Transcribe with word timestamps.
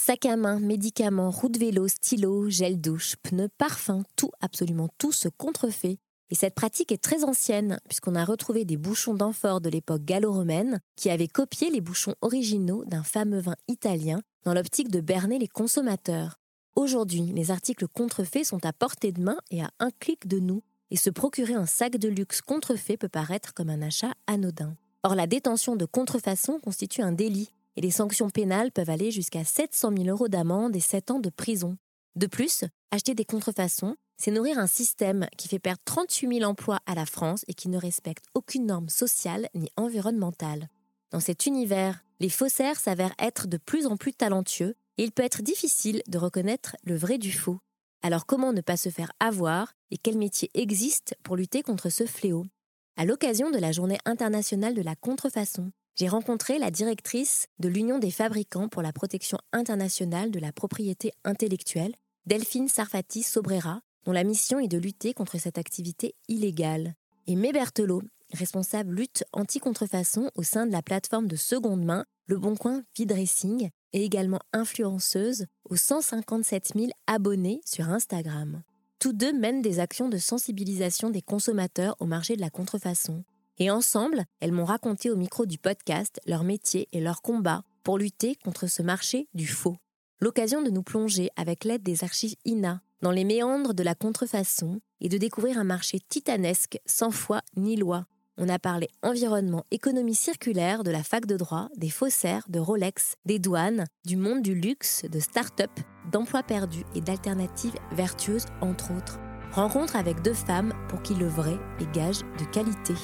Sac 0.00 0.26
à 0.26 0.36
main, 0.36 0.60
médicaments, 0.60 1.32
roue 1.32 1.48
de 1.48 1.58
vélo, 1.58 1.88
stylo, 1.88 2.48
gel 2.48 2.80
douche, 2.80 3.16
pneus, 3.16 3.48
parfum, 3.58 4.04
tout, 4.14 4.30
absolument 4.40 4.88
tout 4.96 5.10
se 5.10 5.28
contrefait. 5.28 5.98
Et 6.30 6.36
cette 6.36 6.54
pratique 6.54 6.92
est 6.92 7.02
très 7.02 7.24
ancienne, 7.24 7.80
puisqu'on 7.88 8.14
a 8.14 8.24
retrouvé 8.24 8.64
des 8.64 8.76
bouchons 8.76 9.14
d'amphore 9.14 9.60
de 9.60 9.68
l'époque 9.68 10.04
gallo-romaine 10.04 10.80
qui 10.94 11.10
avaient 11.10 11.26
copié 11.26 11.68
les 11.68 11.80
bouchons 11.80 12.14
originaux 12.22 12.84
d'un 12.84 13.02
fameux 13.02 13.40
vin 13.40 13.56
italien 13.66 14.22
dans 14.44 14.54
l'optique 14.54 14.88
de 14.88 15.00
berner 15.00 15.40
les 15.40 15.48
consommateurs. 15.48 16.38
Aujourd'hui, 16.76 17.32
les 17.34 17.50
articles 17.50 17.88
contrefaits 17.88 18.44
sont 18.44 18.64
à 18.64 18.72
portée 18.72 19.10
de 19.10 19.20
main 19.20 19.38
et 19.50 19.62
à 19.62 19.70
un 19.80 19.90
clic 19.90 20.28
de 20.28 20.38
nous, 20.38 20.62
et 20.92 20.96
se 20.96 21.10
procurer 21.10 21.54
un 21.54 21.66
sac 21.66 21.96
de 21.96 22.08
luxe 22.08 22.40
contrefait 22.40 22.96
peut 22.96 23.08
paraître 23.08 23.52
comme 23.52 23.68
un 23.68 23.82
achat 23.82 24.14
anodin. 24.28 24.76
Or, 25.02 25.16
la 25.16 25.26
détention 25.26 25.74
de 25.74 25.86
contrefaçon 25.86 26.60
constitue 26.60 27.02
un 27.02 27.12
délit, 27.12 27.50
et 27.78 27.80
les 27.80 27.92
sanctions 27.92 28.28
pénales 28.28 28.72
peuvent 28.72 28.90
aller 28.90 29.12
jusqu'à 29.12 29.44
700 29.44 29.92
000 29.96 30.08
euros 30.08 30.26
d'amende 30.26 30.74
et 30.74 30.80
7 30.80 31.12
ans 31.12 31.20
de 31.20 31.30
prison. 31.30 31.78
De 32.16 32.26
plus, 32.26 32.64
acheter 32.90 33.14
des 33.14 33.24
contrefaçons, 33.24 33.94
c'est 34.16 34.32
nourrir 34.32 34.58
un 34.58 34.66
système 34.66 35.28
qui 35.36 35.46
fait 35.46 35.60
perdre 35.60 35.80
38 35.84 36.40
000 36.40 36.50
emplois 36.50 36.80
à 36.86 36.96
la 36.96 37.06
France 37.06 37.44
et 37.46 37.54
qui 37.54 37.68
ne 37.68 37.78
respecte 37.78 38.24
aucune 38.34 38.66
norme 38.66 38.88
sociale 38.88 39.48
ni 39.54 39.70
environnementale. 39.76 40.68
Dans 41.12 41.20
cet 41.20 41.46
univers, 41.46 42.04
les 42.18 42.30
faussaires 42.30 42.80
s'avèrent 42.80 43.14
être 43.16 43.46
de 43.46 43.58
plus 43.58 43.86
en 43.86 43.96
plus 43.96 44.12
talentueux 44.12 44.74
et 44.96 45.04
il 45.04 45.12
peut 45.12 45.22
être 45.22 45.42
difficile 45.42 46.02
de 46.08 46.18
reconnaître 46.18 46.74
le 46.82 46.96
vrai 46.96 47.16
du 47.18 47.30
faux. 47.30 47.60
Alors 48.02 48.26
comment 48.26 48.52
ne 48.52 48.60
pas 48.60 48.76
se 48.76 48.88
faire 48.88 49.12
avoir 49.20 49.72
et 49.92 49.98
quel 49.98 50.18
métier 50.18 50.50
existe 50.54 51.14
pour 51.22 51.36
lutter 51.36 51.62
contre 51.62 51.90
ce 51.90 52.06
fléau? 52.06 52.44
À 52.96 53.04
l'occasion 53.04 53.52
de 53.52 53.58
la 53.58 53.70
Journée 53.70 54.00
internationale 54.04 54.74
de 54.74 54.82
la 54.82 54.96
contrefaçon, 54.96 55.70
j'ai 55.98 56.06
rencontré 56.08 56.60
la 56.60 56.70
directrice 56.70 57.48
de 57.58 57.68
l'Union 57.68 57.98
des 57.98 58.12
fabricants 58.12 58.68
pour 58.68 58.82
la 58.82 58.92
protection 58.92 59.36
internationale 59.52 60.30
de 60.30 60.38
la 60.38 60.52
propriété 60.52 61.12
intellectuelle, 61.24 61.92
Delphine 62.24 62.68
Sarfati 62.68 63.24
Sobrera, 63.24 63.80
dont 64.04 64.12
la 64.12 64.22
mission 64.22 64.60
est 64.60 64.68
de 64.68 64.78
lutter 64.78 65.12
contre 65.12 65.38
cette 65.38 65.58
activité 65.58 66.14
illégale. 66.28 66.94
Et 67.26 67.34
Mé 67.34 67.52
Berthelot, 67.52 68.02
responsable 68.32 68.94
lutte 68.94 69.24
anti-contrefaçon 69.32 70.30
au 70.36 70.44
sein 70.44 70.66
de 70.66 70.72
la 70.72 70.82
plateforme 70.82 71.26
de 71.26 71.34
seconde 71.34 71.84
main 71.84 72.04
Le 72.26 72.38
Bon 72.38 72.54
Coin 72.54 72.84
V-Dressing, 72.96 73.70
et 73.92 74.04
également 74.04 74.40
influenceuse 74.52 75.46
aux 75.68 75.76
157 75.76 76.74
000 76.76 76.90
abonnés 77.08 77.60
sur 77.64 77.88
Instagram. 77.88 78.62
Tous 79.00 79.12
deux 79.12 79.32
mènent 79.32 79.62
des 79.62 79.80
actions 79.80 80.08
de 80.08 80.18
sensibilisation 80.18 81.10
des 81.10 81.22
consommateurs 81.22 81.96
au 81.98 82.06
marché 82.06 82.36
de 82.36 82.40
la 82.40 82.50
contrefaçon. 82.50 83.24
Et 83.58 83.70
ensemble, 83.70 84.24
elles 84.40 84.52
m'ont 84.52 84.64
raconté 84.64 85.10
au 85.10 85.16
micro 85.16 85.46
du 85.46 85.58
podcast 85.58 86.20
leur 86.26 86.44
métier 86.44 86.88
et 86.92 87.00
leur 87.00 87.22
combat 87.22 87.64
pour 87.82 87.98
lutter 87.98 88.36
contre 88.44 88.66
ce 88.66 88.82
marché 88.82 89.26
du 89.34 89.46
faux. 89.46 89.76
L'occasion 90.20 90.62
de 90.62 90.70
nous 90.70 90.82
plonger 90.82 91.30
avec 91.36 91.64
l'aide 91.64 91.82
des 91.82 92.04
archives 92.04 92.34
INA 92.44 92.82
dans 93.02 93.10
les 93.10 93.24
méandres 93.24 93.74
de 93.74 93.82
la 93.82 93.94
contrefaçon 93.94 94.80
et 95.00 95.08
de 95.08 95.18
découvrir 95.18 95.58
un 95.58 95.64
marché 95.64 96.00
titanesque 96.00 96.78
sans 96.86 97.10
foi 97.10 97.40
ni 97.56 97.76
loi. 97.76 98.06
On 98.36 98.48
a 98.48 98.60
parlé 98.60 98.88
environnement, 99.02 99.64
économie 99.72 100.14
circulaire, 100.14 100.84
de 100.84 100.92
la 100.92 101.02
fac 101.02 101.26
de 101.26 101.36
droit, 101.36 101.68
des 101.76 101.90
faussaires, 101.90 102.44
de 102.48 102.60
Rolex, 102.60 103.16
des 103.24 103.40
douanes, 103.40 103.84
du 104.06 104.16
monde 104.16 104.42
du 104.42 104.54
luxe, 104.54 105.04
de 105.10 105.18
start-up, 105.18 105.70
d'emplois 106.12 106.44
perdus 106.44 106.84
et 106.94 107.00
d'alternatives 107.00 107.74
vertueuses, 107.90 108.46
entre 108.60 108.92
autres. 108.96 109.18
Rencontre 109.52 109.96
avec 109.96 110.22
deux 110.22 110.34
femmes 110.34 110.72
pour 110.88 111.02
qui 111.02 111.14
le 111.14 111.26
vrai 111.26 111.56
est 111.80 111.90
gage 111.92 112.20
de 112.38 112.44
qualité. 112.52 112.94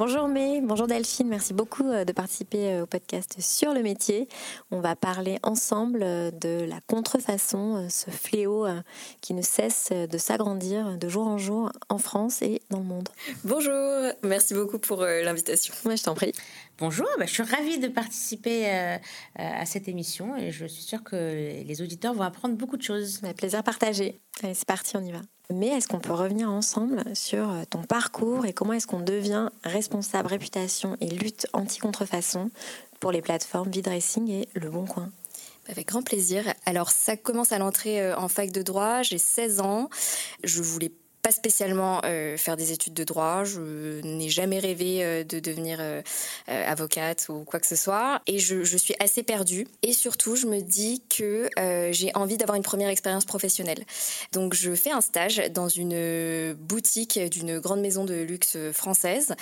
Bonjour 0.00 0.28
May, 0.28 0.62
bonjour 0.62 0.86
Delphine, 0.86 1.28
merci 1.28 1.52
beaucoup 1.52 1.86
euh, 1.86 2.06
de 2.06 2.12
participer 2.12 2.72
euh, 2.72 2.84
au 2.84 2.86
podcast 2.86 3.36
sur 3.38 3.74
le 3.74 3.82
métier. 3.82 4.28
On 4.70 4.80
va 4.80 4.96
parler 4.96 5.38
ensemble 5.42 6.02
euh, 6.02 6.30
de 6.30 6.64
la 6.64 6.80
contrefaçon, 6.86 7.86
ce 7.90 8.08
fléau 8.08 8.66
qui 9.20 9.34
ne 9.34 9.42
cesse 9.42 9.92
de 9.92 10.16
s'agrandir 10.16 10.96
de 10.96 11.06
jour 11.10 11.26
en 11.26 11.36
jour 11.36 11.70
en 11.90 11.98
France 11.98 12.40
et 12.40 12.62
dans 12.70 12.78
le 12.78 12.84
monde. 12.84 13.10
Bonjour, 13.44 13.74
merci 14.22 14.54
beaucoup 14.54 14.78
pour 14.78 15.02
l'invitation. 15.02 15.74
Moi, 15.84 15.96
je 15.96 16.02
t'en 16.02 16.14
prie. 16.14 16.32
Bonjour, 16.78 17.06
bah, 17.18 17.26
je 17.26 17.32
suis 17.34 17.42
ravie 17.42 17.78
de 17.78 17.88
participer 17.88 18.70
à 19.34 19.66
cette 19.66 19.86
émission 19.86 20.34
et 20.34 20.50
je 20.50 20.64
suis 20.64 20.82
sûre 20.82 21.04
que 21.04 21.16
les 21.62 21.82
auditeurs 21.82 22.14
vont 22.14 22.22
apprendre 22.22 22.54
beaucoup 22.56 22.78
de 22.78 22.82
choses. 22.82 23.20
Un 23.22 23.34
plaisir 23.34 23.62
partagé. 23.62 24.18
Allez, 24.42 24.54
c'est 24.54 24.66
parti, 24.66 24.96
on 24.96 25.04
y 25.04 25.12
va. 25.12 25.20
Mais 25.52 25.68
est-ce 25.68 25.88
qu'on 25.88 25.98
peut 25.98 26.12
revenir 26.12 26.50
ensemble 26.50 27.02
sur 27.14 27.52
ton 27.70 27.82
parcours 27.82 28.46
et 28.46 28.52
comment 28.52 28.72
est-ce 28.72 28.86
qu'on 28.86 29.00
devient 29.00 29.48
responsable 29.64 30.28
réputation 30.28 30.96
et 31.00 31.08
lutte 31.08 31.48
anti-contrefaçon 31.52 32.50
pour 33.00 33.10
les 33.10 33.20
plateformes 33.20 33.70
V-Dressing 33.70 34.30
et 34.30 34.48
Le 34.54 34.70
Bon 34.70 34.86
Coin? 34.86 35.10
Avec 35.68 35.88
grand 35.88 36.02
plaisir. 36.02 36.44
Alors 36.66 36.90
ça 36.90 37.16
commence 37.16 37.52
à 37.52 37.58
l'entrée 37.58 38.00
euh, 38.00 38.16
en 38.16 38.28
fac 38.28 38.50
de 38.50 38.62
droit, 38.62 39.02
j'ai 39.02 39.18
16 39.18 39.60
ans. 39.60 39.90
Je 40.42 40.62
voulais 40.62 40.92
pas 41.22 41.32
spécialement 41.32 42.00
euh, 42.04 42.36
faire 42.36 42.56
des 42.56 42.72
études 42.72 42.94
de 42.94 43.04
droit. 43.04 43.44
Je 43.44 44.00
n'ai 44.02 44.28
jamais 44.28 44.58
rêvé 44.58 45.04
euh, 45.04 45.24
de 45.24 45.38
devenir 45.38 45.78
euh, 45.80 46.02
avocate 46.46 47.26
ou 47.28 47.44
quoi 47.44 47.60
que 47.60 47.66
ce 47.66 47.76
soit. 47.76 48.22
Et 48.26 48.38
je, 48.38 48.64
je, 48.64 48.76
suis 48.76 48.94
assez 49.00 49.22
perdue. 49.22 49.66
Et 49.82 49.92
surtout, 49.92 50.36
je 50.36 50.46
me 50.46 50.60
dis 50.60 51.02
que 51.08 51.48
j'ai 51.92 52.14
envie 52.14 52.36
d'avoir 52.36 52.56
une 52.56 52.62
première 52.62 52.88
expérience 52.88 53.24
professionnelle. 53.24 53.84
Donc, 54.32 54.54
je 54.54 54.74
fais 54.74 54.90
un 54.90 55.00
stage 55.00 55.42
dans 55.52 55.68
une 55.68 56.54
boutique 56.54 57.18
d'une 57.18 57.58
grande 57.58 57.80
maison 57.80 58.04
de 58.04 58.14
luxe 58.14 58.56
française. 58.72 59.34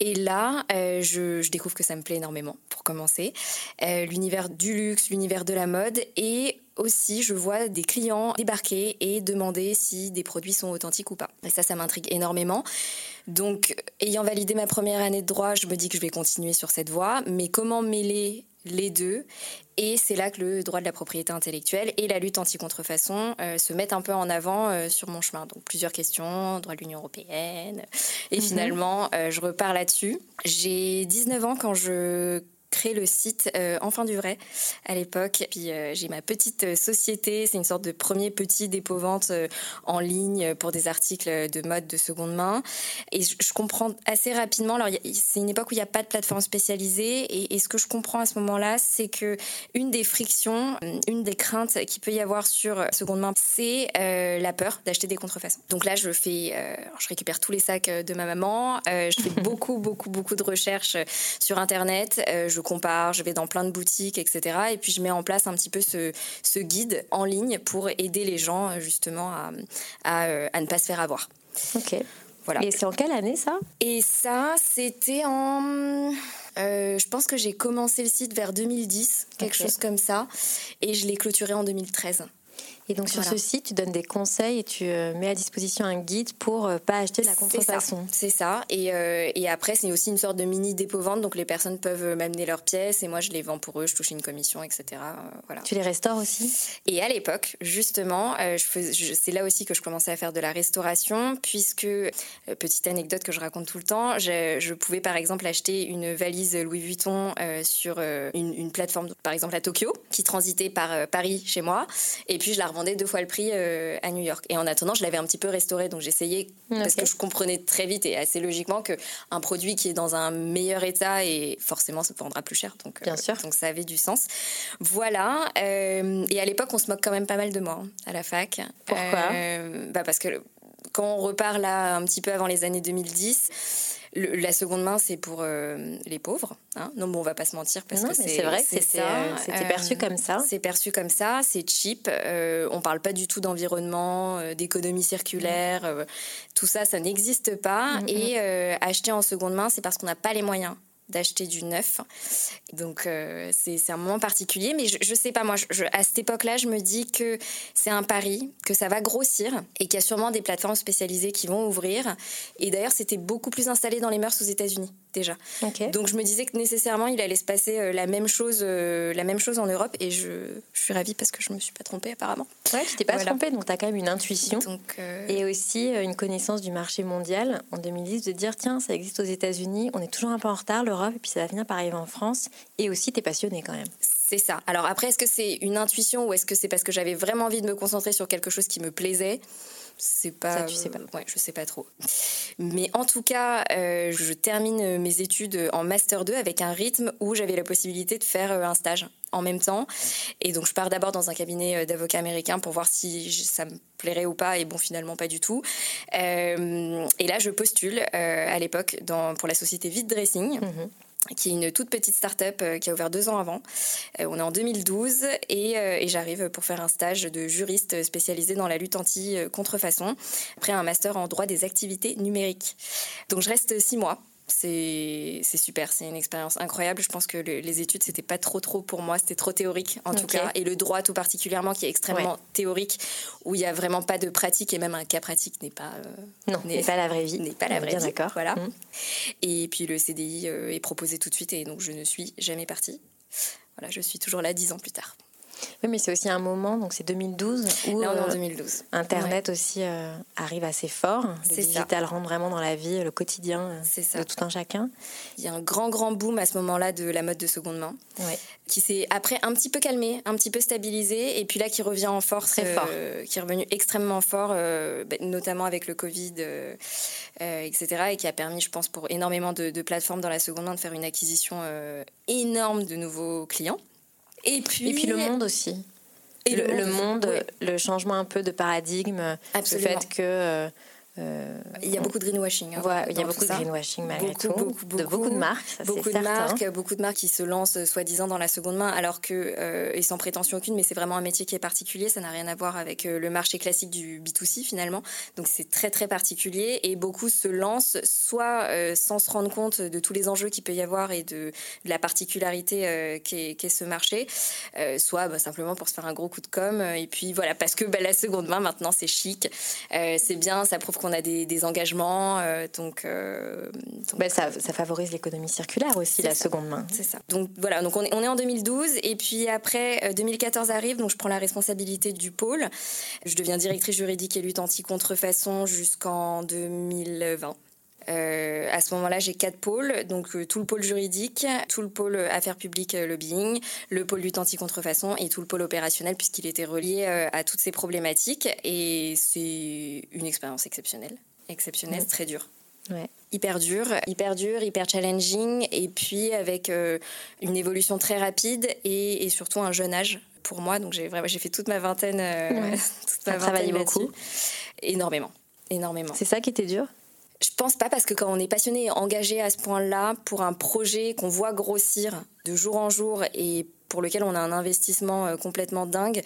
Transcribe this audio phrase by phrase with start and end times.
[0.00, 3.34] Et là, je, je, découvre que ça me plaît énormément, pour commencer.
[3.80, 6.00] l'univers du luxe, l'univers de la mode.
[6.16, 11.16] Et aussi, je vois des clients débarquer et demander si des produits sont authentiques ou
[11.16, 11.28] pas.
[11.42, 12.64] Et ça, ça m'intrigue énormément.
[13.26, 16.52] Donc, ayant validé ma première année de droit, je me dis que je vais continuer
[16.52, 17.22] sur cette voie.
[17.26, 19.26] Mais comment mêler les deux?
[19.76, 23.58] Et c'est là que le droit de la propriété intellectuelle et la lutte anti-contrefaçon euh,
[23.58, 25.46] se mettent un peu en avant euh, sur mon chemin.
[25.46, 27.84] Donc plusieurs questions, droit de l'Union européenne.
[28.32, 28.42] Et mhm.
[28.42, 30.18] finalement, euh, je repars là-dessus.
[30.44, 34.38] J'ai 19 ans quand je créé le site euh, Enfin du vrai
[34.84, 35.46] à l'époque.
[35.50, 39.32] Puis euh, j'ai ma petite euh, société, c'est une sorte de premier petit dépôt-vente
[39.84, 42.62] en ligne pour des articles de mode de seconde main.
[43.12, 46.08] Et je, comprends assez rapidement, alors c'est une époque où il n'y a pas de
[46.08, 49.36] plateforme spécialisée et, ce que je comprends à ce moment-là, c'est que
[49.74, 50.78] une des frictions,
[51.08, 55.16] une des craintes qu'il peut y avoir sur seconde main, c'est la peur d'acheter des
[55.16, 55.60] contrefaçons.
[55.70, 56.54] Donc là, je fais,
[56.98, 60.96] je récupère tous les sacs de ma maman, je fais beaucoup, beaucoup, beaucoup de recherches
[61.40, 64.58] sur Internet, je je compare, je vais dans plein de boutiques, etc.
[64.72, 68.24] Et puis je mets en place un petit peu ce, guide en ligne pour aider
[68.24, 69.30] les gens euh, justement
[70.04, 71.28] à, euh, à, ne pas se faire avoir.
[71.76, 71.94] Ok.
[72.44, 72.64] Voilà.
[72.64, 73.60] Et c'est en quelle année ça?
[73.78, 76.12] Et ça, c'était en...
[76.58, 80.26] Euh, je pense que j'ai commencé le site vers 2010, quelque chose comme ça,
[80.80, 82.24] et je l'ai clôturé en 2013.
[82.90, 83.36] Et donc sur Voilà.
[83.36, 86.66] ce site, tu donnes des conseils et tu euh, mets à disposition un guide pour
[86.66, 88.06] euh, pas acheter de la contrefaçon.
[88.10, 88.64] C'est ça.
[88.70, 91.20] Et, euh, et après, c'est aussi une sorte de mini dépôt-vente.
[91.20, 93.86] Donc les personnes peuvent m'amener leurs pièces et moi, je les vends pour eux.
[93.86, 94.84] Je touche une commission, etc.
[94.92, 95.12] Euh,
[95.46, 95.60] voilà.
[95.62, 96.50] Tu les restaures aussi?
[96.86, 100.52] Et à l'époque, justement, euh, c'est là aussi que je commençais à faire de la
[100.52, 101.86] restauration, puisque,
[102.58, 106.14] petite anecdote que je raconte tout le temps, je, je pouvais par exemple acheter une
[106.14, 111.42] valise Louis Vuitton sur une, une plateforme, par exemple à Tokyo, qui transitait par Paris
[111.44, 111.86] chez moi,
[112.28, 114.44] et puis je la revendais deux fois le prix euh, à New York.
[114.48, 117.58] Et en attendant, je l'avais un petit peu restaurée, donc j'essayais, parce que je comprenais
[117.58, 122.02] très vite et assez logiquement qu'un produit qui est dans un meilleur état et forcément
[122.02, 122.76] se vendra plus cher.
[122.84, 123.36] Donc, Bien sûr.
[123.42, 124.26] donc ça avait du sens.
[124.80, 125.46] Voilà.
[125.58, 128.12] euh, et à l'époque, on se moque quand même pas mal de moi hein, à
[128.12, 128.60] la fac.
[128.86, 129.28] Pourquoi?
[129.32, 130.42] Euh, bah Parce que
[130.92, 134.98] quand on repart là un petit peu avant les années 2010, le- la seconde main,
[134.98, 136.56] c'est pour euh, les pauvres.
[136.76, 138.80] Hein non, bon, on va pas se mentir parce Non, que c'est vrai que c'est
[138.80, 139.62] c'était, ça.
[139.64, 140.38] euh, perçu comme ça.
[140.46, 141.40] C'est perçu comme ça.
[141.42, 142.08] C'est cheap.
[142.10, 145.84] Euh, on parle pas du tout d'environnement, euh, d'économie circulaire.
[145.84, 146.04] euh,
[146.54, 148.00] tout ça, ça n'existe pas.
[148.00, 150.74] Mm, Et euh, acheter en seconde main, c'est parce qu'on n'a pas les moyens
[151.08, 152.00] d'acheter du neuf.
[152.72, 155.56] Donc euh, c'est un moment particulier, mais je, je sais pas moi,
[155.92, 157.38] à cette époque-là, je me dis que
[157.74, 161.32] c'est un pari, que ça va grossir et qu'il y a sûrement des plateformes spécialisées
[161.32, 162.16] qui vont ouvrir.
[162.58, 165.36] Et d'ailleurs, c'était beaucoup plus installé dans les mœurs aux États-Unis déjà.
[165.90, 169.12] Donc je me disais que nécessairement il allait se passer euh, la même chose, euh,
[169.14, 170.28] la même chose en Europe et je,
[170.72, 172.46] je suis ravie parce que je me suis pas trompée apparemment.
[172.72, 173.30] Ouais, tu t'es pas Voilà.
[173.30, 174.58] trompée, donc tu as quand même une intuition.
[174.58, 178.94] Donc euh, Et aussi une connaissance du marché mondial en 2010, de dire tiens, ça
[178.94, 181.46] existe aux États-Unis, on est toujours un peu en retard, l'Europe, et puis ça va
[181.46, 182.48] venir par arriver en France.
[182.78, 183.86] Et aussi, tu es passionné quand même.
[184.00, 184.60] c'est ça.
[184.66, 187.46] Alors après, est-ce que c'est une intuition ou est-ce que c'est parce que j'avais vraiment
[187.46, 189.40] envie de me concentrer sur quelque chose qui me plaisait?
[189.98, 190.98] C'est pas, Ça, tu sais pas.
[191.14, 191.86] Ouais, je sais pas trop.
[192.58, 197.12] Mais en tout cas, euh, je termine mes études en master 2 avec un rythme
[197.20, 199.86] où j'avais la possibilité de faire euh, un stage en même temps.
[200.40, 203.64] Et donc, je pars d'abord dans un cabinet euh, d'avocats américains pour voir si ça
[203.64, 204.58] me plairait ou pas.
[204.58, 205.62] Et bon, finalement, pas du tout.
[206.14, 208.96] Euh, et là, je postule euh, à l'époque
[209.38, 210.60] pour la société Vite Dressing
[211.36, 213.62] qui est une toute petite start-up euh, qui a ouvert deux ans avant.
[214.20, 218.02] Euh, on est en 2012 et, euh, et j'arrive pour faire un stage de juriste
[218.02, 220.16] spécialisé dans la lutte anti-contrefaçon,
[220.56, 222.76] après un master en droit des activités numériques.
[223.28, 224.18] Donc je reste six mois.
[224.50, 227.02] C'est super, c'est une expérience incroyable.
[227.02, 229.98] Je pense que le- les études, c'était pas trop trop pour moi, c'était trop théorique
[230.04, 230.50] en tout cas.
[230.54, 232.38] Et le droit tout particulièrement, qui est extrêmement Ouais.
[232.54, 232.98] théorique,
[233.44, 235.92] où il y a vraiment pas de pratique et même un cas pratique n'est pas...
[236.04, 237.38] euh, Non, n'est- pas la vraie vie.
[237.38, 238.06] n'est pas la vraie bien vie.
[238.06, 238.30] d'accord.
[238.32, 238.56] Voilà.
[238.56, 238.72] Mhm.
[239.42, 242.32] Et puis le CDI euh, est proposé tout de suite et donc je ne suis
[242.38, 243.00] jamais partie.
[243.78, 245.16] Voilà, je suis toujours là dix ans plus tard.
[245.82, 248.32] Oui, mais c'est aussi un moment, donc c'est 2012, où Là, on est en euh,
[248.32, 248.84] 2012.
[248.92, 251.24] Internet aussi euh, arrive assez fort.
[251.26, 251.68] Le C'est ça.
[251.68, 254.18] digital rentre vraiment dans la vie, le quotidien euh, ça.
[254.18, 254.90] de tout un chacun.
[255.38, 257.78] Il y a un grand, grand boom à ce moment-là de la mode de seconde
[257.78, 258.38] main, Ouais.
[258.66, 261.82] qui s'est après un petit peu calmé, un petit peu stabilisé, et puis là qui
[261.82, 262.86] revient en force, Très fort.
[262.90, 266.34] euh, qui est revenu extrêmement fort, euh, bah, notamment avec le Covid,
[267.40, 270.64] etc., et qui a permis, je pense, pour énormément de, de plateformes dans la seconde
[270.66, 271.56] main de faire une acquisition
[272.26, 273.78] énorme de nouveaux clients.
[274.44, 275.76] Et puis, Et puis le monde aussi.
[276.46, 277.66] Et le, le monde, oui.
[277.66, 279.88] le changement un peu de paradigme, Absolument.
[279.90, 280.70] le fait que
[281.18, 282.74] euh, Il y a beaucoup de greenwashing.
[282.74, 285.30] hein, il y a beaucoup de greenwashing malgré Beaucoup, tout, beaucoup, de beaucoup.
[285.30, 286.22] de marques, ça, beaucoup de certain.
[286.22, 289.54] marques, beaucoup de marques qui se lancent euh, soi-disant dans la seconde main, alors que
[289.58, 292.08] euh, et sans prétention aucune, mais c'est vraiment un métier qui est particulier.
[292.08, 295.02] Ça n'a rien à voir avec euh, le marché classique du B2C finalement.
[295.36, 299.98] Donc c'est très très particulier et beaucoup se lancent soit sans se rendre compte de
[300.00, 301.52] tous les enjeux qu'il peut y avoir et de,
[301.84, 304.26] de la particularité qu'est ce marché,
[304.98, 306.80] soit bah, simplement pour se faire un gros coup de com.
[306.80, 309.50] Et puis voilà, parce que bah, la seconde main maintenant c'est chic,
[309.90, 312.38] c'est bien, ça prouve qu'on a des, des engagements.
[312.40, 316.44] euh, donc, euh, donc, Ben, ça, ça favorise l'économie circulaire aussi, la ça.
[316.44, 316.86] seconde main.
[316.92, 317.18] c'est ça.
[317.28, 320.96] Donc voilà, donc on est, on est en 2012 et puis après euh, 2014 arrive,
[320.96, 322.68] donc je prends la responsabilité du pôle.
[323.24, 327.54] Je deviens directrice juridique et lutte anti-contrefaçon jusqu'en 2020.
[328.08, 331.88] Euh, à ce moment-là, j'ai quatre pôles, donc euh, tout le pôle juridique, tout le
[331.90, 333.60] pôle affaires publiques euh, lobbying,
[333.90, 337.60] le pôle lutte anti-contrefaçon et tout le pôle opérationnel puisqu'il était relié euh, à toutes
[337.60, 338.48] ces problématiques.
[338.64, 341.16] Et c'est une expérience exceptionnelle,
[341.48, 342.48] exceptionnelle, très dure
[342.90, 343.06] Ouais.
[343.32, 346.98] hyper dur, hyper dur, hyper challenging, et puis avec euh,
[347.42, 350.78] une évolution très rapide et, et surtout un jeune âge pour moi.
[350.78, 352.78] Donc j'ai vraiment j'ai fait toute ma vingtaine, euh, Ouais.
[353.06, 354.10] toute ma travaillé beaucoup
[354.80, 355.30] énormément,
[355.68, 356.14] énormément.
[356.14, 356.86] C'est ça qui était dur?
[357.40, 360.42] Je pense pas parce que quand on est passionné et engagé à ce point-là pour
[360.42, 364.52] un projet qu'on voit grossir de jour en jour et pour lequel on a un
[364.52, 366.22] investissement euh, complètement dingue,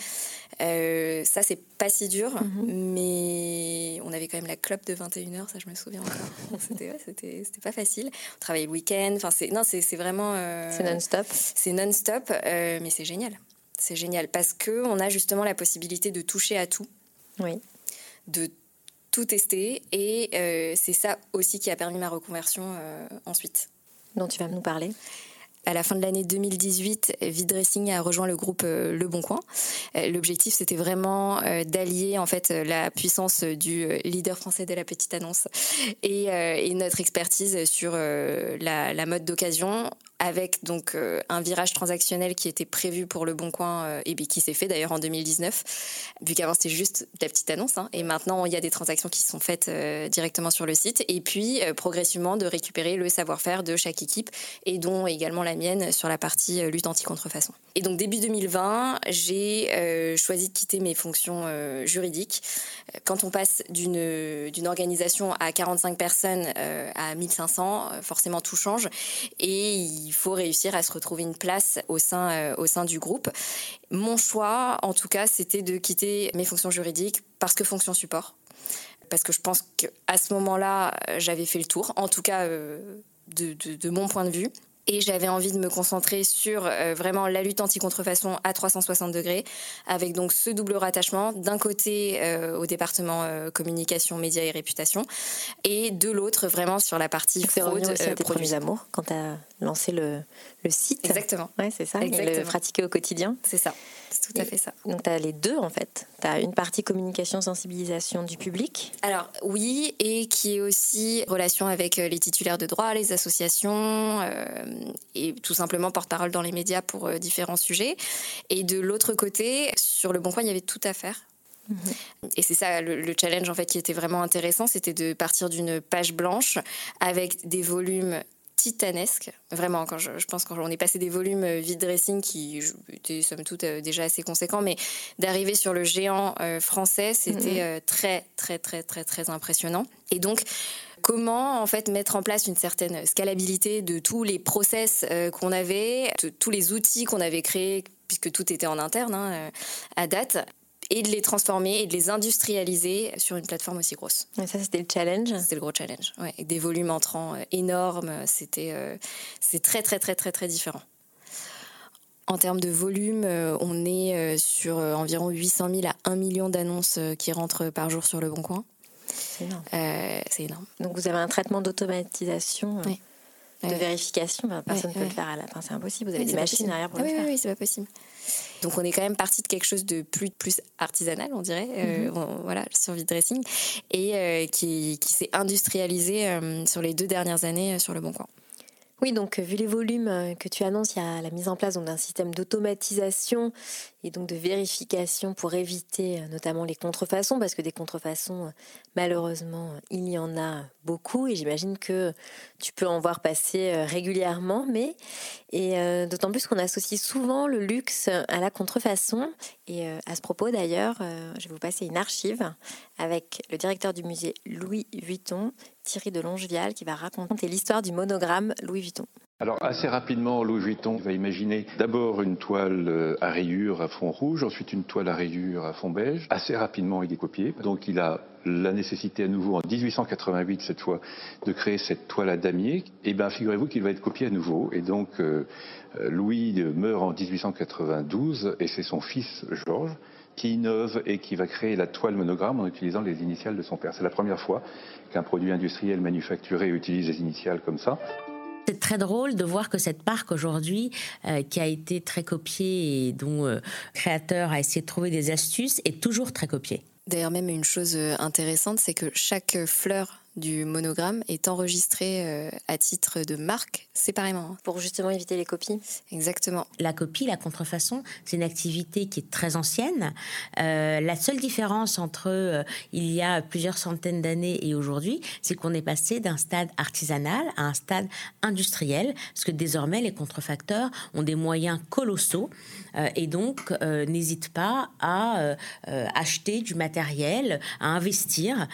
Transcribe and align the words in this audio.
euh, 0.60 1.24
ça 1.24 1.42
c'est 1.42 1.60
pas 1.78 1.88
si 1.88 2.08
dur, 2.08 2.32
mais 2.66 4.00
on 4.04 4.12
avait 4.12 4.28
quand 4.28 4.38
même 4.38 4.46
la 4.46 4.56
clope 4.56 4.84
de 4.86 4.94
21h, 4.94 5.48
ça 5.48 5.58
je 5.58 5.68
me 5.68 5.74
souviens 5.74 6.02
encore. 6.02 6.60
c'était 6.60 6.90
ouais, 6.90 7.42
pas 7.62 7.72
facile. 7.72 8.10
On 8.36 8.40
travaillait 8.40 8.66
le 8.66 8.72
week-end, 8.72 9.12
enfin 9.16 9.30
c'est 9.30 9.48
non 9.48 9.62
c'est 9.64 9.80
c'est 9.80 9.96
vraiment 9.96 10.34
euh, 10.34 10.70
C'est 10.76 10.84
non-stop 10.84 11.26
c'est 11.30 11.72
non-stop, 11.72 12.30
euh, 12.30 12.78
mais 12.82 12.90
c'est 12.90 13.04
génial. 13.04 13.38
C'est 13.78 13.96
génial 13.96 14.28
parce 14.28 14.52
que 14.52 14.84
on 14.86 15.00
a 15.00 15.08
justement 15.08 15.44
la 15.44 15.54
possibilité 15.54 16.10
de 16.10 16.20
toucher 16.20 16.56
à 16.56 16.66
tout. 16.66 16.86
Oui. 17.40 17.60
De 18.28 18.50
tout 19.12 19.26
tester 19.26 19.82
et 19.92 20.30
euh, 20.34 20.72
c'est 20.74 20.94
ça 20.94 21.18
aussi 21.32 21.60
qui 21.60 21.70
a 21.70 21.76
permis 21.76 21.98
ma 21.98 22.08
reconversion 22.08 22.64
euh, 22.80 23.06
ensuite. 23.26 23.68
Dont 24.16 24.26
tu 24.26 24.38
vas 24.38 24.48
nous 24.48 24.60
parler 24.60 24.90
à 25.64 25.72
la 25.74 25.84
fin 25.84 25.94
de 25.94 26.02
l'année 26.02 26.24
2018, 26.24 27.18
V-Dressing 27.20 27.92
a 27.92 28.02
rejoint 28.02 28.26
le 28.26 28.36
groupe 28.36 28.62
euh, 28.64 28.92
Le 28.92 29.06
Bon 29.06 29.22
Coin. 29.22 29.38
L'objectif, 29.94 30.52
c'était 30.54 30.74
vraiment 30.74 31.40
d'allier 31.66 32.18
en 32.18 32.26
fait 32.26 32.50
la 32.50 32.90
puissance 32.90 33.44
du 33.44 33.86
leader 34.04 34.36
français 34.36 34.66
de 34.66 34.74
la 34.74 34.84
petite 34.84 35.14
annonce 35.14 35.46
et, 36.02 36.74
notre 36.74 37.00
expertise 37.00 37.64
sur 37.64 37.92
la, 37.92 38.92
la 38.92 39.06
mode 39.06 39.24
d'occasion 39.24 39.88
avec 40.22 40.62
donc 40.62 40.94
euh, 40.94 41.20
un 41.28 41.40
virage 41.40 41.72
transactionnel 41.72 42.36
qui 42.36 42.46
était 42.46 42.64
prévu 42.64 43.08
pour 43.08 43.26
le 43.26 43.34
Bon 43.34 43.50
Coin 43.50 43.84
euh, 43.84 44.02
et 44.06 44.14
qui 44.14 44.40
s'est 44.40 44.54
fait 44.54 44.68
d'ailleurs 44.68 44.92
en 44.92 45.00
2019, 45.00 45.64
vu 46.24 46.34
qu'avant 46.34 46.54
c'était 46.54 46.68
juste 46.68 47.08
la 47.20 47.28
petite 47.28 47.50
annonce, 47.50 47.76
hein, 47.76 47.88
et 47.92 48.04
maintenant 48.04 48.46
il 48.46 48.52
y 48.52 48.56
a 48.56 48.60
des 48.60 48.70
transactions 48.70 49.08
qui 49.08 49.20
sont 49.20 49.40
faites 49.40 49.66
euh, 49.66 50.08
directement 50.08 50.52
sur 50.52 50.64
le 50.64 50.74
site, 50.76 51.04
et 51.08 51.20
puis 51.20 51.60
progressivement 51.76 52.36
de 52.36 52.46
récupérer 52.46 52.94
le 52.96 53.08
savoir-faire 53.08 53.64
de 53.64 53.74
chaque 53.74 54.00
équipe, 54.00 54.30
et 54.64 54.78
dont 54.78 55.08
également 55.08 55.42
la 55.42 55.56
mienne 55.56 55.90
sur 55.90 56.08
la 56.08 56.18
partie 56.18 56.62
lutte 56.70 56.86
anti-contrefaçon. 56.86 57.52
Et 57.74 57.80
donc 57.80 57.96
début 57.96 58.20
2020, 58.20 59.00
j'ai 59.08 60.16
choisi 60.16 60.48
de 60.48 60.52
quitter 60.52 60.78
mes 60.78 60.94
fonctions 60.94 61.44
juridiques. 61.84 62.42
Quand 63.04 63.24
on 63.24 63.30
passe 63.30 63.62
d'une 63.70 64.50
d'une 64.50 64.68
organisation 64.68 65.32
à 65.40 65.52
45 65.52 65.98
personnes 65.98 66.46
à 66.94 67.14
1500, 67.14 68.02
forcément 68.02 68.40
tout 68.40 68.56
change, 68.56 68.88
et 69.40 69.74
il 69.74 70.11
il 70.12 70.14
faut 70.14 70.32
réussir 70.32 70.74
à 70.74 70.82
se 70.82 70.92
retrouver 70.92 71.22
une 71.22 71.34
place 71.34 71.78
au 71.88 71.98
sein, 71.98 72.30
euh, 72.30 72.54
au 72.58 72.66
sein 72.66 72.84
du 72.84 72.98
groupe. 72.98 73.30
Mon 73.90 74.18
choix, 74.18 74.76
en 74.82 74.92
tout 74.92 75.08
cas, 75.08 75.26
c'était 75.26 75.62
de 75.62 75.78
quitter 75.78 76.30
mes 76.34 76.44
fonctions 76.44 76.70
juridiques 76.70 77.22
parce 77.38 77.54
que 77.54 77.64
fonction 77.64 77.94
support. 77.94 78.36
Parce 79.08 79.22
que 79.22 79.32
je 79.32 79.40
pense 79.40 79.64
qu'à 79.78 80.18
ce 80.18 80.34
moment-là, 80.34 80.92
j'avais 81.16 81.46
fait 81.46 81.58
le 81.58 81.64
tour, 81.64 81.94
en 81.96 82.08
tout 82.08 82.20
cas 82.20 82.42
euh, 82.42 83.00
de 83.28 83.88
mon 83.88 84.06
point 84.06 84.24
de 84.26 84.30
vue 84.30 84.50
et 84.86 85.00
j'avais 85.00 85.28
envie 85.28 85.52
de 85.52 85.58
me 85.58 85.68
concentrer 85.68 86.24
sur 86.24 86.66
euh, 86.66 86.94
vraiment 86.94 87.28
la 87.28 87.42
lutte 87.42 87.60
anti-contrefaçon 87.60 88.38
à 88.44 88.52
360 88.52 89.12
degrés, 89.12 89.44
avec 89.86 90.12
donc 90.12 90.32
ce 90.32 90.50
double 90.50 90.76
rattachement 90.76 91.32
d'un 91.32 91.58
côté 91.58 92.18
euh, 92.20 92.58
au 92.58 92.66
département 92.66 93.22
euh, 93.24 93.50
communication, 93.50 94.18
médias 94.18 94.42
et 94.42 94.50
réputation, 94.50 95.04
et 95.64 95.90
de 95.90 96.10
l'autre 96.10 96.48
vraiment 96.48 96.78
sur 96.78 96.98
la 96.98 97.08
partie 97.08 97.44
fraude. 97.46 97.82
Aussi 97.82 98.02
à 98.02 98.14
tes 98.14 98.24
premiers 98.24 98.54
amours 98.54 98.86
quand 98.90 99.02
tu 99.02 99.12
as 99.12 99.38
lancé 99.60 99.92
le, 99.92 100.20
le 100.64 100.70
site. 100.70 101.04
Exactement. 101.04 101.50
Ouais, 101.58 101.70
c'est 101.70 101.86
ça. 101.86 102.00
Exactement. 102.00 102.36
Et 102.36 102.38
le 102.40 102.44
pratiquer 102.44 102.84
au 102.84 102.88
quotidien. 102.88 103.36
C'est 103.44 103.58
ça. 103.58 103.74
Tout 104.34 104.40
à 104.40 104.44
fait 104.44 104.58
ça. 104.58 104.72
Donc 104.86 105.02
tu 105.02 105.10
as 105.10 105.18
les 105.18 105.32
deux 105.32 105.56
en 105.56 105.70
fait. 105.70 106.06
Tu 106.20 106.26
as 106.26 106.40
une 106.40 106.54
partie 106.54 106.82
communication, 106.82 107.40
sensibilisation 107.40 108.22
du 108.22 108.36
public. 108.36 108.92
Alors 109.02 109.30
oui, 109.42 109.94
et 109.98 110.26
qui 110.26 110.56
est 110.56 110.60
aussi 110.60 111.24
relation 111.28 111.66
avec 111.66 111.96
les 111.96 112.18
titulaires 112.18 112.58
de 112.58 112.66
droit, 112.66 112.94
les 112.94 113.12
associations 113.12 114.20
et 115.14 115.34
tout 115.34 115.54
simplement 115.54 115.90
porte-parole 115.90 116.30
dans 116.30 116.42
les 116.42 116.52
médias 116.52 116.82
pour 116.82 117.06
euh, 117.06 117.18
différents 117.18 117.56
sujets. 117.56 117.96
Et 118.50 118.64
de 118.64 118.78
l'autre 118.80 119.14
côté, 119.14 119.70
sur 119.76 120.12
le 120.12 120.20
Bon 120.20 120.32
Coin, 120.32 120.42
il 120.42 120.46
y 120.46 120.50
avait 120.50 120.60
tout 120.60 120.80
à 120.84 120.92
faire. 120.92 121.16
Mhm. 121.68 121.76
Et 122.36 122.42
c'est 122.42 122.54
ça 122.54 122.80
le, 122.80 123.14
challenge 123.18 123.48
en 123.48 123.54
fait 123.54 123.66
qui 123.66 123.78
était 123.78 123.92
vraiment 123.92 124.22
intéressant, 124.22 124.66
c'était 124.66 124.94
de 124.94 125.12
partir 125.12 125.48
d'une 125.48 125.80
page 125.80 126.12
blanche 126.12 126.58
avec 127.00 127.46
des 127.46 127.62
volumes 127.62 128.20
titanesques. 128.62 129.30
Vraiment, 129.50 129.86
quand 129.86 129.98
je, 129.98 130.10
pense 130.26 130.44
quand 130.44 130.56
on 130.58 130.68
est 130.68 130.76
passé 130.76 130.98
des 130.98 131.08
volumes 131.08 131.44
euh, 131.44 131.60
vide 131.60 131.80
dressing 131.80 132.20
qui 132.20 132.62
étaient 132.92 133.22
somme 133.22 133.42
toute 133.44 133.64
euh, 133.64 133.80
déjà 133.80 134.04
assez 134.04 134.22
conséquents, 134.22 134.62
mais 134.62 134.76
d'arriver 135.18 135.54
sur 135.54 135.72
le 135.72 135.84
géant 135.84 136.34
français, 136.60 137.14
c'était 137.14 137.74
mhm. 137.74 137.80
très 137.86 138.24
très 138.36 138.58
très 138.58 138.82
très 138.82 139.04
très 139.04 139.30
impressionnant. 139.30 139.84
Et 140.10 140.18
donc 140.18 140.42
comment 141.02 141.60
en 141.60 141.66
fait 141.66 141.88
mettre 141.88 142.16
en 142.16 142.22
place 142.22 142.46
une 142.46 142.56
certaine 142.56 143.04
scalabilité 143.04 143.82
de 143.82 143.98
tous 143.98 144.22
les 144.22 144.38
process 144.38 145.04
euh, 145.10 145.30
qu'on 145.30 145.52
avait, 145.52 146.10
de 146.22 146.30
tous 146.30 146.50
les 146.50 146.72
outils 146.72 147.04
qu'on 147.04 147.20
avait 147.20 147.42
créés, 147.42 147.84
puisque 148.08 148.32
tout 148.32 148.50
était 148.52 148.66
en 148.66 148.78
interne 148.78 149.14
hein, 149.14 149.32
euh, 149.32 149.50
à 149.96 150.06
date, 150.06 150.38
et 150.92 151.02
de 151.02 151.08
les 151.08 151.22
transformer 151.22 151.80
et 151.80 151.86
de 151.86 151.92
les 151.92 152.10
industrialiser 152.10 153.12
sur 153.16 153.36
une 153.36 153.46
plateforme 153.46 153.78
aussi 153.78 153.94
grosse. 153.94 154.28
Et 154.40 154.46
ça, 154.46 154.58
c'était 154.58 154.78
le 154.78 154.86
challenge 154.92 155.36
C'était 155.38 155.56
le 155.56 155.60
gros 155.60 155.72
challenge, 155.76 156.12
ouais, 156.18 156.34
des 156.44 156.58
volumes 156.58 156.90
entrants 156.90 157.34
euh, 157.34 157.42
énormes, 157.50 158.12
c'était 158.26 158.74
c'est 159.40 159.60
très 159.60 159.82
très 159.82 159.98
très 159.98 160.14
très 160.14 160.32
très 160.32 160.48
différent. 160.48 160.82
En 162.28 162.38
termes 162.38 162.60
de 162.60 162.70
volume, 162.70 163.24
on 163.24 163.84
est 163.84 164.38
sur 164.38 164.76
environ 164.76 165.28
800 165.28 165.68
000 165.74 165.86
à 165.86 166.10
1 166.10 166.16
million 166.16 166.48
d'annonces 166.48 166.98
qui 167.18 167.32
rentrent 167.32 167.70
par 167.70 167.90
jour 167.90 168.04
sur 168.04 168.20
le 168.20 168.30
Bon 168.30 168.42
Coin. 168.42 168.64
C'est 169.12 169.44
énorme. 170.44 170.64
Euh. 170.80 170.84
Donc 170.84 170.96
vous 170.96 171.08
avez 171.08 171.18
un 171.18 171.28
traitement 171.28 171.60
d'automatisation 171.60 172.80
euh, 173.64 173.68
de 173.68 173.74
vérification. 173.74 174.48
personne 174.64 174.90
ne 174.90 174.94
peut 174.94 175.04
le 175.04 175.10
faire 175.10 175.28
à 175.28 175.36
la 175.36 175.46
fin, 175.46 175.60
c'est 175.60 175.72
impossible. 175.72 176.10
Vous 176.10 176.16
avez 176.16 176.24
des 176.24 176.34
machines 176.34 176.66
derrière 176.66 176.88
pour 176.88 177.00
le 177.00 177.06
faire. 177.06 177.26
Oui, 177.26 177.38
c'est 177.38 177.48
pas 177.48 177.56
possible. 177.56 177.86
Donc 178.62 178.78
on 178.78 178.82
est 178.82 178.92
quand 178.92 179.02
même 179.02 179.16
parti 179.16 179.42
de 179.42 179.48
quelque 179.48 179.64
chose 179.64 179.84
de 179.84 180.02
plus, 180.02 180.30
plus 180.30 180.60
artisanal, 180.78 181.30
on 181.32 181.42
dirait, 181.42 181.68
euh, 181.76 182.10
mhm. 182.10 182.42
voilà, 182.44 182.64
sur 182.76 182.94
dressing, 182.94 183.42
et 183.90 184.48
qui, 184.52 184.98
qui 185.00 185.12
s'est 185.12 185.30
industrialisé 185.32 186.38
sur 186.66 186.82
les 186.82 186.94
deux 186.94 187.06
dernières 187.06 187.44
années 187.44 187.78
sur 187.78 187.94
le 187.94 188.00
Bon 188.00 188.12
Coin. 188.12 188.26
Oui, 189.02 189.12
donc 189.12 189.40
vu 189.40 189.56
les 189.56 189.66
volumes 189.66 190.36
que 190.38 190.48
tu 190.48 190.62
annonces, 190.62 190.94
il 190.94 191.02
y 191.02 191.04
a 191.04 191.20
la 191.20 191.30
mise 191.30 191.48
en 191.48 191.56
place 191.56 191.76
d'un 191.76 191.96
système 191.96 192.32
d'automatisation 192.32 193.52
et 194.04 194.10
donc 194.10 194.28
de 194.28 194.34
vérification 194.34 195.34
pour 195.34 195.54
éviter 195.54 196.20
euh, 196.20 196.28
notamment 196.28 196.64
les 196.64 196.74
contrefaçons, 196.74 197.38
parce 197.38 197.54
que 197.54 197.62
des 197.62 197.72
contrefaçons, 197.72 198.46
euh, 198.46 198.50
malheureusement, 198.96 199.74
il 199.90 200.08
y 200.08 200.18
en 200.18 200.36
a 200.36 200.64
beaucoup 200.84 201.28
et 201.28 201.36
j'imagine 201.36 201.78
que 201.78 202.12
tu 202.58 202.72
peux 202.72 202.86
en 202.86 202.98
voir 203.00 203.20
passer 203.20 203.72
euh, 203.72 203.84
régulièrement, 203.84 204.66
mais 204.68 204.96
et 205.52 206.06
d'autant 206.06 206.30
plus 206.30 206.46
qu'on 206.46 206.58
associe 206.58 206.98
souvent 206.98 207.46
le 207.46 207.58
luxe 207.58 208.08
à 208.08 208.40
la 208.40 208.50
contrefaçon. 208.50 209.30
Et 209.66 209.86
à 209.86 210.16
ce 210.16 210.22
propos 210.22 210.50
d'ailleurs, 210.50 210.96
je 211.38 211.46
vais 211.46 211.52
vous 211.52 211.58
passer 211.58 211.84
une 211.84 211.98
archive 211.98 212.54
avec 212.96 213.42
le 213.50 213.58
directeur 213.58 213.92
du 213.92 214.02
musée 214.02 214.32
Louis 214.46 214.86
Vuitton, 214.94 215.52
Thierry 215.84 216.10
de 216.10 216.20
Longevial, 216.20 216.74
qui 216.74 216.84
va 216.84 216.94
raconter 216.94 217.48
l'histoire 217.48 217.82
du 217.82 217.92
monogramme 217.92 218.54
Louis 218.62 218.80
Vuitton. 218.80 219.06
Alors 219.42 219.58
assez 219.60 219.88
rapidement, 219.88 220.44
Louis 220.44 220.60
Vuitton 220.60 220.98
va 220.98 221.10
imaginer 221.10 221.66
d'abord 221.76 222.22
une 222.22 222.36
toile 222.36 222.86
euh, 222.88 223.16
à 223.20 223.30
rayures 223.30 223.82
à 223.82 223.88
fond 223.88 224.12
rouge, 224.12 224.44
ensuite 224.44 224.72
une 224.72 224.84
toile 224.84 225.08
à 225.08 225.16
rayures 225.16 225.64
à 225.64 225.72
fond 225.72 225.90
beige. 225.90 226.28
Assez 226.30 226.56
rapidement, 226.56 227.02
il 227.02 227.12
est 227.12 227.16
copié. 227.16 227.52
Donc 227.60 227.88
il 227.88 227.98
a 227.98 228.20
la 228.44 228.72
nécessité 228.72 229.24
à 229.24 229.28
nouveau 229.28 229.56
en 229.56 229.62
1888 229.68 230.60
cette 230.60 230.80
fois 230.80 231.00
de 231.44 231.52
créer 231.52 231.78
cette 231.78 232.06
toile 232.06 232.28
à 232.28 232.36
damier. 232.36 232.76
Et 233.04 233.10
eh 233.10 233.14
bien 233.14 233.30
figurez-vous 233.30 233.66
qu'il 233.66 233.82
va 233.82 233.90
être 233.90 234.00
copié 234.00 234.28
à 234.28 234.30
nouveau. 234.30 234.70
Et 234.72 234.80
donc 234.80 235.08
euh, 235.18 235.48
euh, 235.98 236.08
Louis 236.08 236.62
meurt 236.62 237.02
en 237.02 237.12
1892 237.12 238.56
et 238.60 238.68
c'est 238.68 238.84
son 238.84 239.00
fils 239.00 239.44
Georges 239.50 239.96
qui 240.36 240.54
innove 240.54 241.02
et 241.06 241.18
qui 241.18 241.36
va 241.36 241.46
créer 241.46 241.76
la 241.76 241.86
toile 241.86 242.14
monogramme 242.14 242.60
en 242.60 242.66
utilisant 242.66 243.02
les 243.02 243.22
initiales 243.22 243.56
de 243.56 243.62
son 243.62 243.76
père. 243.76 243.94
C'est 243.94 244.02
la 244.02 244.10
première 244.10 244.40
fois 244.40 244.62
qu'un 245.12 245.22
produit 245.22 245.52
industriel 245.52 246.00
manufacturé 246.00 246.68
utilise 246.68 247.08
les 247.08 247.20
initiales 247.20 247.60
comme 247.60 247.78
ça. 247.78 247.98
C'est 248.68 248.78
très 248.78 248.98
drôle 248.98 249.34
de 249.34 249.44
voir 249.44 249.68
que 249.68 249.78
cette 249.78 250.06
marque 250.06 250.30
aujourd'hui, 250.30 250.90
euh, 251.24 251.42
qui 251.42 251.58
a 251.58 251.66
été 251.66 252.00
très 252.00 252.22
copiée 252.22 253.08
et 253.08 253.12
dont 253.12 253.44
le 253.44 253.56
euh, 253.56 253.60
créateur 253.92 254.52
a 254.52 254.60
essayé 254.60 254.82
de 254.82 254.86
trouver 254.86 255.10
des 255.10 255.30
astuces, 255.32 255.80
est 255.84 256.00
toujours 256.00 256.32
très 256.32 256.46
copiée. 256.46 256.84
D'ailleurs, 257.08 257.32
même 257.32 257.48
une 257.48 257.64
chose 257.64 257.96
euh, 257.96 258.14
intéressante, 258.20 258.78
c'est 258.78 258.94
que 258.94 259.10
chaque 259.14 259.58
fleur 259.66 260.21
du 260.36 260.64
monogramme 260.64 261.22
est 261.28 261.48
enregistrée 261.48 262.24
euh, 262.26 262.50
à 262.68 262.78
titre 262.78 263.20
de 263.22 263.36
marque 263.36 263.88
séparément. 263.92 264.50
Hein. 264.52 264.56
Pour 264.64 264.78
justement 264.78 265.10
éviter 265.10 265.36
les 265.36 265.44
copies 265.44 265.80
Exactement. 266.10 266.66
La 266.78 266.92
copie, 266.92 267.26
la 267.26 267.36
contrefaçon, 267.36 268.02
c'est 268.24 268.36
une 268.36 268.42
activité 268.42 269.06
qui 269.06 269.20
est 269.20 269.30
très 269.30 269.56
ancienne. 269.56 270.14
Euh, 270.58 271.00
la 271.00 271.16
seule 271.16 271.38
différence 271.38 271.98
entre 271.98 272.28
euh, 272.28 272.62
il 272.92 273.10
y 273.10 273.20
a 273.20 273.42
plusieurs 273.42 273.76
centaines 273.76 274.22
d'années 274.22 274.66
et 274.66 274.74
aujourd'hui, 274.74 275.20
c'est 275.42 275.54
qu'on 275.54 275.74
est 275.74 275.82
passé 275.82 276.20
d'un 276.20 276.36
stade 276.36 276.68
artisanal 276.78 277.44
à 277.56 277.64
un 277.64 277.74
stade 277.74 278.08
industriel, 278.42 279.14
parce 279.34 279.44
que 279.44 279.50
désormais 279.50 280.00
les 280.00 280.14
contrefacteurs 280.14 280.90
ont 281.14 281.22
des 281.22 281.34
moyens 281.34 281.78
colossaux 281.90 282.48
et 283.14 283.26
donc 283.26 283.72
n'hésitent 283.80 284.52
pas 284.52 284.90
à 285.00 285.54
acheter 285.86 286.60
du 286.60 286.74
matériel, 286.74 287.60
à 287.80 287.88
investir, 287.88 288.68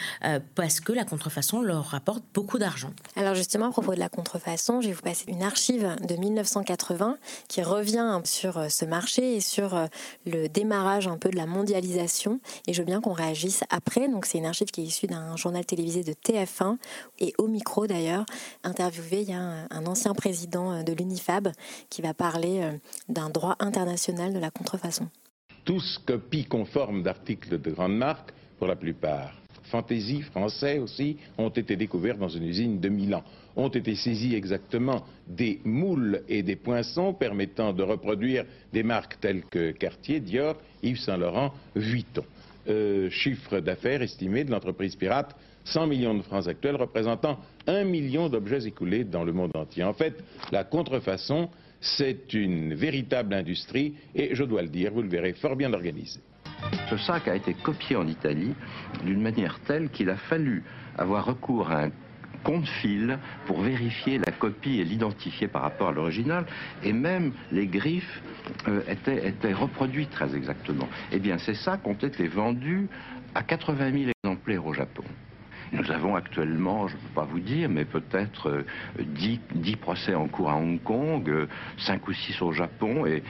parce 0.55 0.81
que 0.81 0.93
la 0.93 1.05
contrefaçon 1.05 1.61
leur 1.61 1.85
rapporte 1.87 2.23
beaucoup 2.35 2.59
d'argent. 2.59 2.91
Alors 3.17 3.35
justement, 3.35 3.67
à 3.67 3.71
propos 3.71 3.95
de 3.95 4.01
la 4.01 4.09
contrefaçon, 4.09 4.81
je 4.81 4.89
vais 4.89 4.95
vous 4.95 5.03
passer 5.03 5.25
une 5.29 5.43
archive 5.43 5.97
de 6.07 6.17
1980 6.17 7.19
qui 7.49 7.63
revient 7.63 8.21
sur 8.25 8.71
ce 8.71 8.85
marché 8.85 9.37
et 9.37 9.41
sur 9.41 9.89
le 10.27 10.49
démarrage 10.49 11.07
un 11.07 11.17
peu 11.19 11.31
de 11.31 11.37
la 11.37 11.47
mondialisation. 11.47 12.41
Et 12.67 12.73
je 12.73 12.81
veux 12.83 12.87
bien 12.87 13.01
qu'on 13.01 13.13
réagisse 13.13 13.63
après. 13.71 14.09
Donc 14.09 14.27
c'est 14.27 14.39
une 14.39 14.47
archive 14.47 14.69
qui 14.69 14.81
est 14.83 14.85
issue 14.85 15.07
d'un 15.07 15.37
journal 15.37 15.65
télévisé 15.65 16.03
de 16.03 16.13
TF1 16.13 16.77
et 17.19 17.35
au 17.39 17.47
micro 17.47 17.87
d'ailleurs, 17.87 18.25
interviewé, 18.65 19.23
il 19.23 19.31
y 19.31 19.35
a 19.35 19.67
un 19.71 19.87
ancien 19.87 20.15
président 20.15 20.83
de 20.83 20.93
l'UNIFAB 20.93 21.53
qui 21.91 22.03
va 22.03 22.15
parler 22.15 22.69
d'un 23.09 23.31
droit 23.31 23.57
international 23.59 24.08
de 24.13 24.39
la 24.39 24.51
contrefaçon. 24.51 25.09
Tous 25.65 25.99
copies 26.07 26.47
conformes 26.47 27.03
d'articles 27.03 27.61
de 27.61 27.71
grande 27.71 27.97
marque, 27.97 28.33
pour 28.59 28.67
la 28.67 28.77
plupart. 28.77 29.35
Fantaisie, 29.65 30.23
français 30.23 30.79
aussi, 30.79 31.19
ont 31.37 31.51
été 31.51 31.77
découverts 31.77 32.17
dans 32.17 32.29
une 32.29 32.45
usine 32.45 32.81
de 32.81 32.89
Milan. 32.89 33.23
Ont 33.55 33.69
été 33.69 33.95
saisis 33.95 34.35
exactement 34.35 35.05
des 35.27 35.61
moules 35.65 36.23
et 36.29 36.43
des 36.43 36.57
poinçons 36.57 37.13
permettant 37.13 37.73
de 37.73 37.83
reproduire 37.83 38.45
des 38.73 38.83
marques 38.83 39.21
telles 39.21 39.45
que 39.45 39.73
Cartier, 39.73 40.21
Dior, 40.21 40.57
Yves 40.83 41.01
Saint 41.01 41.19
Laurent, 41.19 41.53
Vuitton. 41.77 42.25
Euh, 42.69 43.11
chiffre 43.11 43.61
d'affaires 43.61 44.03
estimé 44.03 44.45
de 44.45 44.51
l'entreprise 44.51 44.97
pirate 44.97 45.37
100 45.65 45.87
millions 45.87 46.15
de 46.15 46.23
francs 46.23 46.49
actuels 46.49 46.77
représentant 46.77 47.39
un 47.67 47.85
million 47.85 48.29
d'objets 48.29 48.67
écoulés 48.67 49.05
dans 49.05 49.25
le 49.25 49.33
monde 49.33 49.55
entier. 49.55 49.85
En 49.85 49.93
fait, 49.93 50.15
la 50.51 50.65
contrefaçon, 50.65 51.51
c'est 51.81 52.33
une 52.35 52.75
véritable 52.75 53.35
industrie 53.35 53.95
et, 54.15 54.35
je 54.35 54.45
dois 54.45 54.63
le 54.63 54.69
dire, 54.69 54.93
vous 54.93 55.03
le 55.03 55.09
verrez, 55.09 55.33
fort 55.33 55.57
bien 55.57 55.73
organisée. 55.73 56.21
Ce 56.91 56.97
sac 56.97 57.29
a 57.29 57.37
été 57.37 57.55
copié 57.55 57.97
en 57.97 58.07
Italie 58.07 58.55
d'une 59.05 59.21
manière 59.21 59.61
telle 59.61 59.91
qu'il 59.91 60.11
a 60.11 60.17
fallu 60.17 60.65
avoir 60.97 61.25
recours 61.25 61.71
à 61.71 61.85
un 61.85 61.91
compte-fil 62.43 63.19
pour 63.47 63.61
vérifier 63.61 64.19
la 64.19 64.33
copie 64.33 64.81
et 64.81 64.85
l'identifier 64.85 65.49
par 65.49 65.63
rapport 65.63 65.89
à 65.89 65.93
l'original, 65.93 66.47
et 66.83 66.93
même 66.93 67.33
les 67.53 67.67
griffes 67.67 68.23
euh, 68.69 68.83
étaient, 68.89 69.29
étaient, 69.29 69.53
reproduites 69.53 70.11
très 70.11 70.35
exactement. 70.35 70.89
Eh 71.13 71.19
bien, 71.19 71.39
ces 71.39 71.55
sacs 71.55 71.87
ont 71.87 71.95
été 71.95 72.29
vendus 72.29 72.89
à 73.35 73.43
80 73.43 73.93
000 73.93 74.11
exemplaires 74.25 74.67
au 74.67 74.73
Japon. 74.73 75.05
Nous 75.73 75.91
avons 75.91 76.17
actuellement, 76.17 76.89
je 76.89 76.97
ne 76.97 77.01
peux 77.01 77.15
pas 77.15 77.25
vous 77.25 77.41
dire, 77.41 77.69
mais 77.69 77.85
peut-être 77.85 78.65
10, 78.99 79.39
euh, 79.55 79.77
procès 79.81 80.15
en 80.15 80.27
cours 80.27 80.51
à 80.51 80.57
Hong 80.57 80.83
Kong, 80.83 81.49
5 81.79 82.01
euh, 82.01 82.11
ou 82.11 82.13
6 82.13 82.43
au 82.43 82.53
Japon, 82.53 83.05
et, 83.07 83.23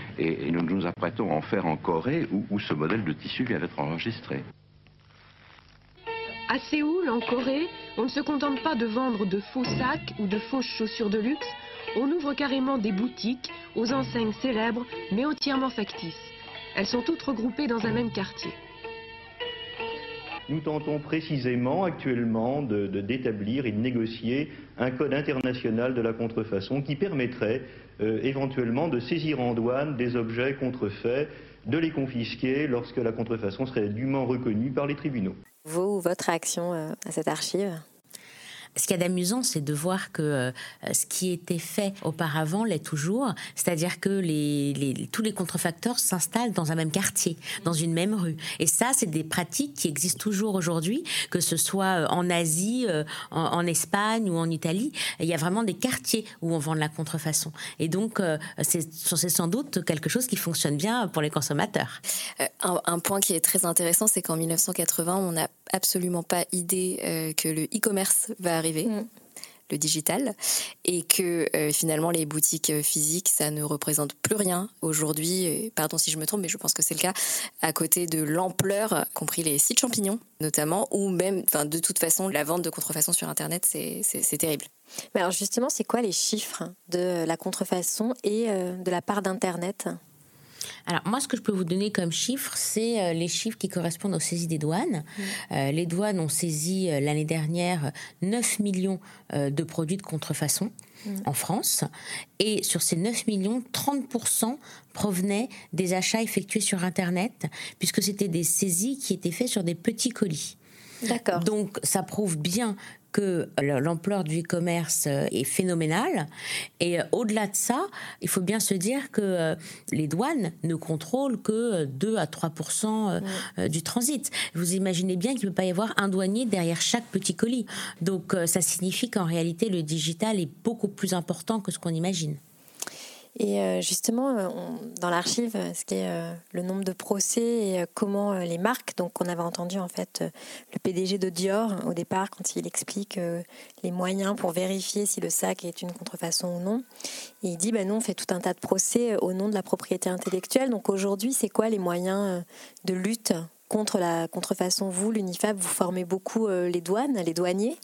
nous 0.51 0.63
nous 0.63 0.87
apprêtons 0.87 1.31
à 1.31 1.35
en 1.35 1.41
faire 1.41 1.67
en 1.67 1.77
Corée, 1.77 2.29
où, 2.33 2.45
où 2.51 2.59
ce 2.59 2.75
modèle 2.75 3.05
de 3.05 3.13
tissu 3.13 3.45
vient 3.45 3.59
d'être 3.59 3.79
enregistré. 3.79 4.45
À 6.49 6.59
Séoul, 6.59 7.11
en 7.11 7.21
Corée, 7.21 7.67
on 7.97 8.05
ne 8.05 8.09
se 8.09 8.21
contente 8.21 8.63
pas 8.63 8.75
de 8.75 8.87
vendre 8.87 9.27
de 9.27 9.41
faux 9.53 9.65
sacs 9.65 10.15
ou 10.19 10.27
de 10.27 10.39
fausses 10.39 10.65
chaussures 10.79 11.11
de 11.11 11.19
luxe, 11.19 11.47
on 11.97 12.11
ouvre 12.13 12.35
carrément 12.35 12.79
des 12.79 12.93
boutiques 12.93 13.51
aux 13.75 13.93
enseignes 13.93 14.33
célèbres 14.41 14.87
mais 15.13 15.27
entièrement 15.27 15.71
factices. 15.71 16.15
Elles 16.77 16.87
sont 16.87 17.03
toutes 17.03 17.23
regroupées 17.23 17.67
dans 17.67 17.85
un 17.85 17.93
même 17.93 18.13
quartier. 18.13 18.53
Nous 20.49 20.61
tentons 20.61 20.99
précisément 20.99 21.85
actuellement 21.85 22.63
d'établir 22.63 23.67
et 23.67 23.73
de 23.73 23.79
négocier 23.79 24.51
un 24.79 24.91
code 24.91 25.13
international 25.13 25.95
de 25.95 26.01
la 26.01 26.15
contrefaçon 26.15 26.81
qui 26.81 26.97
permettrait 26.97 27.63
euh, 28.01 28.19
éventuellement 28.23 28.89
de 28.89 28.99
saisir 28.99 29.41
en 29.41 29.53
douane 29.53 29.97
des 29.97 30.17
objets 30.17 30.55
contrefaits, 30.55 31.29
de 31.67 31.77
les 31.77 31.91
confisquer 31.91 32.67
lorsque 32.67 32.97
la 32.97 33.13
contrefaçon 33.13 33.67
serait 33.67 33.91
dûment 33.91 34.25
reconnue 34.25 34.71
par 34.71 34.87
les 34.87 34.95
tribunaux. 34.95 35.37
Vous, 35.65 36.01
votre 36.01 36.25
réaction 36.25 36.73
euh, 36.73 36.93
à 37.07 37.11
cette 37.11 37.29
archive? 37.29 37.79
Ce 38.77 38.87
qui 38.87 38.95
est 38.95 39.03
amusant, 39.03 39.43
c'est 39.43 39.61
de 39.61 39.73
voir 39.73 40.13
que 40.13 40.23
euh, 40.23 40.53
ce 40.93 41.07
qui 41.07 41.33
était 41.33 41.59
fait 41.59 41.93
auparavant 42.03 42.65
l'est 42.65 42.85
toujours, 42.85 43.35
c'est-à-dire 43.55 44.01
que 44.01 44.21
tous 45.07 45.23
les 45.23 45.33
contrefacteurs 45.33 45.99
s'installent 45.99 46.53
dans 46.53 46.73
un 46.73 46.75
même 46.75 46.91
quartier, 46.91 47.37
dans 47.65 47.73
une 47.73 47.93
même 47.93 48.15
rue. 48.15 48.37
Et 48.59 48.67
ça, 48.67 48.91
c'est 48.95 49.11
des 49.11 49.25
pratiques 49.25 49.75
qui 49.75 49.89
existent 49.89 50.19
toujours 50.19 50.55
aujourd'hui, 50.55 51.05
que 51.31 51.41
ce 51.41 51.57
soit 51.57 52.03
euh, 52.03 52.07
en 52.09 52.31
Asie, 52.31 52.87
euh, 52.89 53.05
en, 53.31 53.67
Espagne 53.67 54.31
ou 54.31 54.37
en 54.37 54.49
Italie. 54.49 54.93
Il 55.21 55.27
y 55.27 55.35
a 55.35 55.37
vraiment 55.37 55.63
des 55.63 55.75
quartiers 55.75 56.25
où 56.41 56.55
on 56.55 56.59
vend 56.59 56.75
de 56.75 56.81
la 56.81 56.89
contrefaçon. 56.89 57.53
Et 57.79 57.89
donc, 57.89 58.23
c'est 58.63 59.29
sans 59.31 59.49
doute 59.49 59.85
quelque 59.85 60.09
chose 60.09 60.27
qui 60.27 60.37
fonctionne 60.37 60.77
bien 60.77 61.09
pour 61.09 61.21
les 61.21 61.29
consommateurs. 61.29 62.01
Un 62.63 62.99
point 62.99 63.21
qui 63.21 63.35
est 63.35 63.41
très 63.41 63.67
intéressant, 63.67 64.07
c'est 64.07 64.23
qu'en 64.23 64.37
1980, 64.37 65.17
on 65.17 65.33
n'a 65.33 65.49
absolument 65.73 66.23
pas 66.23 66.45
idée 66.53 67.35
que 67.37 67.49
le 67.49 67.65
e-commerce 67.65 68.33
va 68.39 68.57
arriver. 68.57 68.68
Mm. 68.73 69.07
le 69.71 69.79
digital, 69.79 70.35
et 70.85 71.03
que 71.03 71.47
euh, 71.55 71.73
finalement 71.73 72.11
les 72.11 72.25
boutiques 72.25 72.71
euh, 72.71 72.83
physiques, 72.83 73.29
ça 73.29 73.51
ne 73.51 73.63
représente 73.63 74.15
plus 74.15 74.37
rien 74.37 74.71
aujourd'hui, 74.81 75.71
pardon 75.75 75.99
si 75.99 76.11
je 76.11 76.19
me 76.19 76.25
trompe, 76.25 76.41
mais 76.41 76.49
je 76.49 76.57
pense 76.57 76.73
que 76.73 76.83
c'est 76.83 76.95
le 76.95 77.01
cas, 77.01 77.13
à 77.61 77.73
côté 77.73 78.07
de 78.07 78.23
l'ampleur, 78.23 79.05
compris 79.13 79.43
les 79.43 79.59
sites 79.59 79.81
champignons 79.81 80.21
notamment, 80.41 80.89
ou 80.91 81.09
même, 81.09 81.43
de 81.43 81.79
toute 81.79 81.99
façon, 81.99 82.29
la 82.29 82.45
vente 82.45 82.63
de 82.63 82.71
contrefaçon 82.71 83.13
sur 83.13 83.29
Internet, 83.29 83.67
c'est 83.67 84.39
terrible. 84.39 84.67
Mais 85.15 85.21
alors 85.21 85.33
justement, 85.33 85.69
c'est 85.69 85.85
quoi 85.85 86.01
les 86.01 86.13
chiffres 86.13 86.65
de 86.89 87.25
la 87.25 87.37
contrefaçon 87.37 88.15
et 88.25 88.47
euh, 88.49 88.77
de 88.77 88.91
la 88.91 89.03
part 89.03 89.23
d'Internet? 89.23 89.89
Alors 90.87 91.03
moi, 91.07 91.21
ce 91.21 91.29
que 91.29 91.37
je 91.37 91.43
peux 91.43 91.53
vous 91.53 91.65
donner 91.65 91.91
comme 91.91 92.13
chiffre, 92.13 92.57
c'est 92.57 93.01
euh, 93.01 93.13
les 93.13 93.29
chiffres 93.29 93.59
qui 93.59 93.69
correspondent 93.69 94.15
aux 94.15 94.21
saisies 94.21 94.47
des 94.47 94.59
douanes. 94.59 95.05
Mmh. 95.05 95.23
Euh, 95.53 95.73
les 95.73 95.87
douanes 95.87 96.21
ont 96.21 96.29
saisi 96.29 96.91
euh, 96.91 97.01
l'année 97.01 97.25
dernière 97.25 97.93
9 98.23 98.61
millions 98.61 99.01
de 99.35 99.63
produits 99.63 99.99
de 99.99 100.03
contrefaçon 100.03 100.71
mmh. 101.05 101.11
en 101.27 101.33
France. 101.35 101.85
Et 102.39 102.63
sur 102.63 102.83
ces 102.83 102.97
9 102.97 103.27
millions, 103.27 103.63
30% 103.73 104.57
provenaient 104.95 105.49
des 105.73 105.93
achats 105.93 106.23
effectués 106.23 106.61
sur 106.61 106.85
Internet, 106.85 107.47
puisque 107.79 108.03
c'était 108.03 108.29
des 108.29 108.45
saisies 108.45 108.99
qui 108.99 109.15
étaient 109.15 109.31
faites 109.31 109.49
sur 109.49 109.65
des 109.65 109.75
petits 109.75 110.11
colis. 110.11 110.57
D'accord. 111.03 111.41
Donc 111.41 111.79
ça 111.83 112.03
prouve 112.03 112.37
bien 112.37 112.77
que 113.13 113.49
l'ampleur 113.61 114.25
du 114.25 114.41
e-commerce 114.41 115.07
euh, 115.07 115.27
est 115.33 115.45
phénoménale. 115.45 116.27
Et 116.81 117.01
euh, 117.01 117.05
au-delà 117.13 117.47
de 117.47 117.57
ça, 117.57 117.87
il 118.21 118.29
faut 118.29 118.41
bien 118.41 118.61
se 118.61 118.75
dire 118.75 119.11
que 119.11 119.23
euh, 119.23 119.55
les 119.93 120.07
douanes 120.09 120.53
ne 120.63 120.75
contrôlent 120.75 121.41
que 121.41 121.85
2 121.85 122.17
à 122.17 122.27
3% 122.27 123.69
du 123.69 123.83
transit. 123.83 124.31
Vous 124.55 124.75
imaginez 124.75 125.17
bien 125.17 125.35
qu'il 125.35 125.47
ne 125.47 125.51
peut 125.51 125.55
pas 125.55 125.65
y 125.65 125.71
avoir 125.71 125.95
un 125.97 126.09
douanier 126.09 126.47
derrière 126.47 126.81
chaque 126.81 127.07
petit 127.07 127.35
colis. 127.35 127.67
Donc 128.01 128.37
ça 128.47 128.61
signifie 128.61 129.11
qu'en 129.11 129.25
réalité, 129.25 129.69
le 129.69 129.83
digital 129.83 130.39
est 130.39 130.51
beaucoup 130.65 130.89
plus 130.89 131.15
important 131.15 131.61
que 131.61 131.73
ce 131.73 131.79
qu'on 131.79 131.91
imagine. 131.95 132.37
Et 133.37 133.61
euh, 133.61 133.81
justement, 133.81 134.37
euh, 134.37 134.49
dans 135.01 135.11
l'archive, 135.11 135.57
ce 135.75 135.85
qui 135.85 135.95
est 135.95 136.09
euh, 136.09 136.33
le 136.53 136.63
nombre 136.63 136.85
de 136.85 136.93
procès 136.93 137.41
et 137.41 137.85
comment 137.95 138.35
les 138.35 138.59
marques, 138.59 138.97
donc 138.97 139.21
on 139.21 139.27
avait 139.27 139.43
entendu 139.43 139.79
en 139.79 139.89
fait 139.89 140.25
le 140.73 140.79
PDG 140.79 141.19
de 141.19 141.29
Dior 141.29 141.73
au 141.87 141.95
départ 141.95 142.31
quand 142.31 142.57
il 142.57 142.67
explique 142.67 143.19
les 143.83 143.91
moyens 143.91 144.35
pour 144.37 144.53
vérifier 144.53 145.07
si 145.07 145.21
le 145.21 145.31
sac 145.31 145.65
est 145.65 145.83
une 145.83 145.93
contrefaçon 145.93 146.57
ou 146.57 146.61
non. 146.61 146.83
Et 147.43 147.49
il 147.49 147.57
dit, 147.57 147.73
ben 147.73 147.87
non, 147.87 147.97
on 147.97 148.01
fait 148.01 148.15
tout 148.15 148.33
un 148.35 148.41
tas 148.41 148.55
de 148.55 148.59
procès 148.59 149.17
au 149.17 149.33
nom 149.33 149.49
de 149.49 149.55
la 149.55 149.63
propriété 149.63 150.11
intellectuelle. 150.11 150.71
Donc 150.71 150.89
aujourd'hui, 150.89 151.33
c'est 151.33 151.49
quoi 151.49 151.69
les 151.69 151.79
moyens 151.79 152.43
de 152.85 152.95
lutte 152.95 153.33
contre 153.69 153.99
la 153.99 154.29
contrefaçon? 154.29 154.89
Vous, 154.89 155.13
l'UNIFAB, 155.13 155.57
vous 155.57 155.69
formez 155.69 156.05
beaucoup 156.05 156.49
les 156.49 156.81
douanes, 156.81 157.17
les 157.17 157.35
douaniers. 157.35 157.77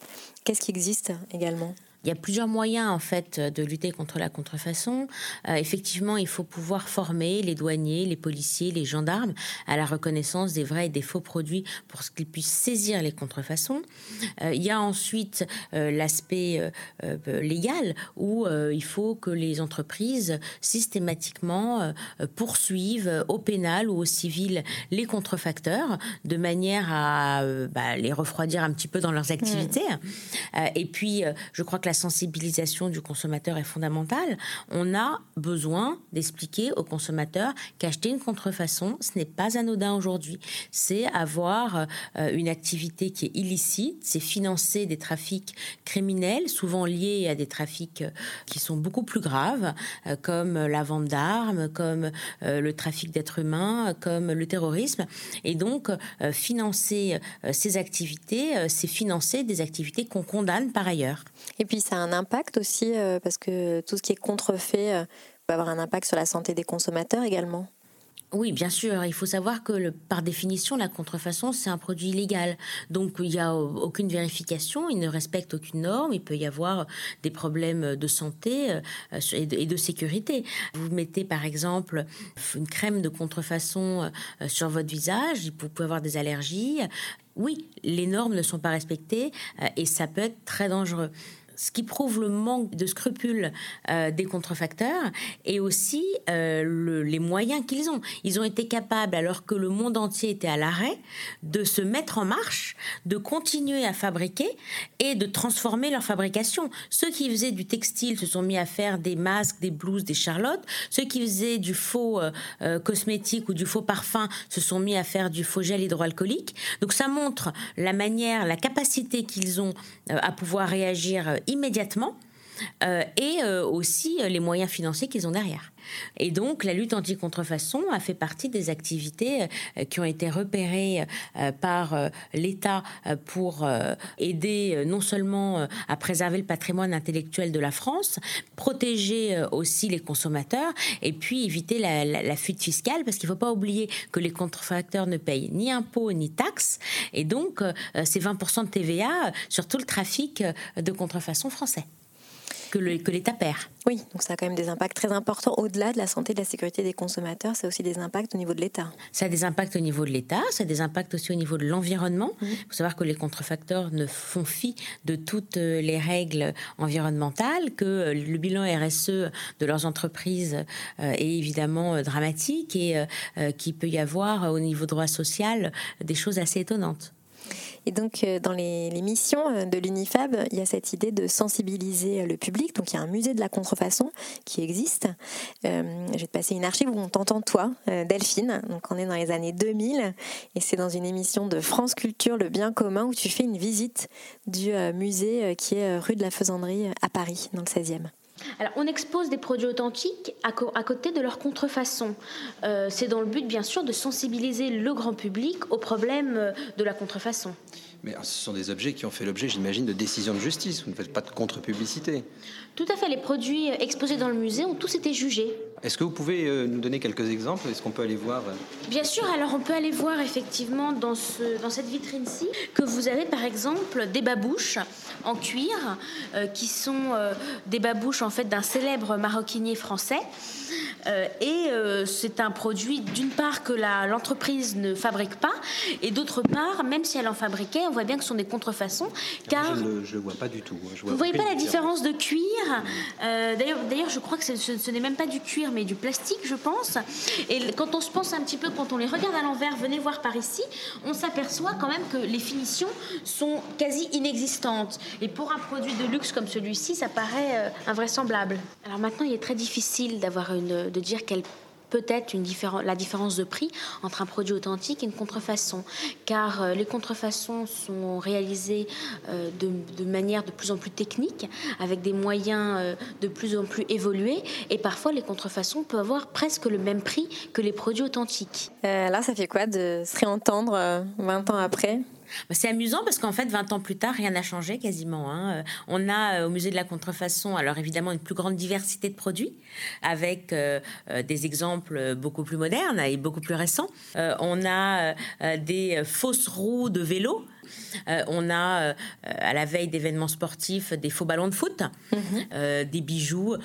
Qu'est-ce 0.45 0.61
qui 0.61 0.71
existe 0.71 1.13
également? 1.33 1.75
Il 2.05 2.09
y 2.09 2.11
a 2.11 2.15
plusieurs 2.15 2.49
moyens 2.49 2.91
en 2.91 2.99
fait 2.99 3.41
de 3.41 3.63
lutter 3.63 3.91
contre 3.91 4.19
la 4.19 4.29
contrefaçon. 4.29 5.09
Euh, 5.49 5.55
effectivement, 5.55 6.17
il 6.17 6.29
faut 6.29 6.45
pouvoir 6.45 6.89
former 6.89 7.43
les 7.43 7.55
douaniers, 7.55 8.05
les 8.05 8.17
policiers, 8.17 8.71
les 8.73 8.85
gendarmes 8.85 9.33
à 9.67 9.77
la 9.77 9.87
reconnaissance 9.87 10.53
des 10.53 10.65
vrais 10.65 10.87
et 10.87 10.91
des 10.91 11.03
faux 11.03 11.21
produits 11.21 11.65
pour 11.89 12.03
qu'ils 12.03 12.27
puissent 12.27 12.47
saisir 12.47 13.03
les 13.03 13.13
contrefaçons. 13.13 13.81
Euh, 14.43 14.53
il 14.55 14.63
y 14.63 14.71
a 14.71 14.81
ensuite 14.81 15.47
euh, 15.73 15.91
l'aspect 15.91 16.73
légal 17.27 17.95
où 18.17 18.47
il 18.47 18.85
faut 18.85 19.15
que 19.15 19.31
les 19.31 19.61
entreprises 19.61 20.39
systématiquement 20.61 21.93
poursuivent 22.37 23.25
au 23.29 23.39
pénal 23.39 23.89
ou 23.89 23.97
au 23.97 24.05
civil 24.05 24.63
les 24.91 25.07
contrefacteurs 25.07 25.99
de 26.25 26.37
manière 26.37 26.87
à 26.91 27.45
bah, 27.71 27.97
les 27.97 28.13
refroidir 28.13 28.63
un 28.63 28.73
petit 28.73 28.89
peu 28.89 29.01
dans 29.01 29.13
leurs 29.13 29.33
activités. 29.33 29.81
Mmh. 29.81 30.59
et 30.75 30.87
puis, 30.87 31.25
je 31.53 31.63
crois 31.63 31.79
que 31.79 31.89
la 31.89 31.94
sensibilisation 31.95 32.89
du 32.89 33.01
consommateur 33.01 33.57
est 33.57 33.65
fondamentale, 33.65 34.37
on 34.71 34.95
a 34.95 35.21
besoin 35.37 35.99
d'expliquer 36.13 36.73
au 36.73 36.85
consommateur 36.85 37.55
qu'acheter 37.79 38.11
une 38.11 38.19
contrefaçon, 38.19 38.99
ce 39.01 39.13
n'est 39.17 39.25
pas 39.25 39.57
anodin 39.57 39.95
aujourd'hui. 39.95 40.39
C'est 40.71 41.07
avoir 41.07 41.87
une 42.17 42.49
activité 42.49 43.11
qui 43.11 43.27
est 43.27 43.31
illicite, 43.35 43.99
c'est 44.03 44.21
financer 44.21 44.87
des 44.87 44.99
trafics 44.99 45.55
criminels, 45.85 46.49
souvent 46.49 46.85
liés 46.85 47.29
à 47.29 47.35
des 47.35 47.47
trafics 47.47 48.05
qui 48.47 48.59
sont 48.59 48.77
beaucoup 48.77 49.03
plus 49.03 49.21
graves, 49.21 49.75
comme 50.23 50.55
la 50.55 50.83
vente 50.83 51.07
d'armes, 51.07 51.69
comme 51.69 52.11
le 52.43 52.73
trafic 52.73 53.11
d'êtres 53.11 53.39
humains, 53.39 53.95
comme 54.01 54.33
le 54.33 54.47
terrorisme. 54.47 55.07
Et 55.45 55.55
donc, 55.55 55.91
financer 56.33 57.21
ces 57.53 57.77
activités, 57.77 58.69
c'est 58.69 58.89
financer 58.89 59.45
des 59.45 59.61
activités 59.61 60.05
qu'on 60.05 60.23
condamne 60.23 60.73
par 60.73 60.89
ailleurs. 60.89 61.25
Et 61.59 61.65
puis 61.65 61.81
ça 61.85 61.97
a 61.97 61.99
un 61.99 62.15
impact 62.15 62.57
aussi, 62.57 62.93
euh, 62.95 63.21
parce 63.21 63.37
que 63.37 63.83
tout 63.83 63.99
ce 63.99 64.03
qui 64.03 64.13
est 64.13 64.17
contrefait 64.17 64.95
euh, 64.95 65.05
peut 65.47 65.53
avoir 65.53 65.69
un 65.69 65.79
impact 65.79 66.07
sur 66.07 66.17
la 66.17 66.25
santé 66.25 66.55
des 66.55 66.65
consommateurs 66.65 67.23
également. 67.23 67.69
Oui, 68.33 68.53
bien 68.53 68.71
sûr. 68.71 69.05
Il 69.05 69.13
faut 69.13 69.27
savoir 69.27 69.63
que 69.63 69.91
par 69.91 70.23
définition, 70.23 70.77
la 70.77 70.89
contrefaçon, 70.89 71.53
c'est 71.53 71.69
un 71.69 71.77
produit 71.77 72.09
illégal. 72.09 72.57
Donc, 72.89 73.17
il 73.19 73.29
n'y 73.29 73.39
a 73.39 73.55
aucune 73.55 74.09
vérification, 74.09 74.89
il 74.89 74.99
ne 74.99 75.09
respecte 75.09 75.53
aucune 75.55 75.83
norme, 75.83 76.15
il 76.15 76.23
peut 76.23 76.37
y 76.37 76.47
avoir 76.47 76.87
des 77.23 77.31
problèmes 77.31 77.97
de 77.97 78.07
santé 78.07 78.73
euh, 78.73 79.21
et 79.33 79.67
de, 79.67 79.77
sécurité. 79.77 80.43
Vous 80.73 80.89
mettez, 80.89 81.23
par 81.23 81.45
exemple, 81.45 82.07
une 82.55 82.67
crème 82.67 83.03
de 83.03 83.11
contrefaçon 83.11 84.11
sur 84.49 84.71
votre 84.71 84.89
visage, 84.89 85.53
vous 85.61 85.69
pouvez 85.69 85.85
avoir 85.85 86.01
des 86.01 86.17
allergies, 86.17 86.81
oui, 87.37 87.69
les 87.83 88.07
normes 88.07 88.35
ne 88.35 88.43
sont 88.43 88.61
pas 88.61 88.71
respectées 88.71 89.33
et 89.77 89.87
ça 89.87 90.07
peut 90.07 90.23
être 90.23 90.45
très 90.45 90.69
dangereux 90.69 91.11
ce 91.57 91.71
qui 91.71 91.83
prouve 91.83 92.21
le 92.21 92.29
manque 92.29 92.75
de 92.75 92.87
scrupules 92.87 93.53
euh, 93.91 94.11
des 94.11 94.25
contrefacteurs 94.25 95.11
et 95.45 95.61
aussi 95.61 96.05
euh, 96.29 97.05
les 97.05 97.19
moyens 97.19 97.65
qu'ils 97.67 97.91
ont. 97.91 98.01
Ils 98.25 98.41
ont 98.41 98.45
été 98.45 98.67
capables, 98.67 99.15
alors 99.15 99.45
que 99.45 99.55
le 99.55 99.69
monde 99.69 99.97
entier 99.97 100.31
était 100.31 100.49
à 100.49 100.57
l'arrêt, 100.57 100.99
de 101.43 101.65
se 101.65 101.83
mettre 101.83 102.19
en 102.19 102.25
marche, 102.25 102.77
de 103.07 103.17
continuer 103.17 103.85
à 103.85 103.93
fabriquer 103.93 104.49
et 104.99 105.15
de 105.15 105.27
transformer 105.27 105.91
leur 105.91 106.03
fabrication. 106.03 106.71
Ceux 106.91 107.11
qui 107.11 107.31
faisaient 107.31 107.53
du 107.53 107.67
textile 107.67 108.19
se 108.19 108.27
sont 108.27 108.43
mis 108.43 108.59
à 108.59 108.67
faire 108.67 108.99
des 108.99 109.17
masques, 109.17 109.61
des 109.61 109.71
blouses, 109.71 110.05
des 110.05 110.15
charlottes. 110.15 110.65
Ceux 110.91 111.05
qui 111.05 111.21
faisaient 111.21 111.59
du 111.59 111.75
faux 111.75 112.21
euh, 112.21 112.79
cosmétique 112.81 113.49
ou 113.49 113.55
du 113.55 113.67
faux 113.67 113.83
parfum 113.83 114.29
se 114.49 114.61
sont 114.61 114.79
mis 114.79 114.97
à 114.97 115.05
faire 115.05 115.31
du 115.31 115.45
faux 115.45 115.63
gel 115.63 115.83
hydroalcoolique. 115.83 116.55
Donc 116.81 116.93
ça 116.93 117.09
montre 117.09 117.53
la 117.77 117.93
manière, 117.93 118.47
la 118.47 118.57
capacité 118.57 119.25
qu'ils 119.25 119.61
ont 119.61 119.75
à 120.09 120.33
pouvoir 120.33 120.69
réagir 120.69 121.37
immédiatement 121.47 122.17
euh, 122.83 123.03
et 123.17 123.43
euh, 123.43 123.65
aussi 123.65 124.19
euh, 124.21 124.29
les 124.29 124.41
moyens 124.41 124.71
financiers 124.71 125.09
qu'ils 125.09 125.27
ont 125.27 125.33
derrière. 125.33 125.73
Et 126.19 126.31
donc, 126.31 126.65
la 126.65 126.73
lutte 126.73 126.93
anti-contrefaçon 126.93 127.83
a 127.93 128.01
fait 128.01 128.15
partie 128.15 128.49
des 128.49 128.71
activités 128.71 129.49
qui 129.91 130.01
ont 130.01 130.05
été 130.05 130.31
repérées 130.31 131.07
par 131.61 132.11
l'État 132.33 132.83
pour 133.25 133.67
aider 134.19 134.85
non 134.87 135.01
seulement 135.01 135.67
à 135.89 135.97
préserver 135.97 136.39
le 136.39 136.45
patrimoine 136.45 136.95
intellectuel 136.95 137.53
de 137.53 137.61
la 137.61 137.71
France, 137.71 138.19
protéger 138.57 139.45
aussi 139.53 139.89
les 139.89 140.01
consommateurs 140.01 140.73
et 141.03 141.13
puis 141.13 141.45
éviter 141.45 141.79
la, 141.79 142.37
fuite 142.37 142.63
fiscale, 142.63 143.05
parce 143.05 143.17
qu'il 143.17 143.29
ne 143.29 143.35
faut 143.35 143.39
pas 143.39 143.53
oublier 143.53 143.89
que 144.13 144.21
les 144.21 144.31
contrefacteurs 144.31 145.07
ne 145.07 145.17
payent 145.17 145.51
ni 145.53 145.71
impôts 145.71 146.13
ni 146.13 146.31
taxes. 146.31 146.79
Et 147.13 147.25
donc, 147.25 147.63
c'est 148.05 148.21
20% 148.21 148.65
de 148.65 148.71
TVA 148.71 149.33
sur 149.49 149.67
tout 149.67 149.79
le 149.79 149.85
trafic 149.85 150.43
de 150.77 150.93
contrefaçon 150.93 151.51
français 151.51 151.85
que 152.79 153.11
l'État 153.11 153.33
perd. 153.33 153.57
Oui, 153.87 153.97
donc 154.13 154.23
ça 154.23 154.33
a 154.33 154.37
quand 154.37 154.47
même 154.47 154.55
des 154.55 154.69
impacts 154.69 154.97
très 154.97 155.13
importants 155.13 155.55
au-delà 155.59 155.93
de 155.93 155.99
la 155.99 156.07
santé 156.07 156.33
et 156.33 156.35
de 156.35 156.41
la 156.41 156.45
sécurité 156.45 156.83
des 156.83 156.93
consommateurs. 156.93 157.55
Ça 157.55 157.67
a 157.67 157.69
aussi 157.69 157.83
des 157.83 157.99
impacts 157.99 158.35
au 158.35 158.39
niveau 158.39 158.55
de 158.55 158.61
l'État. 158.61 158.91
Ça 159.13 159.27
a 159.27 159.29
des 159.29 159.45
impacts 159.45 159.77
au 159.77 159.81
niveau 159.81 160.05
de 160.05 160.11
l'État, 160.11 160.41
ça 160.51 160.65
a 160.65 160.67
des 160.67 160.81
impacts 160.81 161.15
aussi 161.15 161.33
au 161.33 161.35
niveau 161.35 161.59
de 161.59 161.67
l'environnement. 161.67 162.33
Il 162.43 162.57
faut 162.57 162.73
savoir 162.73 162.97
que 162.97 163.05
les 163.05 163.15
contrefacteurs 163.15 163.93
ne 163.93 164.07
font 164.07 164.45
fi 164.45 164.75
de 165.05 165.17
toutes 165.17 165.57
euh, 165.57 165.81
les 165.81 165.99
règles 165.99 166.55
environnementales, 166.79 167.73
que 167.77 167.85
euh, 167.85 168.15
le 168.15 168.39
bilan 168.39 168.65
RSE 168.65 169.31
de 169.61 169.67
leurs 169.67 169.87
entreprises 169.87 170.65
euh, 171.01 171.13
est 171.13 171.39
évidemment 171.39 172.03
dramatique 172.03 172.77
et 172.77 173.05
qu'il 173.59 173.75
peut 173.75 173.89
y 173.89 173.99
avoir 173.99 174.53
au 174.53 174.59
niveau 174.59 174.87
droit 174.87 175.07
social 175.07 175.73
des 176.03 176.15
choses 176.15 176.39
assez 176.39 176.61
étonnantes. 176.61 177.13
Et 177.87 177.93
donc, 177.93 178.25
euh, 178.25 178.39
dans 178.39 178.53
les, 178.53 178.91
missions 179.03 179.49
euh, 179.51 179.65
de 179.65 179.79
l'UNIFAB, 179.79 180.47
il 180.51 180.59
y 180.59 180.61
a 180.61 180.67
cette 180.67 180.93
idée 180.93 181.13
de 181.13 181.27
sensibiliser 181.27 182.23
euh, 182.23 182.27
le 182.27 182.37
public. 182.37 182.75
Donc, 182.75 182.93
il 182.93 182.97
y 182.97 182.99
a 182.99 183.03
un 183.03 183.07
musée 183.07 183.35
de 183.35 183.41
la 183.41 183.49
contrefaçon 183.49 184.11
qui 184.45 184.63
existe. 184.63 185.09
je 185.63 185.71
vais 185.71 186.27
te 186.27 186.33
passer 186.33 186.55
une 186.55 186.65
archive 186.65 186.89
où 186.89 186.99
on 186.99 187.09
t'entend, 187.09 187.41
toi, 187.41 187.71
Delphine. 187.87 188.63
Donc, 188.69 188.91
on 188.91 188.97
est 188.97 189.07
dans 189.07 189.15
les 189.15 189.31
années 189.31 189.53
2000 189.53 190.15
et 190.55 190.61
c'est 190.61 190.77
dans 190.77 190.89
une 190.89 191.05
émission 191.05 191.47
de 191.47 191.61
France 191.61 191.95
Culture, 191.95 192.37
Le 192.37 192.49
Bien 192.49 192.73
commun, 192.73 193.05
où 193.05 193.15
tu 193.15 193.29
fais 193.29 193.45
une 193.45 193.59
visite 193.59 194.09
du 194.47 194.73
musée 194.95 195.55
qui 195.57 195.77
est 195.77 195.99
rue 195.99 196.17
de 196.17 196.23
la 196.23 196.31
Faisanderie 196.31 196.89
à 197.03 197.09
Paris, 197.09 197.51
dans 197.53 197.63
le 197.63 197.67
16e. 197.67 198.09
On 198.77 198.87
expose 198.87 199.31
des 199.31 199.39
produits 199.39 199.67
authentiques 199.67 200.35
à, 200.43 200.53
côté 200.53 201.13
de 201.13 201.21
leur 201.21 201.39
contrefaçon. 201.39 202.15
Euh, 202.65 202.89
c'est 202.91 203.09
dans 203.09 203.21
le 203.21 203.27
but, 203.27 203.47
bien 203.47 203.63
sûr, 203.63 203.85
de 203.85 203.93
sensibiliser 203.93 204.71
le 204.71 204.95
grand 204.95 205.15
public 205.15 205.71
aux 205.71 205.79
problèmes 205.79 206.37
euh, 206.37 206.53
de 206.77 206.85
la 206.85 206.95
contrefaçon. 206.95 207.55
Mais 208.05 208.15
ce 208.23 208.45
sont 208.45 208.53
des 208.53 208.69
objets 208.69 208.93
qui 208.93 209.07
ont 209.07 209.11
fait 209.11 209.25
l'objet, 209.25 209.49
j'imagine, 209.49 209.87
de 209.87 209.95
décisions 209.95 210.35
de 210.35 210.39
justice. 210.39 210.85
Vous 210.85 210.91
ne 210.91 210.95
faites 210.95 211.11
pas 211.11 211.23
de 211.23 211.31
contre-publicité. 211.31 212.23
Tout 212.77 212.85
à 212.93 212.97
fait. 212.97 213.09
Les 213.09 213.17
produits 213.17 213.71
euh, 213.71 213.77
exposés 213.81 214.19
dans 214.19 214.29
le 214.29 214.35
musée 214.35 214.67
ont 214.67 214.75
tous 214.75 214.95
été 214.95 215.15
jugés. 215.15 215.57
Est-ce 215.83 215.97
que 215.97 216.05
vous 216.05 216.11
pouvez 216.11 216.47
euh, 216.47 216.67
nous 216.67 216.81
donner 216.81 217.01
quelques 217.01 217.31
exemples? 217.31 217.67
Est-ce 217.71 217.81
qu'on 217.81 217.93
peut 217.93 218.03
aller 218.03 218.17
voir 218.17 218.43
euh 218.47 218.53
Bien 218.91 219.05
sûr. 219.05 219.25
Alors, 219.35 219.55
on 219.55 219.59
peut 219.59 219.73
aller 219.73 219.91
voir 219.91 220.21
effectivement 220.21 220.93
dans, 220.93 221.15
ce, 221.15 221.63
dans 221.63 221.71
cette 221.71 221.87
vitrine-ci 221.87 222.47
que 222.75 222.83
vous 222.83 223.09
avez 223.09 223.25
par 223.25 223.43
exemple 223.43 224.07
des 224.13 224.21
babouches 224.21 224.79
en 225.25 225.35
cuir 225.35 225.97
qui 226.53 226.67
sont 226.67 227.15
des 227.67 227.79
babouches 227.79 228.21
en 228.21 228.29
fait 228.29 228.45
d'un 228.45 228.61
célèbre 228.61 229.17
maroquinier 229.17 229.75
français. 229.75 230.19
Et 231.41 231.71
c'est 232.07 232.41
un 232.41 232.51
produit 232.51 233.01
d'une 233.01 233.31
part 233.31 233.63
que 233.63 233.73
l'entreprise 233.73 234.77
ne 234.77 234.95
fabrique 234.95 235.37
pas 235.37 235.53
et 236.03 236.11
d'autre 236.11 236.43
part, 236.43 236.85
même 236.85 237.05
si 237.05 237.19
elle 237.19 237.29
en 237.29 237.35
fabriquait, 237.35 237.83
on 237.89 237.91
voit 237.91 238.05
bien 238.05 238.17
que 238.17 238.23
ce 238.23 238.29
sont 238.29 238.35
des 238.35 238.45
contrefaçons. 238.45 239.09
Car 239.49 239.77
je 239.77 239.85
ne 239.85 240.01
le 240.01 240.19
vois 240.19 240.35
pas 240.35 240.49
du 240.49 240.63
tout. 240.63 240.77
vous 241.03 241.11
ne 241.11 241.17
voyez 241.17 241.33
pas 241.33 241.45
la 241.45 241.55
différence 241.55 242.03
de 242.03 242.13
cuir. 242.13 242.41
Euh, 243.23 243.55
D'ailleurs, 243.89 244.11
je 244.11 244.19
crois 244.19 244.39
que 244.39 244.45
ce, 244.45 244.57
ce 244.57 244.91
n'est 244.91 245.01
même 245.01 245.17
pas 245.17 245.27
du 245.27 245.41
cuir, 245.41 245.71
mais 245.73 245.85
du 245.85 245.95
plastique, 245.95 246.39
je 246.45 246.55
pense. 246.55 246.99
Et 247.49 247.73
quand 247.73 247.95
on 247.95 248.01
se 248.01 248.11
pense 248.11 248.33
un 248.33 248.41
petit 248.41 248.57
peu, 248.57 248.71
quand 248.71 248.93
on 248.93 248.97
les 248.97 249.07
regarde 249.07 249.35
à 249.35 249.43
l'envers, 249.43 249.77
venez 249.77 249.99
voir 249.99 250.21
par 250.21 250.37
ici, 250.37 250.63
on 251.05 251.15
s'aperçoit 251.15 251.75
quand 251.81 251.89
même 251.89 252.03
que 252.13 252.19
les 252.19 252.39
finitions 252.39 252.89
sont 253.25 253.61
quasi 253.79 254.09
inexistantes. 254.13 254.99
Et 255.21 255.29
pour 255.29 255.53
un 255.53 255.59
produit 255.59 255.93
de 255.95 256.11
luxe 256.11 256.33
comme 256.33 256.47
celui-ci, 256.47 256.95
ça 256.95 257.09
paraît 257.09 257.53
euh, 257.55 257.69
invraisemblable. 257.87 258.59
Alors 258.85 258.99
maintenant, 258.99 259.27
il 259.27 259.33
est 259.33 259.43
très 259.43 259.55
difficile 259.55 260.21
d'avoir 260.21 260.55
une, 260.55 260.91
de 260.95 261.01
dire 261.01 261.25
quelle 261.27 261.43
peut-être 261.95 262.35
la 262.85 262.97
différence 262.97 263.37
de 263.37 263.45
prix 263.45 263.71
entre 264.03 264.21
un 264.21 264.27
produit 264.27 264.53
authentique 264.53 265.05
et 265.05 265.07
une 265.07 265.13
contrefaçon, 265.13 265.85
car 266.27 266.61
euh, 266.61 266.75
les 266.75 266.85
contrefaçons 266.85 267.67
sont 267.67 268.19
réalisées 268.19 268.89
euh, 269.29 269.49
de, 269.61 270.05
manière 270.05 270.43
de 270.43 270.51
plus 270.51 270.73
en 270.73 270.77
plus 270.77 270.91
technique, 270.91 271.49
avec 271.79 272.03
des 272.03 272.13
moyens 272.13 272.79
euh, 272.81 272.95
de 273.21 273.29
plus 273.29 273.57
en 273.57 273.63
plus 273.63 273.85
évolués, 273.89 274.43
et 274.71 274.79
parfois 274.79 275.13
les 275.13 275.23
contrefaçons 275.23 275.85
peuvent 275.85 276.01
avoir 276.01 276.27
presque 276.27 276.67
le 276.67 276.79
même 276.79 277.01
prix 277.01 277.29
que 277.53 277.63
les 277.63 277.73
produits 277.73 278.03
authentiques. 278.03 278.73
là, 278.83 279.23
ça 279.23 279.33
fait 279.37 279.47
quoi 279.47 279.67
de 279.67 280.03
se 280.05 280.19
réentendre 280.19 281.05
20 281.19 281.51
ans 281.51 281.57
après? 281.59 282.01
C'est 282.51 282.69
amusant 282.69 283.03
parce 283.05 283.19
qu'en 283.19 283.33
fait, 283.33 283.47
20 283.47 283.73
ans 283.73 283.81
plus 283.81 283.97
tard, 283.97 284.15
rien 284.15 284.31
n'a 284.31 284.43
changé 284.43 284.79
quasiment. 284.79 285.31
Hein. 285.31 285.53
Euh, 285.53 285.63
on 285.89 286.09
a 286.09 286.41
euh, 286.41 286.47
au 286.47 286.51
musée 286.51 286.71
de 286.71 286.77
la 286.77 286.85
contrefaçon, 286.85 287.57
alors 287.57 287.79
évidemment, 287.79 288.13
une 288.13 288.19
plus 288.19 288.35
grande 288.35 288.57
diversité 288.57 289.09
de 289.09 289.15
produits, 289.15 289.53
avec 290.03 290.53
euh, 290.53 290.81
des 291.27 291.47
exemples 291.47 292.15
beaucoup 292.15 292.45
plus 292.45 292.57
modernes 292.57 293.01
et 293.01 293.17
beaucoup 293.17 293.41
plus 293.41 293.55
récents. 293.55 293.89
on 294.15 294.65
a 294.65 295.15
des 295.57 296.03
fausses 296.05 296.49
roues 296.49 296.91
de 296.91 297.01
vélo 297.01 297.45
on 298.07 298.51
a, 298.51 298.95
à 299.23 299.55
la 299.55 299.65
veille 299.65 299.89
d'événements 299.89 300.29
sportifs, 300.29 300.93
des 300.93 301.11
faux 301.11 301.25
ballons 301.25 301.49
de 301.49 301.55
foot, 301.55 301.83
mhm. 302.13 302.85
des 302.85 303.01
bijoux 303.01 303.57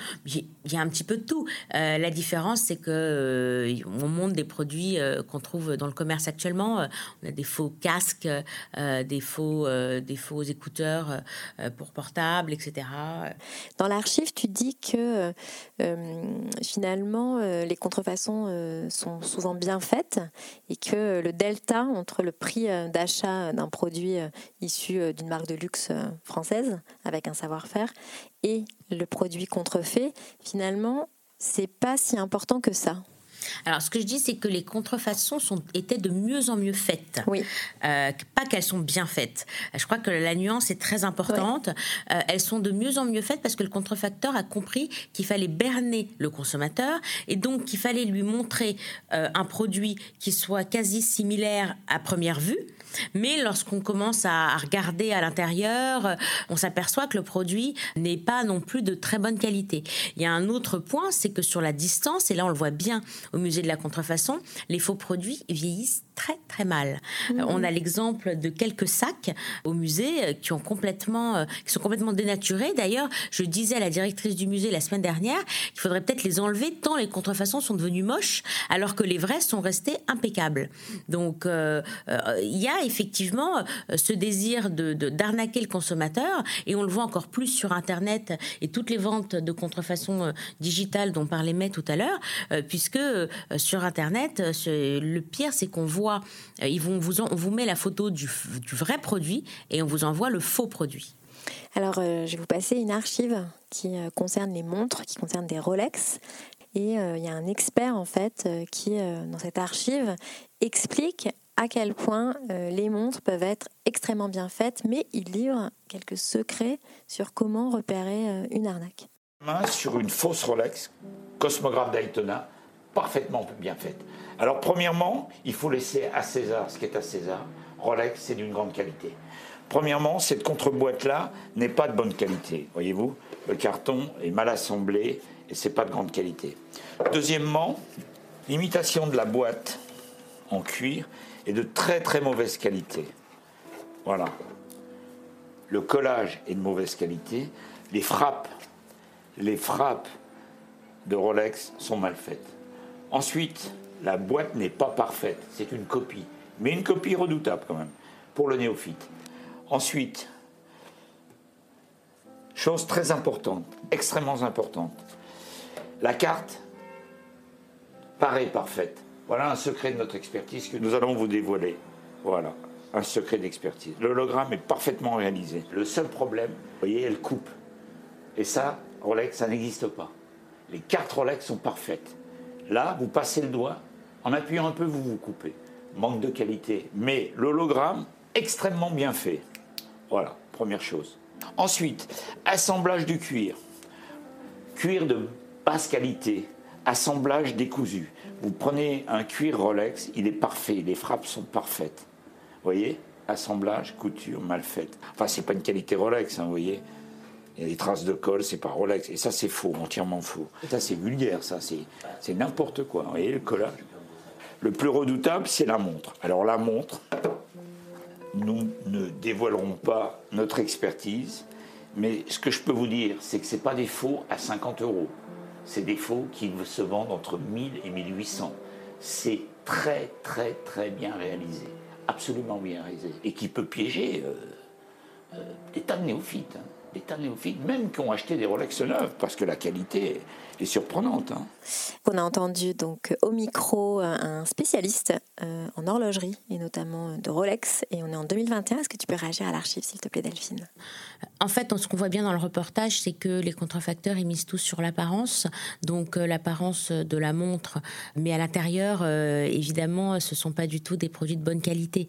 il 0.64 0.72
y 0.72 0.76
a 0.76 0.80
un 0.80 0.88
petit 0.88 1.04
peu 1.04 1.16
de 1.16 1.22
tout. 1.22 1.46
Euh, 1.74 1.98
la 1.98 2.10
différence, 2.10 2.62
c'est 2.62 2.76
que 2.76 2.90
euh, 2.90 3.82
on 3.86 4.08
monte 4.08 4.32
des 4.32 4.44
produits 4.44 4.98
euh, 4.98 5.22
qu'on 5.22 5.40
trouve 5.40 5.76
dans 5.76 5.86
le 5.86 5.92
commerce 5.92 6.28
actuellement. 6.28 6.86
on 7.22 7.28
a 7.28 7.30
des 7.30 7.44
faux 7.44 7.72
casques, 7.80 8.28
des 8.76 9.20
faux, 9.20 9.66
des 10.00 10.16
faux 10.16 10.42
écouteurs 10.42 11.22
pour 11.76 11.92
portable, 11.92 12.52
etc. 12.52 12.86
Dans 13.78 13.88
l'archive, 13.88 14.32
tu 14.32 14.46
dis 14.48 14.76
que 14.76 15.32
finalement, 16.62 17.38
les 17.38 17.76
contrefaçons 17.76 18.88
sont 18.90 19.22
souvent 19.22 19.54
bien 19.54 19.80
faites 19.80 20.20
et 20.68 20.76
que 20.76 21.20
le 21.20 21.32
delta 21.32 21.82
entre 21.82 22.22
le 22.22 22.32
prix 22.32 22.66
d'achat 22.92 23.52
d'un 23.52 23.68
produit 23.68 24.16
issu 24.60 25.12
d'une 25.14 25.28
marque 25.28 25.46
de 25.46 25.54
luxe 25.54 25.90
française 26.24 26.80
avec 27.04 27.28
un 27.28 27.34
savoir-faire 27.34 27.92
et 28.42 28.64
le 28.90 29.06
produit 29.06 29.46
contrefait, 29.46 30.12
finalement, 30.42 31.08
c'est 31.38 31.68
pas 31.68 31.96
si 31.96 32.18
important 32.18 32.60
que 32.60 32.72
ça. 32.72 33.02
Alors, 33.64 33.82
ce 33.82 33.90
que 33.90 34.00
je 34.00 34.04
dis, 34.04 34.18
c'est 34.18 34.36
que 34.36 34.48
les 34.48 34.64
contrefaçons 34.64 35.38
sont, 35.38 35.62
étaient 35.74 35.98
de 35.98 36.10
mieux 36.10 36.50
en 36.50 36.56
mieux 36.56 36.72
faites. 36.72 37.22
Oui. 37.26 37.42
Euh, 37.84 38.12
pas 38.34 38.44
qu'elles 38.46 38.62
sont 38.62 38.78
bien 38.78 39.06
faites. 39.06 39.46
Je 39.74 39.84
crois 39.84 39.98
que 39.98 40.10
la 40.10 40.34
nuance 40.34 40.70
est 40.70 40.80
très 40.80 41.04
importante. 41.04 41.68
Euh, 42.10 42.20
elles 42.28 42.40
sont 42.40 42.58
de 42.58 42.70
mieux 42.70 42.98
en 42.98 43.04
mieux 43.04 43.22
faites 43.22 43.42
parce 43.42 43.56
que 43.56 43.62
le 43.62 43.68
contrefacteur 43.68 44.36
a 44.36 44.42
compris 44.42 44.90
qu'il 45.12 45.26
fallait 45.26 45.48
berner 45.48 46.08
le 46.18 46.30
consommateur 46.30 47.00
et 47.28 47.36
donc 47.36 47.64
qu'il 47.64 47.78
fallait 47.78 48.04
lui 48.04 48.22
montrer 48.22 48.76
euh, 49.12 49.28
un 49.34 49.44
produit 49.44 49.96
qui 50.18 50.32
soit 50.32 50.64
quasi 50.64 51.02
similaire 51.02 51.76
à 51.88 51.98
première 51.98 52.40
vue 52.40 52.58
mais 53.14 53.42
lorsqu'on 53.42 53.80
commence 53.80 54.24
à 54.24 54.56
regarder 54.56 55.12
à 55.12 55.20
l'intérieur, 55.20 56.16
on 56.48 56.56
s'aperçoit 56.56 57.06
que 57.06 57.16
le 57.16 57.24
produit 57.24 57.74
n'est 57.96 58.16
pas 58.16 58.44
non 58.44 58.60
plus 58.60 58.82
de 58.82 58.94
très 58.94 59.18
bonne 59.18 59.38
qualité. 59.38 59.82
Il 60.16 60.22
y 60.22 60.26
a 60.26 60.32
un 60.32 60.48
autre 60.48 60.78
point, 60.78 61.10
c'est 61.10 61.30
que 61.30 61.42
sur 61.42 61.60
la 61.60 61.72
distance, 61.72 62.30
et 62.30 62.34
là 62.34 62.44
on 62.44 62.48
le 62.48 62.54
voit 62.54 62.70
bien 62.70 63.00
au 63.32 63.38
musée 63.38 63.62
de 63.62 63.68
la 63.68 63.76
contrefaçon, 63.76 64.40
les 64.68 64.78
faux 64.78 64.94
produits 64.94 65.44
vieillissent 65.48 66.02
très 66.20 66.38
très 66.48 66.66
mal. 66.66 67.00
Mmh. 67.30 67.44
On 67.48 67.64
a 67.64 67.70
l'exemple 67.70 68.36
de 68.36 68.50
quelques 68.50 68.88
sacs 68.88 69.34
au 69.64 69.72
musée 69.72 70.24
euh, 70.24 70.32
qui 70.34 70.52
ont 70.52 70.58
complètement, 70.58 71.36
euh, 71.36 71.44
qui 71.64 71.72
sont 71.72 71.80
complètement 71.80 72.12
dénaturés. 72.12 72.74
D'ailleurs, 72.76 73.08
je 73.30 73.42
disais 73.42 73.76
à 73.76 73.80
la 73.80 73.88
directrice 73.88 74.36
du 74.36 74.46
musée 74.46 74.70
la 74.70 74.80
semaine 74.80 75.00
dernière 75.00 75.42
qu'il 75.46 75.80
faudrait 75.80 76.02
peut-être 76.02 76.22
les 76.22 76.38
enlever 76.38 76.74
tant 76.74 76.96
les 76.96 77.08
contrefaçons 77.08 77.60
sont 77.60 77.74
devenues 77.74 78.02
moches, 78.02 78.42
alors 78.68 78.94
que 78.94 79.02
les 79.02 79.16
vrais 79.16 79.40
sont 79.40 79.62
restés 79.62 79.96
impeccables. 80.08 80.68
Donc, 81.08 81.46
euh, 81.46 81.80
il 82.42 82.58
y 82.58 82.68
a 82.68 82.79
effectivement 82.84 83.64
ce 83.94 84.12
désir 84.12 84.70
de 84.70 84.92
d'arnaquer 84.92 85.60
le 85.60 85.66
consommateur, 85.66 86.42
et 86.66 86.74
on 86.74 86.82
le 86.82 86.88
voit 86.88 87.04
encore 87.04 87.28
plus 87.28 87.46
sur 87.46 87.72
Internet 87.72 88.38
et 88.60 88.68
toutes 88.68 88.90
les 88.90 88.96
ventes 88.96 89.34
de 89.34 89.52
contrefaçon 89.52 90.32
digitale 90.60 91.12
dont 91.12 91.26
parlait 91.26 91.52
May 91.52 91.70
tout 91.70 91.84
à 91.88 91.96
l'heure, 91.96 92.20
puisque 92.68 92.98
sur 93.56 93.84
Internet, 93.84 94.42
le 94.66 95.20
pire, 95.20 95.52
c'est 95.52 95.68
qu'on 95.68 95.86
voit 95.86 96.22
euh, 96.62 96.68
ils 96.68 96.80
vont 96.80 96.98
vous, 96.98 97.20
on 97.20 97.34
vous 97.34 97.50
met 97.50 97.64
la 97.64 97.76
photo 97.76 98.10
du, 98.10 98.28
vrai 98.72 98.98
produit 98.98 99.44
et 99.70 99.82
on 99.82 99.86
vous 99.86 100.04
envoie 100.04 100.30
le 100.30 100.40
faux 100.40 100.66
produit. 100.66 101.14
Alors, 101.74 101.98
euh, 101.98 102.26
je 102.26 102.32
vais 102.32 102.40
vous 102.40 102.46
passer 102.46 102.76
une 102.76 102.90
archive 102.90 103.46
qui 103.70 103.96
euh, 103.96 104.10
concerne 104.10 104.52
les 104.52 104.62
montres, 104.62 105.02
qui 105.02 105.16
concerne 105.16 105.46
des 105.46 105.58
Rolex. 105.58 106.20
Et 106.76 106.92
il 106.92 107.24
y 107.24 107.26
a 107.26 107.32
un 107.32 107.48
expert, 107.48 107.96
en 107.96 108.04
fait, 108.04 108.48
qui, 108.70 108.90
dans 108.90 109.40
cette 109.40 109.58
archive, 109.58 110.14
explique 110.60 111.28
à 111.60 111.68
quel 111.68 111.92
point 111.92 112.34
les 112.48 112.88
montres 112.88 113.20
peuvent 113.20 113.42
être 113.42 113.68
extrêmement 113.84 114.30
bien 114.30 114.48
faites, 114.48 114.82
mais 114.88 115.06
il 115.12 115.24
livre 115.24 115.68
quelques 115.88 116.16
secrets 116.16 116.78
sur 117.06 117.34
comment 117.34 117.68
repérer 117.68 118.46
une 118.50 118.66
arnaque. 118.66 119.10
Sur 119.70 119.98
une 119.98 120.08
fausse 120.08 120.42
Rolex, 120.44 120.90
Cosmographe 121.38 121.90
Daytona, 121.90 122.48
parfaitement 122.94 123.46
bien 123.60 123.74
faite. 123.74 124.00
Alors 124.38 124.60
premièrement, 124.60 125.28
il 125.44 125.52
faut 125.52 125.68
laisser 125.68 126.08
à 126.14 126.22
César 126.22 126.70
ce 126.70 126.78
qui 126.78 126.86
est 126.86 126.96
à 126.96 127.02
César. 127.02 127.44
Rolex, 127.78 128.18
c'est 128.18 128.36
d'une 128.36 128.52
grande 128.52 128.72
qualité. 128.72 129.14
Premièrement, 129.68 130.18
cette 130.18 130.42
contreboîte-là 130.42 131.30
n'est 131.56 131.68
pas 131.68 131.88
de 131.88 131.92
bonne 131.92 132.14
qualité. 132.14 132.68
Voyez-vous, 132.72 133.14
le 133.48 133.54
carton 133.54 134.08
est 134.22 134.30
mal 134.30 134.48
assemblé 134.48 135.20
et 135.50 135.54
c'est 135.54 135.74
pas 135.74 135.84
de 135.84 135.90
grande 135.90 136.10
qualité. 136.10 136.56
Deuxièmement, 137.12 137.78
l'imitation 138.48 139.06
de 139.08 139.16
la 139.16 139.26
boîte 139.26 139.78
en 140.50 140.62
cuir 140.62 141.06
est 141.46 141.52
de 141.52 141.62
très 141.62 142.00
très 142.00 142.20
mauvaise 142.20 142.58
qualité. 142.58 143.06
Voilà. 144.04 144.26
Le 145.68 145.80
collage 145.80 146.40
est 146.46 146.54
de 146.54 146.60
mauvaise 146.60 146.94
qualité. 146.94 147.48
Les 147.92 148.02
frappes, 148.02 148.48
les 149.38 149.56
frappes 149.56 150.08
de 151.06 151.16
Rolex 151.16 151.72
sont 151.78 151.96
mal 151.96 152.14
faites. 152.14 152.46
Ensuite, 153.10 153.72
la 154.02 154.16
boîte 154.16 154.54
n'est 154.54 154.70
pas 154.70 154.90
parfaite, 154.90 155.40
c'est 155.52 155.72
une 155.72 155.84
copie, 155.84 156.24
mais 156.58 156.72
une 156.72 156.84
copie 156.84 157.14
redoutable 157.14 157.64
quand 157.66 157.74
même, 157.74 157.90
pour 158.34 158.48
le 158.48 158.56
néophyte. 158.56 159.08
Ensuite, 159.68 160.28
chose 162.54 162.86
très 162.86 163.10
importante, 163.10 163.64
extrêmement 163.90 164.42
importante, 164.42 164.92
la 166.02 166.14
carte 166.14 166.60
paraît 168.18 168.46
parfaite. 168.46 169.02
Voilà 169.30 169.48
un 169.48 169.54
secret 169.54 169.92
de 169.92 169.98
notre 169.98 170.16
expertise 170.16 170.66
que 170.66 170.76
nous 170.76 170.92
allons 170.92 171.14
vous 171.14 171.28
dévoiler. 171.28 171.76
Voilà, 172.24 172.52
un 172.92 173.04
secret 173.04 173.38
d'expertise. 173.38 173.94
L'hologramme 174.00 174.52
est 174.52 174.56
parfaitement 174.56 175.14
réalisé. 175.14 175.62
Le 175.70 175.84
seul 175.84 176.08
problème, 176.08 176.50
vous 176.50 176.78
voyez, 176.80 177.02
elle 177.02 177.20
coupe. 177.20 177.48
Et 178.36 178.42
ça, 178.42 178.80
Rolex, 179.00 179.36
ça 179.36 179.46
n'existe 179.46 179.86
pas. 179.86 180.10
Les 180.72 180.80
cartes 180.80 181.12
Rolex 181.12 181.46
sont 181.46 181.58
parfaites. 181.58 182.16
Là, 182.70 182.96
vous 182.98 183.06
passez 183.06 183.40
le 183.40 183.46
doigt, 183.46 183.76
en 184.24 184.32
appuyant 184.32 184.66
un 184.66 184.72
peu, 184.72 184.82
vous 184.82 185.00
vous 185.00 185.16
coupez. 185.16 185.54
Manque 185.94 186.18
de 186.18 186.28
qualité. 186.30 186.90
Mais 186.96 187.32
l'hologramme, 187.36 188.06
extrêmement 188.34 188.90
bien 188.90 189.12
fait. 189.12 189.42
Voilà, 190.10 190.34
première 190.50 190.82
chose. 190.82 191.18
Ensuite, 191.56 192.08
assemblage 192.44 193.06
du 193.06 193.20
cuir. 193.20 193.54
Cuir 194.74 195.06
de 195.06 195.28
basse 195.64 195.86
qualité, 195.86 196.48
assemblage 196.84 197.54
décousu. 197.54 198.10
Vous 198.42 198.50
prenez 198.50 199.04
un 199.08 199.24
cuir 199.24 199.58
Rolex, 199.58 200.10
il 200.14 200.26
est 200.26 200.32
parfait, 200.32 200.82
les 200.86 200.94
frappes 200.94 201.26
sont 201.26 201.42
parfaites. 201.42 202.06
Vous 202.54 202.64
voyez 202.64 202.98
Assemblage, 203.28 203.94
couture 203.96 204.40
mal 204.40 204.62
faite. 204.62 204.98
Enfin, 205.12 205.28
c'est 205.28 205.42
pas 205.42 205.52
une 205.52 205.62
qualité 205.62 205.94
Rolex, 205.94 206.38
hein, 206.38 206.44
vous 206.44 206.50
voyez 206.50 206.80
il 207.60 207.64
y 207.64 207.66
a 207.66 207.68
des 207.68 207.76
traces 207.76 208.04
de 208.04 208.14
colle, 208.14 208.42
c'est 208.42 208.56
pas 208.56 208.70
Rolex. 208.70 209.10
Et 209.10 209.18
ça, 209.18 209.30
c'est 209.30 209.48
faux, 209.48 209.74
entièrement 209.82 210.22
faux. 210.22 210.48
Ça, 210.70 210.80
c'est 210.80 210.94
vulgaire, 210.94 211.42
ça, 211.42 211.58
c'est 211.60 212.34
n'importe 212.34 212.84
quoi. 212.84 213.02
Vous 213.02 213.10
voyez 213.10 213.32
le 213.32 213.40
collage 213.40 213.84
Le 214.60 214.70
plus 214.70 214.88
redoutable, 214.88 215.46
c'est 215.46 215.66
la 215.66 215.76
montre. 215.76 216.14
Alors, 216.22 216.44
la 216.46 216.56
montre, 216.56 217.02
nous 218.34 218.68
ne 218.86 219.10
dévoilerons 219.10 219.72
pas 219.72 220.22
notre 220.32 220.58
expertise, 220.58 221.44
mais 221.96 222.24
ce 222.28 222.38
que 222.38 222.50
je 222.50 222.62
peux 222.62 222.72
vous 222.72 222.86
dire, 222.86 223.16
c'est 223.20 223.40
que 223.40 223.46
ce 223.46 223.56
pas 223.56 223.74
des 223.74 223.86
faux 223.86 224.24
à 224.30 224.38
50 224.38 224.80
euros. 224.80 225.08
C'est 225.70 225.82
des 225.82 225.94
faux 225.94 226.26
qui 226.32 226.50
se 226.64 226.82
vendent 226.82 227.12
entre 227.12 227.38
1000 227.38 227.82
et 227.84 227.90
1800. 227.90 228.52
C'est 228.98 229.38
très, 229.64 230.10
très, 230.24 230.54
très 230.64 230.90
bien 230.90 231.14
réalisé. 231.14 231.68
Absolument 232.08 232.58
bien 232.58 232.82
réalisé. 232.82 233.12
Et 233.22 233.32
qui 233.32 233.46
peut 233.46 233.64
piéger 233.64 234.24
euh, 234.26 234.34
euh, 235.34 235.44
des 235.72 235.82
tas 235.82 235.96
de 235.96 236.06
néophytes. 236.06 236.56
Hein 236.56 236.66
des 236.92 236.98
tas 236.98 237.16
de 237.16 237.22
néophytes, 237.22 237.64
même 237.64 237.92
qui 237.92 238.00
ont 238.00 238.10
acheté 238.10 238.36
des 238.36 238.46
Rolex 238.46 238.80
neufs, 238.80 239.14
parce 239.20 239.36
que 239.36 239.44
la 239.44 239.54
qualité 239.54 240.20
est 240.62 240.66
surprenante. 240.66 241.32
Hein. 241.32 241.46
On 242.06 242.16
a 242.16 242.22
entendu 242.22 242.74
donc 242.74 243.16
au 243.22 243.30
micro 243.30 244.00
un 244.00 244.44
spécialiste 244.44 245.12
euh, 245.42 245.68
en 245.76 245.86
horlogerie, 245.86 246.36
et 246.50 246.58
notamment 246.58 247.16
de 247.16 247.30
Rolex, 247.30 247.84
et 247.90 248.02
on 248.02 248.08
est 248.08 248.16
en 248.16 248.24
2021. 248.24 248.78
Est-ce 248.78 248.88
que 248.88 248.96
tu 248.96 249.06
peux 249.06 249.14
réagir 249.14 249.46
à 249.46 249.52
l'archive, 249.52 249.82
s'il 249.82 250.00
te 250.00 250.08
plaît, 250.08 250.22
Delphine? 250.22 250.68
En 251.40 251.48
fait, 251.48 251.76
ce 251.76 251.88
qu'on 251.88 251.96
voit 251.96 252.08
bien 252.08 252.22
dans 252.22 252.32
le 252.32 252.38
reportage, 252.38 253.00
c'est 253.00 253.12
que 253.12 253.40
les 253.40 253.52
contrefacteurs, 253.52 254.18
ils 254.18 254.26
misent 254.26 254.46
tous 254.46 254.58
sur 254.58 254.82
l'apparence, 254.82 255.46
donc 255.82 256.16
euh, 256.16 256.26
l'apparence 256.26 256.92
de 256.92 257.16
la 257.16 257.32
montre, 257.32 257.78
mais 258.16 258.32
à 258.32 258.38
l'intérieur, 258.38 259.00
euh, 259.02 259.44
évidemment, 259.44 260.20
ce 260.20 260.34
ne 260.34 260.36
sont 260.36 260.52
pas 260.52 260.66
du 260.66 260.80
tout 260.80 260.96
des 260.96 261.08
produits 261.08 261.36
de 261.36 261.44
bonne 261.44 261.60
qualité. 261.60 262.08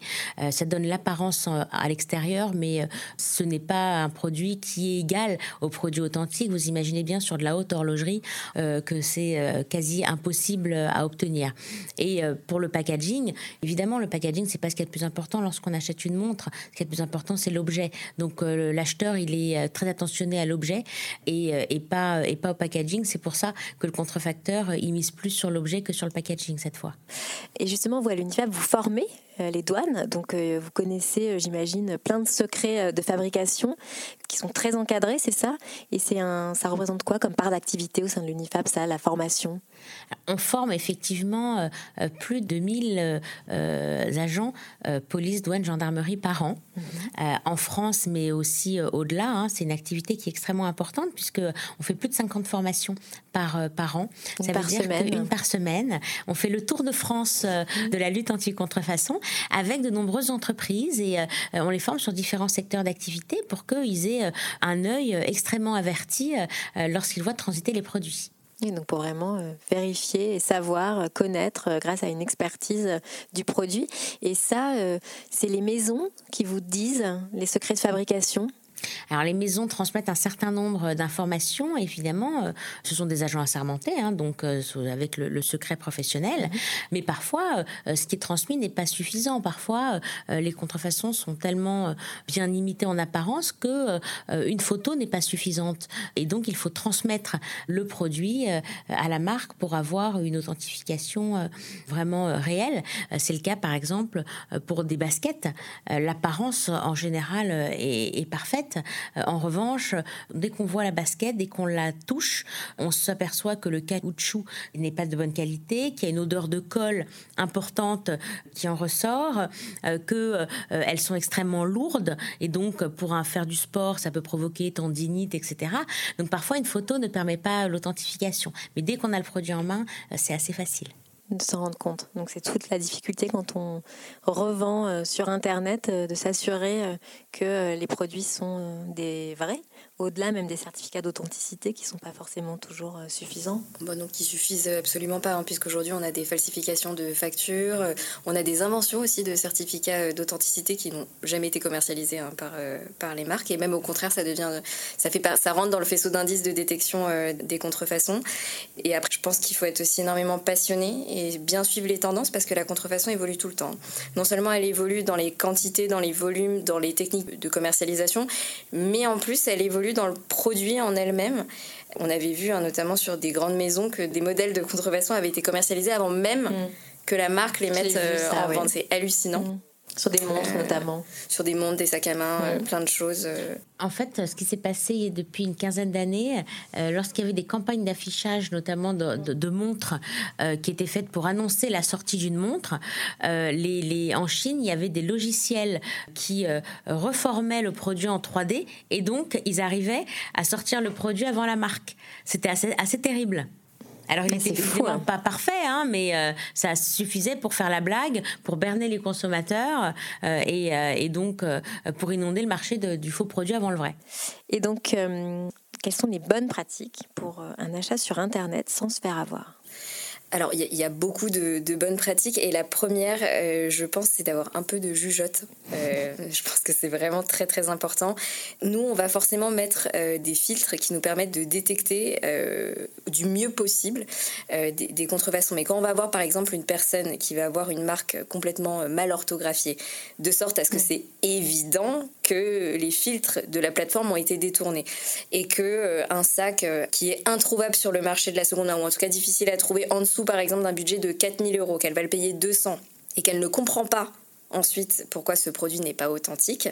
ça 0.50 0.64
donne 0.64 0.84
l'apparence 0.84 1.48
à 1.48 1.88
l'extérieur, 1.88 2.52
mais 2.54 2.88
ce 3.16 3.42
n'est 3.42 3.58
pas 3.58 4.02
un 4.02 4.08
produit 4.08 4.60
qui 4.60 4.96
est 4.96 5.00
égal 5.00 5.38
au 5.60 5.68
produit 5.68 6.00
authentique. 6.00 6.50
Vous 6.50 6.68
imaginez 6.68 7.02
bien 7.02 7.20
sur 7.20 7.38
de 7.38 7.44
la 7.44 7.56
haute 7.56 7.72
horlogerie 7.72 8.22
euh, 8.22 8.41
que 8.84 9.00
c'est 9.00 9.38
euh, 9.38 9.62
quasi 9.62 10.04
impossible 10.04 10.74
à 10.74 11.04
obtenir. 11.04 11.54
Et 11.98 12.24
euh, 12.24 12.34
pour 12.46 12.60
le 12.60 12.68
packaging, 12.68 13.32
évidemment, 13.62 13.98
le 13.98 14.06
packaging, 14.06 14.46
c'est 14.46 14.58
pas 14.58 14.70
ce 14.70 14.76
qui 14.76 14.82
est 14.82 14.86
le 14.86 14.90
plus 14.90 15.04
important 15.04 15.40
lorsqu'on 15.40 15.74
achète 15.74 16.04
une 16.04 16.14
montre. 16.14 16.48
Ce 16.70 16.76
qui 16.76 16.82
est 16.82 16.86
le 16.86 16.90
plus 16.90 17.02
important, 17.02 17.36
c'est 17.36 17.50
l'objet. 17.50 17.90
Donc 18.18 18.42
l'acheteur, 18.42 19.16
il 19.16 19.34
est 19.34 19.68
très 19.68 19.88
attentionné 19.88 20.38
à 20.38 20.46
l'objet 20.46 20.84
et, 21.26 21.52
et, 21.70 21.80
pas, 21.80 22.26
et 22.26 22.36
pas 22.36 22.52
au 22.52 22.54
packaging. 22.54 23.04
C'est 23.04 23.18
pour 23.18 23.34
ça 23.34 23.54
que 23.78 23.86
le 23.86 23.92
contrefacteur, 23.92 24.74
il 24.74 24.92
mise 24.92 25.10
plus 25.10 25.30
sur 25.30 25.50
l'objet 25.50 25.82
que 25.82 25.92
sur 25.92 26.06
le 26.06 26.12
packaging 26.12 26.58
cette 26.58 26.76
fois. 26.76 26.94
Et 27.58 27.66
justement, 27.66 28.00
vous, 28.00 28.08
à 28.08 28.14
l'UNIFAB, 28.14 28.50
vous 28.50 28.60
formez 28.60 29.06
les 29.50 29.62
douanes. 29.62 30.06
Donc, 30.06 30.34
vous 30.34 30.70
connaissez, 30.72 31.38
j'imagine, 31.38 31.98
plein 31.98 32.20
de 32.20 32.28
secrets 32.28 32.92
de 32.92 33.02
fabrication 33.02 33.76
qui 34.32 34.38
sont 34.38 34.48
très 34.48 34.74
encadrés, 34.74 35.18
c'est 35.18 35.32
ça? 35.32 35.56
Et 35.90 35.98
c'est 35.98 36.18
un, 36.18 36.54
ça 36.54 36.70
représente 36.70 37.02
quoi 37.02 37.18
comme 37.18 37.34
part 37.34 37.50
d'activité 37.50 38.02
au 38.02 38.08
sein 38.08 38.22
de 38.22 38.26
l'UNIFAP, 38.26 38.66
ça, 38.66 38.86
la 38.86 38.98
formation? 38.98 39.60
On 40.26 40.36
forme 40.36 40.72
effectivement 40.72 41.58
euh, 42.00 42.08
plus 42.20 42.40
de 42.40 42.56
1000 42.56 43.20
euh, 43.50 44.20
agents 44.20 44.52
police, 45.08 45.42
douane, 45.42 45.64
gendarmerie 45.64 46.16
par 46.16 46.42
an 46.42 46.56
mhm. 46.76 47.38
en 47.44 47.56
France, 47.56 48.06
mais 48.06 48.32
aussi 48.32 48.80
au-delà. 48.80 49.28
Hein. 49.28 49.48
c'est 49.48 49.64
une 49.64 49.72
activité 49.72 50.16
qui 50.16 50.28
est 50.28 50.32
extrêmement 50.32 50.66
importante 50.66 51.08
puisque 51.14 51.42
on 51.78 51.82
fait 51.82 51.94
plus 51.94 52.08
de 52.08 52.14
50 52.14 52.46
formations 52.46 52.94
par, 53.32 53.70
par 53.70 53.96
an. 53.96 54.08
Une 54.38 54.46
ça 54.46 54.52
veut 54.52 54.66
dire 54.66 54.82
semaine. 54.82 55.12
une 55.12 55.26
par 55.26 55.44
semaine. 55.44 56.00
On 56.26 56.34
fait 56.34 56.48
le 56.48 56.64
tour 56.64 56.84
de 56.84 56.92
France 56.92 57.44
mhm. 57.44 57.90
de 57.90 57.98
la 57.98 58.10
lutte 58.10 58.30
anti-contrefaçon 58.30 59.20
avec 59.50 59.82
de 59.82 59.90
nombreuses 59.90 60.30
entreprises 60.30 61.00
et 61.00 61.18
on 61.52 61.70
les 61.70 61.78
forme 61.78 61.98
sur 61.98 62.12
différents 62.12 62.48
secteurs 62.48 62.84
d'activité 62.84 63.42
pour 63.48 63.66
qu'ils 63.66 64.06
aient 64.06 64.26
euh, 64.26 64.30
un 64.60 64.84
œil 64.84 65.14
euh, 65.14 65.22
extrêmement 65.22 65.74
averti 65.74 66.34
euh, 66.36 66.88
lorsqu'ils 66.88 67.22
voient 67.22 67.34
transiter 67.34 67.72
les 67.72 67.82
produits. 67.82 68.30
Et 68.64 68.70
donc 68.70 68.86
pour 68.86 68.98
vraiment 68.98 69.42
vérifier 69.72 70.36
et 70.36 70.38
savoir, 70.38 71.12
connaître 71.12 71.80
grâce 71.80 72.04
à 72.04 72.08
une 72.08 72.22
expertise 72.22 73.00
du 73.32 73.42
produit. 73.42 73.88
Et 74.20 74.36
ça, 74.36 74.74
c'est 75.30 75.48
les 75.48 75.60
maisons 75.60 76.10
qui 76.30 76.44
vous 76.44 76.60
disent 76.60 77.04
les 77.32 77.46
secrets 77.46 77.74
de 77.74 77.80
fabrication 77.80 78.46
alors 79.10 79.24
les 79.24 79.34
maisons 79.34 79.66
transmettent 79.66 80.08
un 80.08 80.14
certain 80.14 80.50
nombre 80.50 80.94
d'informations, 80.94 81.76
évidemment. 81.76 82.46
Euh, 82.46 82.52
ce 82.82 82.94
sont 82.94 83.06
des 83.06 83.22
agents 83.22 83.40
assermentés, 83.40 83.98
hein, 84.00 84.12
donc 84.12 84.44
euh, 84.44 84.62
avec 84.90 85.16
le, 85.16 85.42
secret 85.42 85.76
professionnel. 85.76 86.42
Mhm. 86.42 86.58
Mais 86.92 87.02
parfois, 87.02 87.64
euh, 87.86 87.96
ce 87.96 88.06
qui 88.06 88.16
est 88.16 88.18
transmis 88.18 88.56
n'est 88.56 88.68
pas 88.68 88.86
suffisant. 88.86 89.40
Parfois, 89.40 90.00
les 90.28 90.52
contrefaçons 90.52 91.12
sont 91.12 91.34
tellement 91.34 91.94
bien 92.26 92.46
limitées 92.46 92.86
en 92.86 92.98
apparence 92.98 93.52
que 93.52 93.98
une 94.28 94.60
photo 94.60 94.94
n'est 94.94 95.06
pas 95.06 95.20
suffisante. 95.20 95.88
Et 96.16 96.26
donc, 96.26 96.48
il 96.48 96.56
faut 96.56 96.68
transmettre 96.68 97.36
le 97.66 97.86
produit 97.86 98.46
à 98.88 99.08
la 99.08 99.18
marque 99.18 99.54
pour 99.54 99.74
avoir 99.74 100.20
une 100.20 100.36
authentification 100.36 101.50
vraiment 101.88 102.36
réelle. 102.38 102.82
C'est 103.18 103.32
le 103.32 103.40
cas, 103.40 103.56
par 103.56 103.72
exemple, 103.72 104.24
pour 104.66 104.84
des 104.84 104.96
baskets. 104.96 105.48
L'apparence 105.88 106.68
en 106.68 106.94
général 106.94 107.50
est 107.50 108.28
parfaite 108.30 108.71
euh, 108.76 109.22
en 109.26 109.38
revanche, 109.38 109.94
dès 110.32 110.50
qu'on 110.50 110.64
voit 110.64 110.84
la 110.84 110.90
basket, 110.90 111.36
dès 111.36 111.46
qu'on 111.46 111.66
la 111.66 111.92
touche, 111.92 112.44
on 112.78 112.90
s'aperçoit 112.90 113.56
que 113.56 113.68
le 113.68 113.80
caoutchouc 113.80 114.44
n'est 114.74 114.90
pas 114.90 115.06
de 115.06 115.16
bonne 115.16 115.32
qualité, 115.32 115.94
qu'il 115.94 116.04
y 116.04 116.06
a 116.06 116.10
une 116.10 116.18
odeur 116.18 116.48
de 116.48 116.60
colle 116.60 117.06
importante 117.36 118.10
qui 118.54 118.68
en 118.68 118.74
ressort, 118.74 119.48
euh, 119.84 119.98
qu'elles 119.98 120.48
euh, 120.72 120.96
sont 120.96 121.14
extrêmement 121.14 121.64
lourdes. 121.64 122.16
Et 122.40 122.48
donc 122.48 122.84
pour 122.84 123.16
faire 123.24 123.46
du 123.46 123.56
sport, 123.56 123.98
ça 123.98 124.10
peut 124.10 124.22
provoquer 124.22 124.70
tendinite, 124.72 125.34
etc. 125.34 125.72
Donc 126.18 126.28
parfois 126.28 126.58
une 126.58 126.64
photo 126.64 126.98
ne 126.98 127.06
permet 127.06 127.36
pas 127.36 127.68
l'authentification, 127.68 128.52
mais 128.76 128.82
dès 128.82 128.96
qu'on 128.96 129.12
a 129.12 129.18
le 129.18 129.24
produit 129.24 129.54
en 129.54 129.62
main, 129.62 129.84
c'est 130.16 130.34
assez 130.34 130.52
facile 130.52 130.88
de 131.30 131.42
s'en 131.42 131.60
rendre 131.60 131.78
compte. 131.78 132.10
Donc 132.14 132.30
c'est 132.30 132.40
toute 132.40 132.68
la 132.70 132.78
difficulté 132.78 133.28
quand 133.28 133.56
on 133.56 133.82
revend 134.22 134.86
euh, 134.86 135.04
sur 135.04 135.28
Internet 135.28 135.88
euh, 135.88 136.06
de 136.06 136.14
s'assurer 136.14 136.84
euh, 136.84 136.96
que 137.32 137.78
les 137.78 137.86
produits 137.86 138.22
sont 138.22 138.86
des 138.88 139.34
vrais 139.36 139.60
au-delà 140.02 140.32
même 140.32 140.46
des 140.46 140.56
certificats 140.56 141.02
d'authenticité 141.02 141.72
qui 141.72 141.84
ne 141.84 141.88
sont 141.88 141.98
pas 141.98 142.12
forcément 142.12 142.58
toujours 142.58 142.98
euh, 142.98 143.08
suffisants 143.08 143.62
bon, 143.80 143.98
Donc 143.98 144.10
qui 144.10 144.24
suffisent 144.24 144.68
absolument 144.68 145.20
pas, 145.20 145.34
hein, 145.34 145.42
puisqu'aujourd'hui 145.44 145.92
on 145.92 146.02
a 146.02 146.10
des 146.10 146.24
falsifications 146.24 146.94
de 146.94 147.12
factures, 147.14 147.80
euh, 147.80 147.94
on 148.26 148.34
a 148.34 148.42
des 148.42 148.62
inventions 148.62 149.00
aussi 149.00 149.22
de 149.22 149.34
certificats 149.34 149.92
euh, 149.92 150.12
d'authenticité 150.12 150.76
qui 150.76 150.90
n'ont 150.90 151.06
jamais 151.22 151.48
été 151.48 151.60
commercialisés 151.60 152.18
hein, 152.18 152.30
par, 152.36 152.52
par 152.98 153.14
les 153.14 153.24
marques, 153.24 153.50
et 153.50 153.56
même 153.56 153.74
au 153.74 153.80
contraire 153.80 154.12
ça 154.12 154.24
devient, 154.24 154.60
ça, 154.98 155.10
fait, 155.10 155.22
ça 155.36 155.52
rentre 155.52 155.70
dans 155.70 155.78
le 155.78 155.84
faisceau 155.84 156.10
d'indices 156.10 156.42
de 156.42 156.50
détection 156.50 157.06
des 157.42 157.58
contrefaçons. 157.58 158.20
Et 158.84 158.94
après 158.94 159.10
je 159.12 159.20
pense 159.20 159.38
qu'il 159.38 159.56
faut 159.56 159.66
être 159.66 159.80
aussi 159.80 160.00
énormément 160.00 160.38
passionné 160.38 161.04
et 161.08 161.38
bien 161.38 161.64
suivre 161.64 161.86
les 161.86 161.98
tendances 161.98 162.30
parce 162.30 162.44
que 162.44 162.54
la 162.54 162.64
contrefaçon 162.64 163.10
évolue 163.10 163.36
tout 163.36 163.48
le 163.48 163.54
temps. 163.54 163.72
Non 164.16 164.24
seulement 164.24 164.52
elle 164.52 164.64
évolue 164.64 165.02
dans 165.02 165.16
les 165.16 165.32
quantités, 165.32 165.88
dans 165.88 166.00
les 166.00 166.12
volumes, 166.12 166.62
dans 166.62 166.78
les 166.78 166.94
techniques 166.94 167.38
de 167.38 167.48
commercialisation, 167.48 168.26
mais 168.72 169.06
en 169.06 169.18
plus 169.18 169.46
elle 169.48 169.62
évolue 169.62 169.91
dans 169.92 170.06
le 170.06 170.14
produit 170.14 170.80
en 170.80 170.94
elle-même. 170.96 171.46
On 171.96 172.08
avait 172.08 172.32
vu 172.32 172.50
hein, 172.50 172.60
notamment 172.60 172.96
sur 172.96 173.18
des 173.18 173.32
grandes 173.32 173.56
maisons 173.56 173.90
que 173.90 174.02
des 174.02 174.20
modèles 174.20 174.52
de 174.52 174.62
contrefaçon 174.62 175.14
avaient 175.14 175.28
été 175.28 175.42
commercialisés 175.42 175.92
avant 175.92 176.10
même 176.10 176.44
mm. 176.44 176.70
que 177.06 177.14
la 177.14 177.28
marque 177.28 177.60
les 177.60 177.70
mette 177.70 177.96
euh, 177.96 178.30
en 178.30 178.52
vente. 178.52 178.68
C'est 178.68 178.86
hallucinant. 178.90 179.40
Mm. 179.40 179.60
Sur 179.96 180.10
des 180.10 180.24
montres 180.24 180.50
euh, 180.54 180.62
notamment. 180.62 181.04
Sur 181.28 181.44
des 181.44 181.54
montres, 181.54 181.76
des 181.76 181.86
sacs 181.86 182.06
à 182.06 182.14
main, 182.14 182.40
euh, 182.42 182.60
plein 182.60 182.80
de 182.80 182.88
choses. 182.88 183.24
Euh. 183.26 183.56
En 183.78 183.90
fait, 183.90 184.26
ce 184.26 184.34
qui 184.34 184.44
s'est 184.44 184.56
passé 184.56 185.10
depuis 185.10 185.44
une 185.44 185.54
quinzaine 185.54 185.90
d'années, 185.90 186.44
lorsqu'il 186.76 187.22
y 187.22 187.24
avait 187.24 187.32
des 187.32 187.44
campagnes 187.44 187.84
d'affichage, 187.84 188.52
notamment 188.52 188.94
de, 188.94 189.48
montres, 189.48 189.98
qui 190.62 190.70
étaient 190.70 190.86
faites 190.86 191.08
pour 191.08 191.26
annoncer 191.26 191.68
la 191.68 191.82
sortie 191.82 192.16
d'une 192.16 192.36
montre, 192.36 192.78
les, 193.24 194.12
en 194.14 194.28
Chine, 194.28 194.60
il 194.60 194.66
y 194.66 194.70
avait 194.70 194.88
des 194.88 195.02
logiciels 195.02 195.80
qui 196.14 196.46
reformaient 196.86 197.62
le 197.62 197.72
produit 197.72 198.06
en 198.06 198.18
3D 198.18 198.66
et 198.90 199.02
donc 199.02 199.42
ils 199.46 199.60
arrivaient 199.60 200.04
à 200.34 200.44
sortir 200.44 200.80
le 200.80 200.90
produit 200.90 201.24
avant 201.24 201.44
la 201.44 201.56
marque. 201.56 201.96
C'était 202.24 202.50
assez, 202.50 202.72
assez 202.78 203.00
terrible. 203.00 203.48
Alors, 204.08 204.26
il 204.26 204.32
n'était 204.32 204.54
hein. 204.86 204.98
pas 204.98 205.18
parfait, 205.18 205.52
hein, 205.66 205.84
mais 205.88 206.14
euh, 206.14 206.32
ça 206.54 206.74
suffisait 206.74 207.36
pour 207.36 207.54
faire 207.54 207.70
la 207.70 207.80
blague, 207.80 208.22
pour 208.42 208.56
berner 208.56 208.88
les 208.88 208.98
consommateurs 208.98 209.94
euh, 210.24 210.42
euh, 210.46 210.94
et, 210.96 211.08
donc 211.08 211.44
pour 211.98 212.12
inonder 212.12 212.42
le 212.42 212.48
marché 212.48 212.78
du 212.78 213.10
faux 213.10 213.24
produit 213.24 213.54
avant 213.54 213.70
le 213.70 213.76
vrai. 213.76 213.94
Et 214.48 214.60
donc, 214.60 214.96
quelles 215.82 215.92
sont 215.92 216.06
les 216.06 216.18
bonnes 216.18 216.48
pratiques 216.48 217.08
pour 217.14 217.42
un 217.58 217.74
achat 217.74 217.96
sur 217.96 218.18
Internet 218.18 218.68
sans 218.70 218.88
se 218.88 219.00
faire 219.00 219.18
avoir? 219.18 219.61
Alors, 220.32 220.54
il 220.54 220.74
y, 220.74 220.82
a 220.82 220.88
beaucoup 220.88 221.28
de, 221.28 221.74
bonnes 221.74 221.98
pratiques 221.98 222.38
et 222.38 222.50
la 222.50 222.64
première, 222.64 223.18
euh, 223.22 223.68
je 223.68 223.84
pense, 223.84 224.08
c'est 224.10 224.22
d'avoir 224.22 224.50
un 224.54 224.62
peu 224.62 224.80
de 224.80 224.94
jugeote. 224.94 225.42
Euh, 225.74 226.14
je 226.30 226.42
pense 226.42 226.60
que 226.60 226.72
c'est 226.72 226.88
vraiment 226.88 227.22
très 227.22 227.44
très 227.46 227.68
important. 227.68 228.16
Nous, 228.62 228.80
on 228.80 228.94
va 228.94 229.10
forcément 229.10 229.50
mettre 229.50 229.88
euh, 229.94 230.16
des 230.16 230.34
filtres 230.34 230.76
qui 230.76 230.94
nous 230.94 231.00
permettent 231.00 231.34
de 231.34 231.44
détecter 231.44 232.20
du 233.10 233.26
mieux 233.26 233.50
possible 233.50 234.06
des, 234.50 234.70
des, 234.72 235.06
contrefaçons. 235.06 235.54
Mais 235.54 235.64
quand 235.64 235.76
on 235.76 235.82
va 235.82 235.92
voir, 235.92 236.10
par 236.10 236.22
exemple, 236.22 236.54
une 236.54 236.64
personne 236.64 237.18
qui 237.18 237.34
va 237.34 237.44
avoir 237.44 237.68
une 237.68 237.84
marque 237.84 238.24
complètement 238.28 238.88
mal 238.88 239.12
orthographiée, 239.12 239.76
de 240.18 240.30
sorte 240.30 240.58
à 240.58 240.64
ce 240.64 240.70
que 240.70 240.78
c'est 240.78 241.02
évident 241.20 242.08
que 242.22 242.76
les 242.76 242.90
filtres 242.90 243.40
de 243.48 243.60
la 243.60 243.70
plateforme 243.70 244.12
ont 244.12 244.16
été 244.16 244.38
détournés 244.38 244.84
et 245.30 245.46
que 245.46 246.02
un 246.08 246.22
sac 246.22 246.64
qui 246.90 247.10
est 247.10 247.28
introuvable 247.28 247.74
sur 247.74 247.92
le 247.92 248.00
marché 248.00 248.32
de 248.32 248.36
la 248.36 248.44
seconde 248.44 248.68
main 248.68 248.76
ou 248.76 248.82
en 248.82 248.90
tout 248.90 248.98
cas 248.98 249.08
difficile 249.08 249.50
à 249.50 249.56
trouver 249.56 249.86
en 249.90 250.00
dessous 250.00 250.21
par 250.24 250.38
exemple 250.38 250.62
d'un 250.62 250.72
budget 250.72 250.98
de 250.98 251.12
4000 251.12 251.58
euros, 251.58 251.78
qu'elle 251.78 251.94
va 251.94 252.02
le 252.02 252.08
payer 252.08 252.32
200 252.32 252.78
et 253.16 253.22
qu'elle 253.22 253.38
ne 253.38 253.46
comprend 253.46 253.86
pas 253.86 254.12
ensuite 254.50 255.06
pourquoi 255.10 255.36
ce 255.36 255.50
produit 255.50 255.80
n'est 255.80 255.94
pas 255.94 256.10
authentique, 256.10 256.68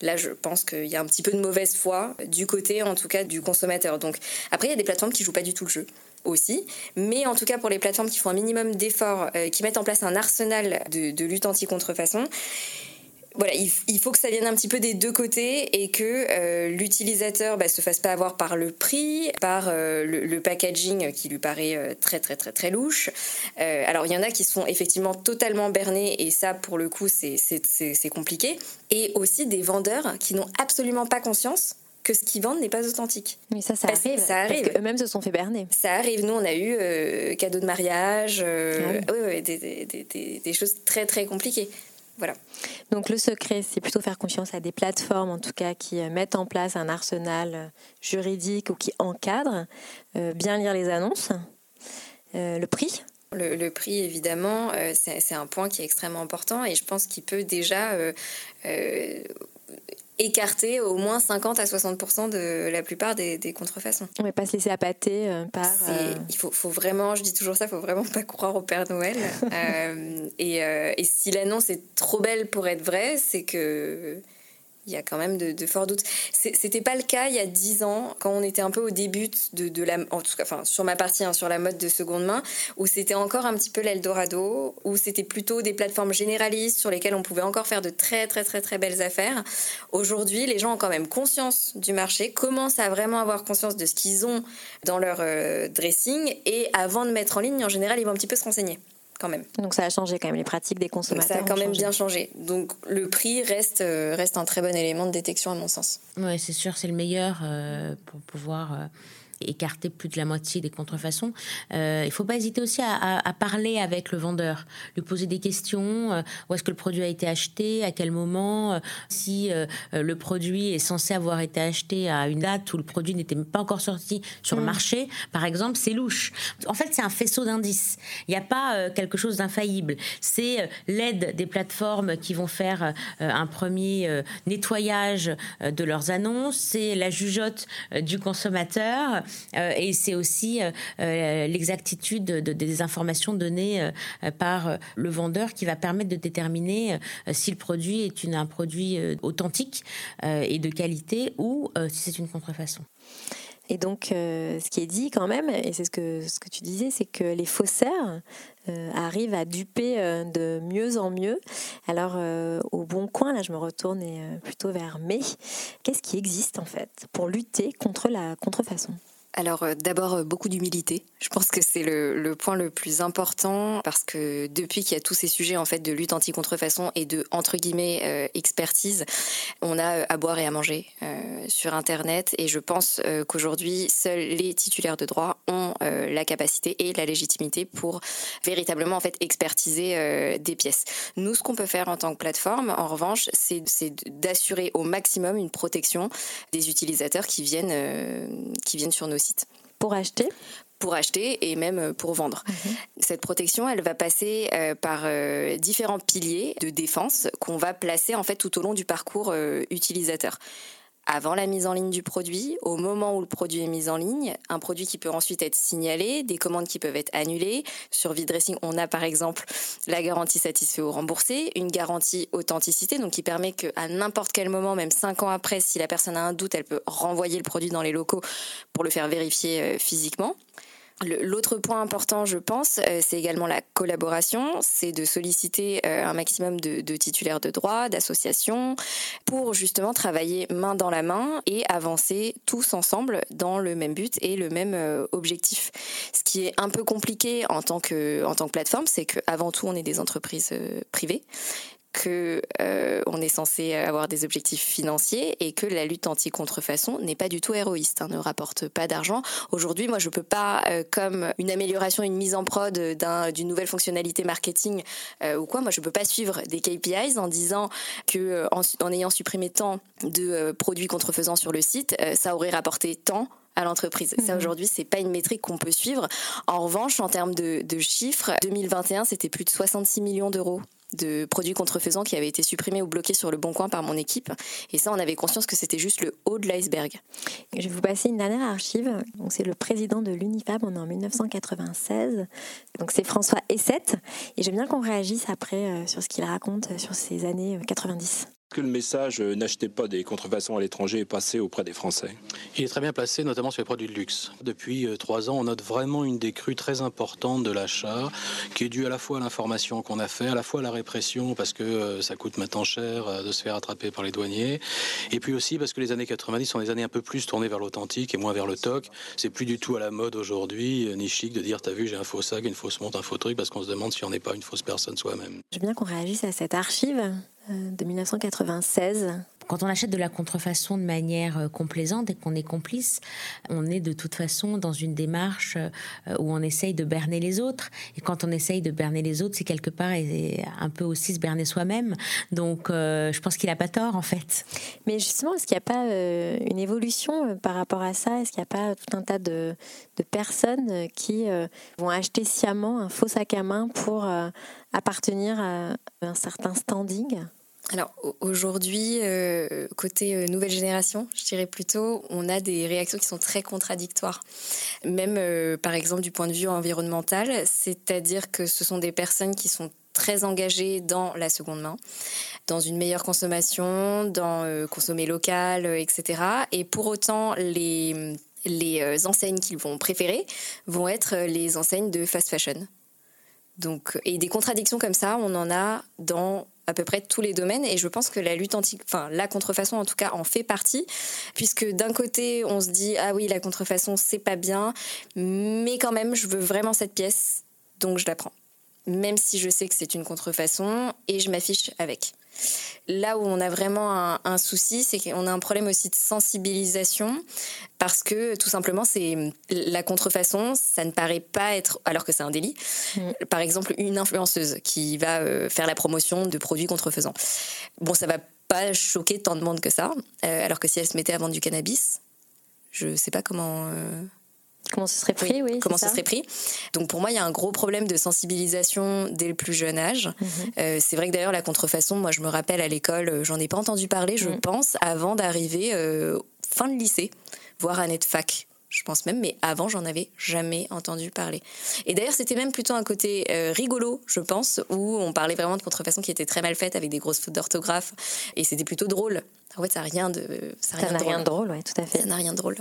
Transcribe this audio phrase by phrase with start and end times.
[0.00, 2.94] là je pense qu'il y a un petit peu de mauvaise foi du côté en
[2.94, 3.98] tout cas du consommateur.
[3.98, 4.18] Donc
[4.50, 5.86] après il y a des plateformes qui jouent pas du tout le jeu
[6.24, 6.66] aussi,
[6.96, 9.78] mais en tout cas pour les plateformes qui font un minimum d'efforts, euh, qui mettent
[9.78, 12.28] en place un arsenal de, de lutte anti-contrefaçon,
[13.38, 16.68] voilà, il, faut que ça vienne un petit peu des deux côtés et que euh,
[16.68, 21.38] l'utilisateur bah, se fasse pas avoir par le prix, par euh, le, packaging qui lui
[21.38, 23.10] paraît euh, très très très très louche.
[23.56, 27.08] alors il y en a qui sont effectivement totalement bernés et ça pour le coup
[27.08, 28.58] c'est compliqué.
[28.90, 32.86] Et aussi des vendeurs qui n'ont absolument pas conscience que ce qu'ils vendent n'est pas
[32.86, 33.38] authentique.
[33.50, 34.20] Mais ça, ça arrive.
[34.20, 34.70] Ça arrive.
[34.76, 35.66] Eux-mêmes se sont fait berner.
[35.70, 36.24] Ça arrive.
[36.24, 39.42] Nous, on a eu cadeaux de mariage, ah oui.
[39.42, 41.68] des, des, des, choses très très compliquées.
[42.18, 42.34] Voilà.
[42.90, 46.08] Donc le secret, c'est plutôt faire confiance à des plateformes, en tout cas, qui euh,
[46.08, 47.66] mettent en place un arsenal euh,
[48.00, 49.66] juridique ou qui encadrent,
[50.16, 51.30] euh, bien lire les annonces,
[52.34, 53.02] le prix?
[53.32, 57.44] Le, prix, évidemment, c'est un point qui est extrêmement important et je pense qu'il peut
[57.44, 57.92] déjà
[60.18, 64.08] écarter au moins 50 à 60 de la plupart des, contrefaçons.
[64.18, 65.70] On ne va pas se laisser appâter euh, par.
[65.88, 68.62] Euh, il faut, faut, vraiment, je dis toujours ça, il faut vraiment pas croire au
[68.62, 69.16] Père Noël.
[69.52, 74.20] Euh, et, et, si l'annonce est trop belle pour être vraie, c'est que
[74.86, 76.02] il y a quand même de, forts doutes.
[76.32, 78.90] C'était pas le cas il y a dix ans, quand on était un peu au
[78.90, 81.78] début de, de la, en tout cas, enfin sur ma partie, hein, sur la mode
[81.78, 82.42] de seconde main,
[82.76, 87.14] où c'était encore un petit peu l'Eldorado, où c'était plutôt des plateformes généralistes sur lesquelles
[87.14, 89.42] on pouvait encore faire de très très très très belles affaires.
[89.92, 93.86] Aujourd'hui, les gens ont quand même conscience du marché, commencent à vraiment avoir conscience de
[93.86, 94.44] ce qu'ils ont
[94.84, 98.14] dans leur euh, dressing, et avant de mettre en ligne, en général, ils vont un
[98.14, 98.78] petit peu se renseigner
[99.18, 99.44] quand même.
[99.58, 101.36] Donc ça a changé quand même, les pratiques des consommateurs.
[101.36, 102.30] ça a quand même bien changé.
[102.34, 106.00] Donc le prix reste, euh, reste un très bon élément de détection à mon sens.
[106.16, 108.72] Oui, c'est sûr, c'est le meilleur euh, pour pouvoir...
[108.72, 108.86] Euh,
[109.40, 111.32] écarter plus de la moitié des contrefaçons.
[111.72, 115.38] Euh, il ne faut pas hésiter aussi à, parler avec le vendeur, lui poser des
[115.38, 116.12] questions.
[116.12, 119.50] Euh, où est-ce que le produit a été acheté À quel moment euh, Si
[119.92, 123.60] le produit est censé avoir été acheté à une date où le produit n'était pas
[123.60, 124.66] encore sorti sur le mm.
[124.66, 126.32] marché, par exemple, c'est louche.
[126.66, 127.98] En fait, c'est un faisceau d'indices.
[128.28, 129.96] Il n'y a pas quelque chose d'infaillible.
[130.20, 135.30] C'est l'aide des plateformes qui vont faire un premier nettoyage
[135.60, 136.56] de leurs annonces.
[136.56, 137.66] C'est la jugeote
[138.00, 139.22] du consommateur
[139.54, 140.70] et c'est aussi euh,
[141.00, 143.90] euh, l'exactitude des informations données
[144.38, 146.98] par le vendeur qui va permettre de déterminer
[147.32, 149.84] si le produit est un produit authentique
[150.22, 152.82] et de qualité ou si c'est une contrefaçon.
[153.68, 156.62] Et donc, ce qui est dit quand même, et c'est ce que, ce que tu
[156.62, 158.22] disais, c'est que les faussaires
[158.94, 159.96] arrivent à duper
[160.32, 161.40] de mieux en mieux.
[161.86, 162.16] Alors,
[162.72, 164.04] au bon coin, là, je me retourne
[164.42, 165.20] plutôt vers mai.
[165.82, 168.92] Qu'est-ce qui existe en fait pour lutter contre la contrefaçon?
[169.36, 171.04] Alors euh, d'abord euh, beaucoup d'humilité.
[171.20, 175.00] Je pense que c'est le, point le plus important parce que depuis qu'il y a
[175.00, 179.04] tous ces sujets en fait de lutte anti-contrefaçon et de entre guillemets euh, expertise,
[179.62, 180.86] on a à boire et à manger
[181.48, 186.92] sur Internet et je pense qu'aujourd'hui seuls les titulaires de droit ont la capacité et
[186.94, 188.00] la légitimité pour
[188.44, 190.84] véritablement en fait expertiser des pièces.
[191.16, 193.62] Nous, ce qu'on peut faire en tant que plateforme, en revanche, c'est
[194.06, 196.08] d'assurer au maximum une protection
[196.52, 199.25] des utilisateurs qui viennent qui viennent sur nos sites
[199.78, 200.28] pour acheter
[200.78, 202.44] pour acheter et même pour vendre.
[202.46, 202.74] Mhm.
[203.00, 208.14] Cette protection, elle va passer euh, par euh, différents piliers de défense qu'on va placer
[208.14, 210.38] en fait tout au long du parcours euh, utilisateur
[211.06, 213.96] avant la mise en ligne du produit, au moment où le produit est mis en
[213.96, 217.64] ligne, un produit qui peut ensuite être signalé, des commandes qui peuvent être annulées.
[217.90, 219.44] Sur Vidressing, on a par exemple
[219.86, 224.74] la garantie satisfait ou remboursé, une garantie authenticité, donc qui permet qu'à n'importe quel moment,
[224.74, 227.70] même cinq ans après, si la personne a un doute, elle peut renvoyer le produit
[227.70, 228.20] dans les locaux
[228.72, 230.34] pour le faire vérifier euh, physiquement.
[231.04, 234.60] L'autre point important, je pense, euh, c'est également la collaboration.
[234.62, 238.76] C'est de solliciter euh, un maximum de, titulaires de droits, d'associations,
[239.26, 244.14] pour justement travailler main dans la main et avancer tous ensemble dans le même but
[244.22, 245.70] et le même euh, objectif.
[246.14, 249.52] Ce qui est un peu compliqué en tant que, en tant que plateforme, c'est qu'avant
[249.52, 250.54] tout, on est des entreprises
[250.92, 251.22] privées
[251.96, 257.14] que euh, on est censé avoir des objectifs financiers et que la lutte anti-contrefaçon n'est
[257.14, 259.22] pas du tout héroïste, hein, ne rapporte pas d'argent.
[259.50, 262.78] Aujourd'hui, moi, je peux pas, euh, comme une amélioration, une mise en prod
[263.32, 264.82] d'une nouvelle fonctionnalité marketing
[265.22, 267.70] euh, ou quoi, moi, je peux pas suivre des KPIs en disant
[268.06, 273.28] que en, ayant supprimé tant de produits contrefaisants sur le site, ça aurait rapporté tant
[273.54, 274.14] à l'entreprise.
[274.24, 274.38] Ça mhm.
[274.38, 276.08] aujourd'hui, c'est pas une métrique qu'on peut suivre.
[276.46, 280.60] En revanche, en termes de, de chiffres, 2021, c'était plus de 66 millions d'euros
[280.94, 283.96] de produits contrefaisants qui avaient été supprimés ou bloqués sur le bon coin par mon
[283.96, 284.32] équipe.
[284.72, 286.92] Et ça, on avait conscience que c'était juste le haut de l'iceberg.
[287.56, 289.02] Je vais vous passer une dernière archive.
[289.30, 292.26] C'est le président de l'UNIFAB, on est en 1996.
[292.78, 293.96] Donc, c'est François Essette.
[294.36, 297.58] Et j'aime bien qu'on réagisse après euh, sur ce qu'il raconte euh, sur ces années
[297.66, 301.72] 90 que le message euh, n'achetez pas des contrefaçons à l'étranger est passé auprès des
[301.72, 302.16] Français
[302.56, 304.30] Il est très bien placé, notamment sur les produits de luxe.
[304.42, 308.08] Depuis euh, trois ans, on note vraiment une décrue très importante de l'achat,
[308.54, 310.62] qui est due à la fois à l'information qu'on a fait, à la fois à
[310.62, 314.12] la répression, parce que euh, ça coûte maintenant cher de se faire attraper par les
[314.12, 314.60] douaniers,
[315.10, 317.48] et puis aussi parce que les années 90 sont des années un peu plus tournées
[317.48, 318.88] vers l'authentique et moins vers le toc.
[319.16, 321.96] C'est plus du tout à la mode aujourd'hui, ni chic de dire t'as vu j'ai
[321.96, 324.10] un faux sac, une fausse montre, un faux truc, parce qu'on se demande si on
[324.10, 325.40] n'est pas une fausse personne soi-même.
[325.52, 327.12] Je veux bien qu'on réagisse à cette archive
[327.48, 329.26] de 1996.
[329.46, 333.00] Quand on achète de la contrefaçon de manière euh, complaisante et qu'on est complice,
[333.48, 337.38] on est de toute façon dans une démarche euh, où on essaye de berner les
[337.40, 337.70] autres.
[337.96, 339.92] Et quand on essaye de berner les autres, c'est quelque part
[340.60, 341.94] un peu aussi se berner soi-même.
[342.32, 344.44] Donc euh, je pense qu'il n'a pas tort en fait.
[344.86, 348.20] Mais justement, est-ce qu'il n'y a pas une évolution par rapport à ça?
[348.20, 349.54] Est-ce qu'il n'y a pas tout un tas de,
[349.96, 351.26] de personnes qui
[351.78, 354.08] vont acheter sciemment un faux sac à main pour
[354.72, 357.26] appartenir à un certain standing?
[357.72, 363.06] Alors aujourd'hui, euh, côté euh, nouvelle génération, je dirais plutôt, on a des réactions qui
[363.06, 364.22] sont très contradictoires.
[364.84, 369.34] Même euh, par exemple du point de vue environnemental, c'est-à-dire que ce sont des personnes
[369.34, 371.76] qui sont très engagées dans la seconde main,
[372.46, 376.22] dans une meilleure consommation, dans consommer local, etc.
[376.52, 378.14] Et pour autant, les,
[378.44, 380.26] les enseignes qu'ils vont préférer
[380.66, 382.68] vont être les enseignes de fast fashion.
[383.56, 387.32] Donc, et des contradictions comme ça, on en a dans à peu près tous les
[387.32, 390.24] domaines et je pense que la lutte anti enfin la contrefaçon en tout cas en
[390.24, 390.86] fait partie
[391.34, 394.74] puisque d'un côté on se dit ah oui la contrefaçon c'est pas bien
[395.14, 397.44] mais quand même je veux vraiment cette pièce
[397.80, 398.32] donc je la prends
[398.86, 402.12] même si je sais que c'est une contrefaçon et je m'affiche avec.
[402.88, 407.24] Là où on a vraiment un, souci, c'est qu'on a un problème aussi de sensibilisation
[407.78, 412.22] parce que tout simplement, c'est la contrefaçon, ça ne paraît pas être, alors que c'est
[412.22, 412.54] un délit.
[412.96, 413.10] Mm.
[413.28, 417.14] Par exemple, une influenceuse qui va euh, faire la promotion de produits contrefaisants.
[417.80, 419.92] Bon, ça va pas choquer tant de monde que ça,
[420.24, 422.00] euh, alors que si elle se mettait à vendre du cannabis,
[422.70, 423.68] je sais pas comment.
[423.72, 424.04] Euh,
[424.72, 425.60] Comment ce serait pris, oui.
[425.60, 426.22] comment ce serait pris.
[426.72, 429.78] Donc pour moi, il y a un gros problème de sensibilisation dès le plus jeune
[429.78, 430.06] âge.
[430.06, 430.28] Mhm.
[430.58, 433.38] Euh, c'est vrai que d'ailleurs, la contrefaçon, moi je me rappelle à l'école, euh, j'en
[433.38, 434.40] ai pas entendu parler, je mhm.
[434.40, 437.10] pense, avant d'arriver euh, fin de lycée,
[437.58, 441.40] voire année de fac je pense même, mais avant, j'en avais jamais entendu parler.
[441.86, 445.62] Et d'ailleurs, c'était même plutôt un côté rigolo, je pense, où on parlait vraiment de
[445.62, 447.94] contrefaçon qui était très mal faite, avec des grosses fautes d'orthographe,
[448.34, 449.22] et c'était plutôt drôle.
[449.56, 452.00] En fait, ça n'a rien de, ça n'a rien, de drôle, ouais, tout à fait.
[452.00, 452.56] Ça n'a rien de drôle.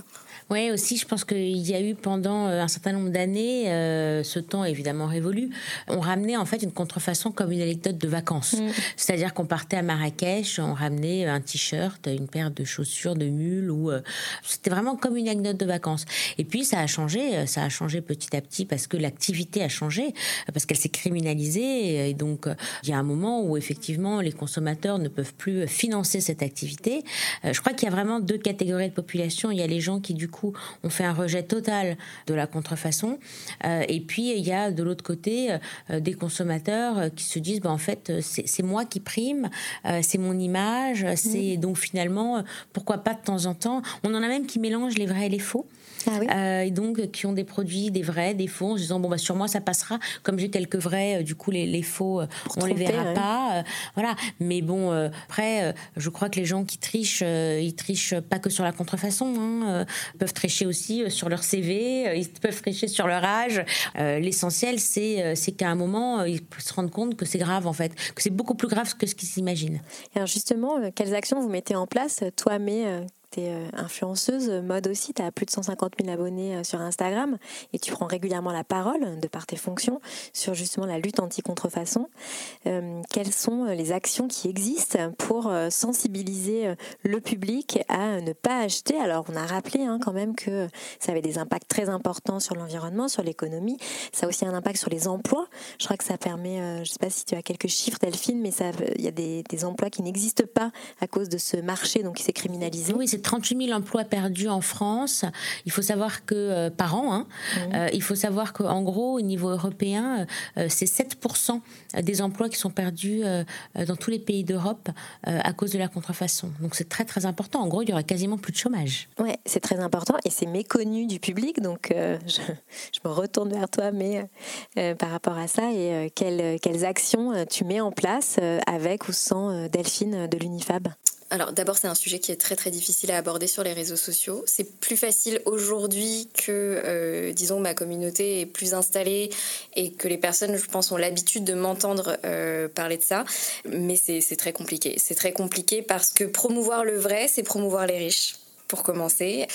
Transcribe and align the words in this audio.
Oui, 0.50 0.72
aussi, 0.72 0.98
je 0.98 1.06
pense 1.06 1.24
qu'il 1.24 1.58
y 1.58 1.74
a 1.74 1.82
eu 1.82 1.96
pendant 1.96 2.48
euh, 2.48 2.62
un 2.62 2.68
certain 2.68 2.92
nombre 2.92 3.10
d'années, 3.10 3.72
euh, 3.72 4.24
ce 4.24 4.40
temps 4.40 4.64
évidemment 4.64 5.08
révolu, 5.08 5.50
on 5.88 6.00
ramenait 6.00 6.38
en 6.38 6.46
fait 6.46 6.62
une 6.62 6.72
contrefaçon 6.72 7.32
comme 7.32 7.52
une 7.52 7.62
anecdote 7.62 7.98
de 7.98 8.08
vacances. 8.08 8.54
Mm. 8.54 8.68
C'est-à-dire 8.96 9.34
qu'on 9.34 9.46
partait 9.46 9.78
à 9.78 9.82
Marrakech, 9.82 10.60
on 10.60 10.74
ramenait 10.74 11.26
un 11.26 11.42
t-shirt, 11.42 12.08
une 12.08 12.28
paire 12.28 12.52
de 12.52 12.64
chaussures 12.64 13.16
de 13.16 13.26
mule, 13.26 13.72
ou 13.72 13.90
euh, 13.90 14.02
c'était 14.44 14.70
vraiment 14.70 14.96
comme 14.96 15.18
une 15.18 15.28
anecdote 15.28 15.58
de 15.58 15.66
vacances. 15.66 16.06
Et 16.38 16.44
puis 16.44 16.64
ça 16.64 16.80
a 16.80 16.86
changé, 16.86 17.48
ça 17.48 17.64
a 17.64 17.70
changé 17.70 18.02
petit 18.02 18.36
à 18.36 18.42
petit 18.42 18.66
parce 18.66 18.86
que 18.86 18.98
l'activité 18.98 19.64
a 19.64 19.70
changé, 19.70 20.14
parce 20.54 20.68
qu'elle 20.68 20.78
s'est 20.78 20.90
criminalisée, 20.90 22.10
et 22.10 22.14
donc 22.14 22.48
il 22.84 22.90
y 22.90 22.94
a 22.94 22.98
un 23.00 23.04
moment 23.04 23.44
où 23.44 23.58
effectivement 23.58 24.22
les 24.22 24.32
consommateurs 24.32 25.00
ne 25.00 25.08
peuvent 25.08 25.34
plus 25.34 25.68
financer 25.68 26.22
cette 26.22 26.44
activité. 26.44 27.04
je 27.44 27.60
crois 27.60 27.74
qu'il 27.74 27.90
y 27.90 27.92
a 27.92 27.96
vraiment 27.96 28.20
deux 28.20 28.38
catégories 28.38 28.90
de 28.90 28.94
population. 28.94 29.50
Il 29.50 29.58
y 29.58 29.64
a 29.64 29.68
les 29.68 29.82
gens 29.82 30.00
qui 30.00 30.14
du 30.14 30.28
coup, 30.28 30.35
on 30.84 30.90
fait 30.90 31.04
un 31.04 31.14
rejet 31.14 31.44
total 31.44 31.98
de 32.28 32.34
la 32.34 32.48
contrefaçon. 32.48 33.20
Euh, 33.66 33.84
et 33.88 34.02
puis, 34.02 34.36
il 34.38 34.46
y 34.46 34.52
a 34.52 34.72
de 34.72 34.84
l'autre 34.84 35.04
côté 35.04 35.52
euh, 35.90 36.00
des 36.00 36.14
consommateurs 36.14 36.98
euh, 36.98 37.10
qui 37.10 37.24
se 37.24 37.40
disent, 37.40 37.62
bah, 37.62 37.72
en 37.72 37.78
fait, 37.78 38.12
c'est 38.22 38.64
moi 38.64 38.86
qui 38.86 39.00
prime, 39.00 39.50
c'est 40.02 40.18
mon 40.18 40.38
image, 40.38 41.06
c'est 41.16 41.58
donc 41.58 41.78
finalement, 41.78 42.44
pourquoi 42.74 43.00
pas 43.00 43.14
de 43.14 43.22
temps 43.22 43.46
en 43.46 43.54
temps. 43.54 43.82
On 44.04 44.14
en 44.14 44.24
a 44.24 44.28
même 44.28 44.46
qui 44.46 44.60
mélangent 44.60 44.98
les 44.98 45.06
vrais 45.06 45.28
et 45.28 45.30
les 45.30 45.40
faux. 45.40 45.68
Ah 46.30 46.64
et 46.64 46.72
donc 46.72 47.12
qui 47.12 47.26
ont 47.26 47.34
des 47.34 47.44
produits, 47.44 47.92
des 47.92 48.02
vrais, 48.02 48.34
des 48.34 48.48
faux, 48.48 48.72
en 48.72 48.76
se 48.76 48.82
disant 48.82 49.00
bon 49.00 49.10
bah 49.10 49.18
sur 49.18 49.36
moi 49.36 49.48
ça 49.48 49.62
passera. 49.62 50.00
Comme 50.24 50.40
j'ai 50.40 50.50
quelques 50.50 50.76
vrais, 50.76 51.24
du 51.24 51.36
coup 51.36 51.52
les, 51.52 51.82
faux, 51.82 52.22
on 52.58 52.66
les 52.66 52.74
verra 52.74 53.14
pas. 53.14 53.64
voilà. 53.96 54.16
Mais 54.40 54.62
bon 54.62 54.92
après, 55.26 55.74
je 55.96 56.10
crois 56.10 56.30
que 56.30 56.40
les 56.40 56.46
gens 56.46 56.64
qui 56.64 56.78
trichent, 56.78 57.22
ils 57.22 57.76
trichent 57.76 58.16
pas 58.30 58.40
que 58.40 58.50
sur 58.50 58.64
la 58.64 58.72
contrefaçon. 58.72 59.34
Hein, 59.38 59.86
peuvent 60.18 60.34
tricher 60.34 60.66
aussi 60.66 61.04
euh, 61.04 61.10
sur 61.10 61.30
leur 61.30 61.44
CV, 61.44 62.08
euh, 62.08 62.16
ils 62.16 62.30
peuvent 62.30 62.62
tricher 62.62 62.88
sur 62.88 63.08
leur 63.08 63.24
âge. 63.24 63.64
Euh, 63.98 64.20
l'essentiel, 64.20 64.80
c'est 64.80 65.36
c'est 65.36 65.52
qu'à 65.52 65.70
un 65.70 65.76
moment, 65.76 66.24
ils 66.24 66.42
se 66.60 66.74
rendent 66.74 66.92
compte 66.92 67.16
que 67.16 67.26
c'est 67.26 67.38
grave 67.38 67.68
en 67.68 67.74
fait, 67.74 67.94
que 68.14 68.22
c'est 68.22 68.30
beaucoup 68.30 68.56
plus 68.56 68.68
grave 68.68 68.96
que 68.96 69.08
ce 69.08 69.16
qu'ils 69.16 69.28
s'imaginent. 69.28 69.82
Alors 70.16 70.28
justement, 70.28 70.92
quelles 70.94 71.16
actions 71.16 71.40
vous 71.42 71.50
mettez 71.50 71.76
en 71.76 71.88
place, 71.88 72.24
toi, 72.36 72.60
mais 72.60 72.86
euh, 73.38 73.68
influenceuse 73.74 74.50
mode 74.50 74.88
aussi, 74.88 75.14
tu 75.14 75.22
as 75.22 75.32
plus 75.32 75.46
de 75.46 75.52
150 75.52 75.94
000 76.02 76.14
abonnés 76.14 76.56
euh, 76.56 76.64
sur 76.64 76.80
Instagram 76.82 77.38
et 77.74 77.80
tu 77.80 77.92
prends 77.92 78.06
régulièrement 78.06 78.52
la 78.52 78.64
parole 78.64 79.20
de 79.20 79.28
par 79.28 79.46
tes 79.46 79.56
fonctions 79.56 80.02
sur 80.34 80.54
justement 80.54 80.86
la 80.86 81.00
lutte 81.00 81.20
anti-contrefaçon. 81.20 82.10
Euh, 82.66 83.02
quelles 83.10 83.34
sont 83.34 83.66
les 83.66 83.92
actions 83.92 84.28
qui 84.28 84.48
existent 84.48 85.12
pour 85.18 85.52
sensibiliser 85.70 86.76
le 87.04 87.20
public 87.20 87.80
à 87.88 88.22
ne 88.22 88.34
pas 88.34 88.60
acheter? 88.60 89.00
Alors 89.00 89.26
on 89.30 89.36
a 89.36 89.46
rappelé 89.46 89.84
hein, 89.84 90.00
quand 90.04 90.14
même 90.14 90.36
que 90.36 90.68
ça 91.00 91.12
avait 91.12 91.22
des 91.22 91.38
impacts 91.38 91.68
très 91.68 91.90
importants 91.90 92.40
sur 92.40 92.56
l'environnement, 92.56 93.08
sur 93.08 93.24
l'économie. 93.24 93.78
Ça 94.12 94.26
a 94.26 94.30
aussi 94.30 94.46
un 94.46 94.54
impact 94.54 94.78
sur 94.78 94.90
les 94.90 95.08
emplois. 95.08 95.48
Je 95.80 95.86
crois 95.86 95.98
que 95.98 96.04
ça 96.04 96.18
permet, 96.18 96.58
je 96.58 96.80
ne 96.80 96.86
sais 96.86 97.00
pas 97.00 97.10
si 97.10 97.26
tu 97.26 97.36
as 97.36 97.42
quelques 97.42 97.68
chiffres 97.68 98.00
Delphine, 98.02 98.40
mais 98.42 98.52
il 98.96 99.04
y 99.04 99.08
a 99.08 99.12
des, 99.12 99.44
des 99.44 99.66
emplois 99.66 99.90
qui 99.90 100.02
n'existent 100.02 100.46
pas 100.54 100.72
à 101.00 101.08
cause 101.08 101.30
de 101.30 101.38
ce 101.38 101.58
marché 101.58 102.04
donc 102.04 102.16
qui 102.16 102.24
s'est 102.24 102.34
criminalisé. 102.34 102.94
Oui, 102.94 103.08
c'est 103.08 103.22
38 103.26 103.66
000 103.66 103.78
emplois 103.78 104.04
perdus 104.04 104.50
en 104.50 104.62
France. 104.62 105.26
Il 105.66 105.72
faut 105.72 105.82
savoir 105.82 106.26
que 106.26 106.36
euh, 106.36 106.70
par 106.70 106.96
an, 106.96 107.12
hein, 107.12 107.28
mmh. 107.28 107.60
euh, 107.74 107.90
il 107.92 108.04
faut 108.04 108.14
savoir 108.14 108.54
qu'en 108.54 108.84
gros, 108.84 109.14
au 109.14 109.22
niveau 109.22 109.50
européen, 109.50 110.28
euh, 110.58 110.68
c'est 110.70 110.86
7% 110.86 111.60
des 112.04 112.22
emplois 112.22 112.50
qui 112.50 112.58
sont 112.58 112.70
perdus 112.70 113.24
dans 113.76 113.96
tous 113.96 114.12
les 114.12 114.20
pays 114.20 114.44
d'Europe 114.44 114.90
à 115.24 115.54
cause 115.54 115.72
de 115.72 115.80
la 115.80 115.88
contrefaçon. 115.88 116.52
Donc 116.60 116.76
c'est 116.76 116.90
très 116.90 117.06
très 117.06 117.26
important. 117.26 117.62
En 117.62 117.68
gros, 117.68 117.82
il 117.82 117.90
y 117.90 117.94
aurait 117.94 118.04
quasiment 118.04 118.38
plus 118.38 118.52
de 118.52 118.58
chômage. 118.58 119.10
Oui, 119.20 119.32
c'est 119.46 119.60
très 119.60 119.80
important 119.80 120.18
et 120.26 120.30
c'est 120.30 120.46
méconnu 120.46 121.08
du 121.08 121.20
public. 121.20 121.62
Donc 121.62 121.92
je, 121.92 122.42
me 123.04 123.10
retourne 123.10 123.50
vers 123.50 123.70
toi, 123.70 123.92
mais 123.92 124.30
par 124.96 125.10
rapport 125.10 125.38
à 125.38 125.48
ça, 125.48 125.72
et 125.72 126.12
quelles, 126.14 126.60
quelles 126.60 126.86
actions 126.86 127.46
tu 127.50 127.64
mets 127.64 127.82
en 127.82 127.92
place 127.92 128.38
avec 128.68 129.08
ou 129.08 129.14
sans 129.14 129.68
Delphine 129.70 130.28
de 130.28 130.38
l'Unifab? 130.38 130.90
Alors 131.36 131.52
d'abord 131.52 131.78
c'est 131.78 131.88
un 131.88 131.96
sujet 131.96 132.20
qui 132.20 132.32
est 132.32 132.36
très 132.36 132.56
très 132.56 132.72
difficile 132.72 133.12
à 133.12 133.18
aborder 133.18 133.48
sur 133.48 133.64
les 133.64 133.74
réseaux 133.74 133.96
sociaux. 133.96 134.44
C'est 134.48 134.80
plus 134.80 134.98
facile 134.98 135.42
aujourd'hui 135.46 136.30
que, 136.34 136.82
euh, 136.84 137.34
disons, 137.34 137.60
ma 137.60 137.74
communauté 137.74 138.42
est 138.42 138.46
plus 138.46 138.74
installée 138.74 139.30
et 139.76 139.92
que 139.92 140.08
les 140.08 140.18
personnes, 140.18 140.58
je 140.58 140.66
pense, 140.66 140.92
ont 140.92 140.98
l'habitude 140.98 141.44
de 141.44 141.54
m'entendre 141.54 142.18
euh, 142.26 142.68
parler 142.68 142.98
de 142.98 143.04
ça. 143.04 143.26
Mais 143.70 143.96
c'est 143.96 144.36
très 144.36 144.54
compliqué. 144.54 144.96
C'est 144.98 145.16
très 145.16 145.34
compliqué 145.34 145.82
parce 145.82 146.12
que 146.12 146.24
promouvoir 146.24 146.84
le 146.84 146.98
vrai, 146.98 147.28
c'est 147.28 147.44
promouvoir 147.44 147.86
les 147.86 147.98
riches 147.98 148.36
pour 148.68 148.84
commencer. 148.84 149.48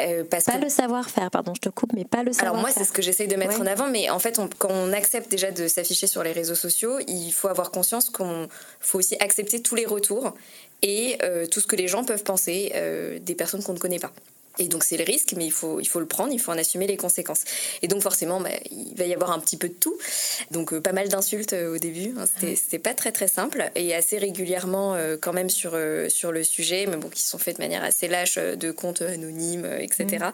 Euh, 0.00 0.24
parce 0.28 0.44
pas 0.44 0.58
le 0.58 0.68
savoir-faire, 0.68 1.30
pardon, 1.30 1.52
je 1.54 1.60
te 1.60 1.68
coupe, 1.68 1.92
mais 1.92 2.04
pas 2.04 2.22
le 2.22 2.32
savoir-faire. 2.32 2.50
Alors 2.50 2.60
moi, 2.60 2.70
c'est 2.70 2.84
ce 2.84 2.92
que 2.92 3.02
j'essaye 3.02 3.28
de 3.28 3.36
mettre 3.36 3.60
en 3.60 3.66
avant, 3.66 3.88
mais 3.88 4.10
en 4.10 4.18
fait, 4.18 4.40
quand 4.58 4.70
on 4.70 4.92
accepte 4.92 5.30
déjà 5.30 5.50
de 5.50 5.68
s'afficher 5.68 6.06
sur 6.06 6.22
les 6.22 6.32
réseaux 6.32 6.54
sociaux, 6.54 6.98
il 7.06 7.30
faut 7.30 7.48
avoir 7.48 7.70
conscience 7.70 8.10
qu'on 8.10 8.48
faut 8.80 8.98
aussi 8.98 9.16
accepter 9.20 9.62
tous 9.62 9.74
les 9.74 9.86
retours 9.86 10.34
et 10.82 11.18
euh, 11.22 11.46
tout 11.46 11.60
ce 11.60 11.66
que 11.66 11.76
les 11.76 11.88
gens 11.88 12.04
peuvent 12.04 12.22
penser 12.22 12.72
euh, 12.74 13.18
des 13.18 13.34
personnes 13.34 13.62
qu'on 13.62 13.74
ne 13.74 13.78
connaît 13.78 13.98
pas. 13.98 14.12
Et 14.58 14.66
donc 14.66 14.84
c'est 14.84 14.96
le 14.96 15.04
risque, 15.04 15.34
mais 15.36 15.46
il 15.46 15.52
faut, 15.52 15.80
il 15.80 15.86
faut 15.86 16.00
le 16.00 16.06
prendre, 16.06 16.32
il 16.32 16.40
faut 16.40 16.50
en 16.50 16.58
assumer 16.58 16.86
les 16.86 16.96
conséquences. 16.96 17.44
Et 17.82 17.88
donc 17.88 18.02
forcément, 18.02 18.40
bah, 18.40 18.50
il 18.70 18.94
va 18.96 19.04
y 19.04 19.14
avoir 19.14 19.30
un 19.30 19.38
petit 19.38 19.56
peu 19.56 19.68
de 19.68 19.74
tout. 19.74 19.96
Donc 20.50 20.72
euh, 20.72 20.80
pas 20.80 20.92
mal 20.92 21.08
d'insultes 21.08 21.52
euh, 21.52 21.74
au 21.74 21.78
début, 21.78 22.14
hein. 22.18 22.24
c'était 22.56 22.78
pas 22.78 22.94
très 22.94 23.12
très 23.12 23.28
simple. 23.28 23.70
Et 23.76 23.94
assez 23.94 24.18
régulièrement 24.18 24.94
euh, 24.94 25.16
quand 25.20 25.32
même 25.32 25.50
sur, 25.50 25.78
sur 26.08 26.32
le 26.32 26.42
sujet, 26.42 26.86
mais 26.86 26.96
bon, 26.96 27.08
qui 27.08 27.22
sont 27.22 27.38
faits 27.38 27.58
de 27.58 27.62
manière 27.62 27.84
assez 27.84 28.08
lâche, 28.08 28.36
de 28.36 28.70
comptes 28.70 29.02
anonymes, 29.02 29.66
etc. 29.80 30.06
Mm. 30.26 30.32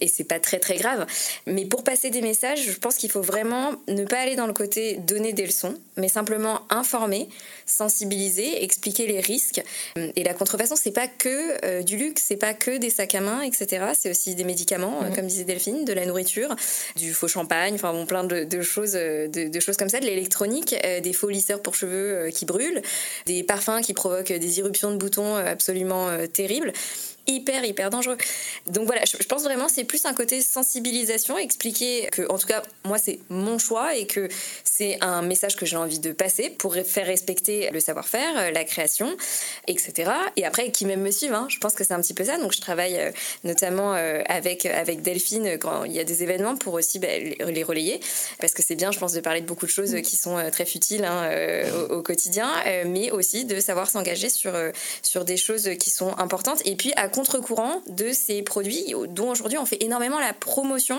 Et 0.00 0.08
c'est 0.08 0.24
pas 0.24 0.38
très 0.38 0.58
très 0.58 0.76
grave. 0.76 1.06
Mais 1.46 1.64
pour 1.64 1.82
passer 1.82 2.10
des 2.10 2.22
messages, 2.22 2.62
je 2.62 2.78
pense 2.78 2.96
qu'il 2.96 3.10
faut 3.10 3.22
vraiment 3.22 3.72
ne 3.88 4.04
pas 4.04 4.18
aller 4.18 4.36
dans 4.36 4.46
le 4.46 4.52
côté 4.52 4.96
donner 4.96 5.32
des 5.32 5.46
leçons, 5.46 5.74
mais 5.96 6.08
simplement 6.08 6.60
informer, 6.70 7.28
sensibiliser, 7.66 8.62
expliquer 8.62 9.06
les 9.06 9.20
risques. 9.20 9.62
Et 9.96 10.22
la 10.22 10.34
contrefaçon, 10.34 10.76
c'est 10.76 10.92
pas 10.92 11.08
que 11.08 11.82
du 11.82 11.96
luxe, 11.96 12.22
c'est 12.26 12.36
pas 12.36 12.54
que 12.54 12.76
des 12.76 12.90
sacs 12.90 13.14
à 13.14 13.20
main, 13.20 13.42
etc 13.42 13.63
etc. 13.64 13.86
C'est 13.98 14.10
aussi 14.10 14.34
des 14.34 14.44
médicaments, 14.44 15.02
Mhm. 15.02 15.14
comme 15.16 15.26
disait 15.26 15.44
Delphine, 15.44 15.84
de 15.84 15.92
la 15.92 16.06
nourriture, 16.06 16.54
du 16.96 17.12
faux 17.12 17.28
champagne, 17.28 17.74
enfin 17.74 17.92
bon, 17.92 18.06
plein 18.06 18.24
de, 18.24 18.44
de 18.44 18.62
choses, 18.62 18.92
euh, 18.94 19.26
de, 19.28 19.48
de 19.48 19.60
choses 19.60 19.76
comme 19.76 19.88
ça, 19.88 20.00
de 20.00 20.06
l'électronique, 20.06 20.74
euh, 20.84 21.00
des 21.00 21.12
faux 21.12 21.28
lisseurs 21.30 21.60
pour 21.62 21.74
cheveux 21.74 22.14
euh, 22.14 22.30
qui 22.30 22.44
brûlent, 22.44 22.82
des 23.26 23.42
parfums 23.42 23.80
qui 23.82 23.94
provoquent 23.94 24.32
des 24.32 24.58
irruptions 24.58 24.90
de 24.92 24.96
boutons 24.96 25.36
euh, 25.36 25.46
absolument 25.46 26.08
euh, 26.08 26.26
terribles 26.26 26.72
hyper 27.26 27.64
hyper 27.64 27.90
dangereux. 27.90 28.16
Donc 28.66 28.86
voilà, 28.86 29.02
je, 29.04 29.16
pense 29.26 29.42
vraiment 29.44 29.68
c'est 29.68 29.84
plus 29.84 30.04
un 30.04 30.14
côté 30.14 30.40
sensibilisation, 30.42 31.38
expliquer 31.38 32.08
que 32.12 32.30
en 32.30 32.38
tout 32.38 32.46
cas 32.46 32.62
moi 32.84 32.98
c'est 32.98 33.18
mon 33.28 33.58
choix 33.58 33.96
et 33.96 34.06
que 34.06 34.28
c'est 34.64 34.98
un 35.00 35.22
message 35.22 35.56
que 35.56 35.66
j'ai 35.66 35.76
envie 35.76 35.98
de 35.98 36.12
passer 36.12 36.50
pour 36.50 36.74
faire 36.74 37.06
respecter 37.06 37.70
le 37.70 37.80
savoir-faire, 37.80 38.36
euh, 38.36 38.50
la 38.50 38.64
création, 38.64 39.16
etc. 39.68 40.10
Et 40.36 40.44
après 40.44 40.70
qui 40.70 40.86
même 40.86 41.00
me 41.00 41.10
suivent, 41.10 41.34
hein, 41.34 41.46
je 41.48 41.58
pense 41.58 41.74
que 41.74 41.84
c'est 41.84 41.94
un 41.94 42.00
petit 42.00 42.14
peu 42.14 42.24
ça. 42.24 42.38
Donc 42.38 42.52
je 42.52 42.60
travaille 42.60 42.98
euh, 42.98 43.10
notamment 43.42 43.94
euh, 43.94 44.22
avec 44.26 44.66
avec 44.66 45.02
Delphine 45.02 45.58
quand 45.58 45.84
il 45.84 45.92
y 45.92 46.00
a 46.00 46.04
des 46.04 46.22
événements 46.22 46.56
pour 46.56 46.74
aussi 46.74 46.98
bah, 46.98 47.08
les, 47.18 47.62
relayer 47.64 48.00
parce 48.40 48.52
que 48.52 48.62
c'est 48.62 48.74
bien 48.74 48.90
je 48.90 48.98
pense 48.98 49.12
de 49.12 49.20
parler 49.20 49.40
de 49.40 49.46
beaucoup 49.46 49.64
de 49.64 49.70
choses 49.70 49.94
qui 50.02 50.16
sont 50.16 50.36
très 50.52 50.66
futiles 50.66 51.04
hein, 51.04 51.30
au, 51.88 52.02
quotidien, 52.02 52.50
mais 52.84 53.10
aussi 53.10 53.46
de 53.46 53.58
savoir 53.60 53.88
s'engager 53.88 54.28
sur 54.28 54.52
sur 55.02 55.24
des 55.24 55.38
choses 55.38 55.70
qui 55.78 55.88
sont 55.88 56.18
importantes 56.18 56.60
et 56.66 56.76
puis 56.76 56.92
à 56.96 57.08
contre-courant 57.14 57.80
de 57.88 58.12
ces 58.12 58.42
produits 58.42 58.92
dont 59.08 59.30
aujourd'hui 59.30 59.58
on 59.58 59.66
fait 59.66 59.82
énormément 59.82 60.18
la 60.18 60.32
promotion 60.32 60.98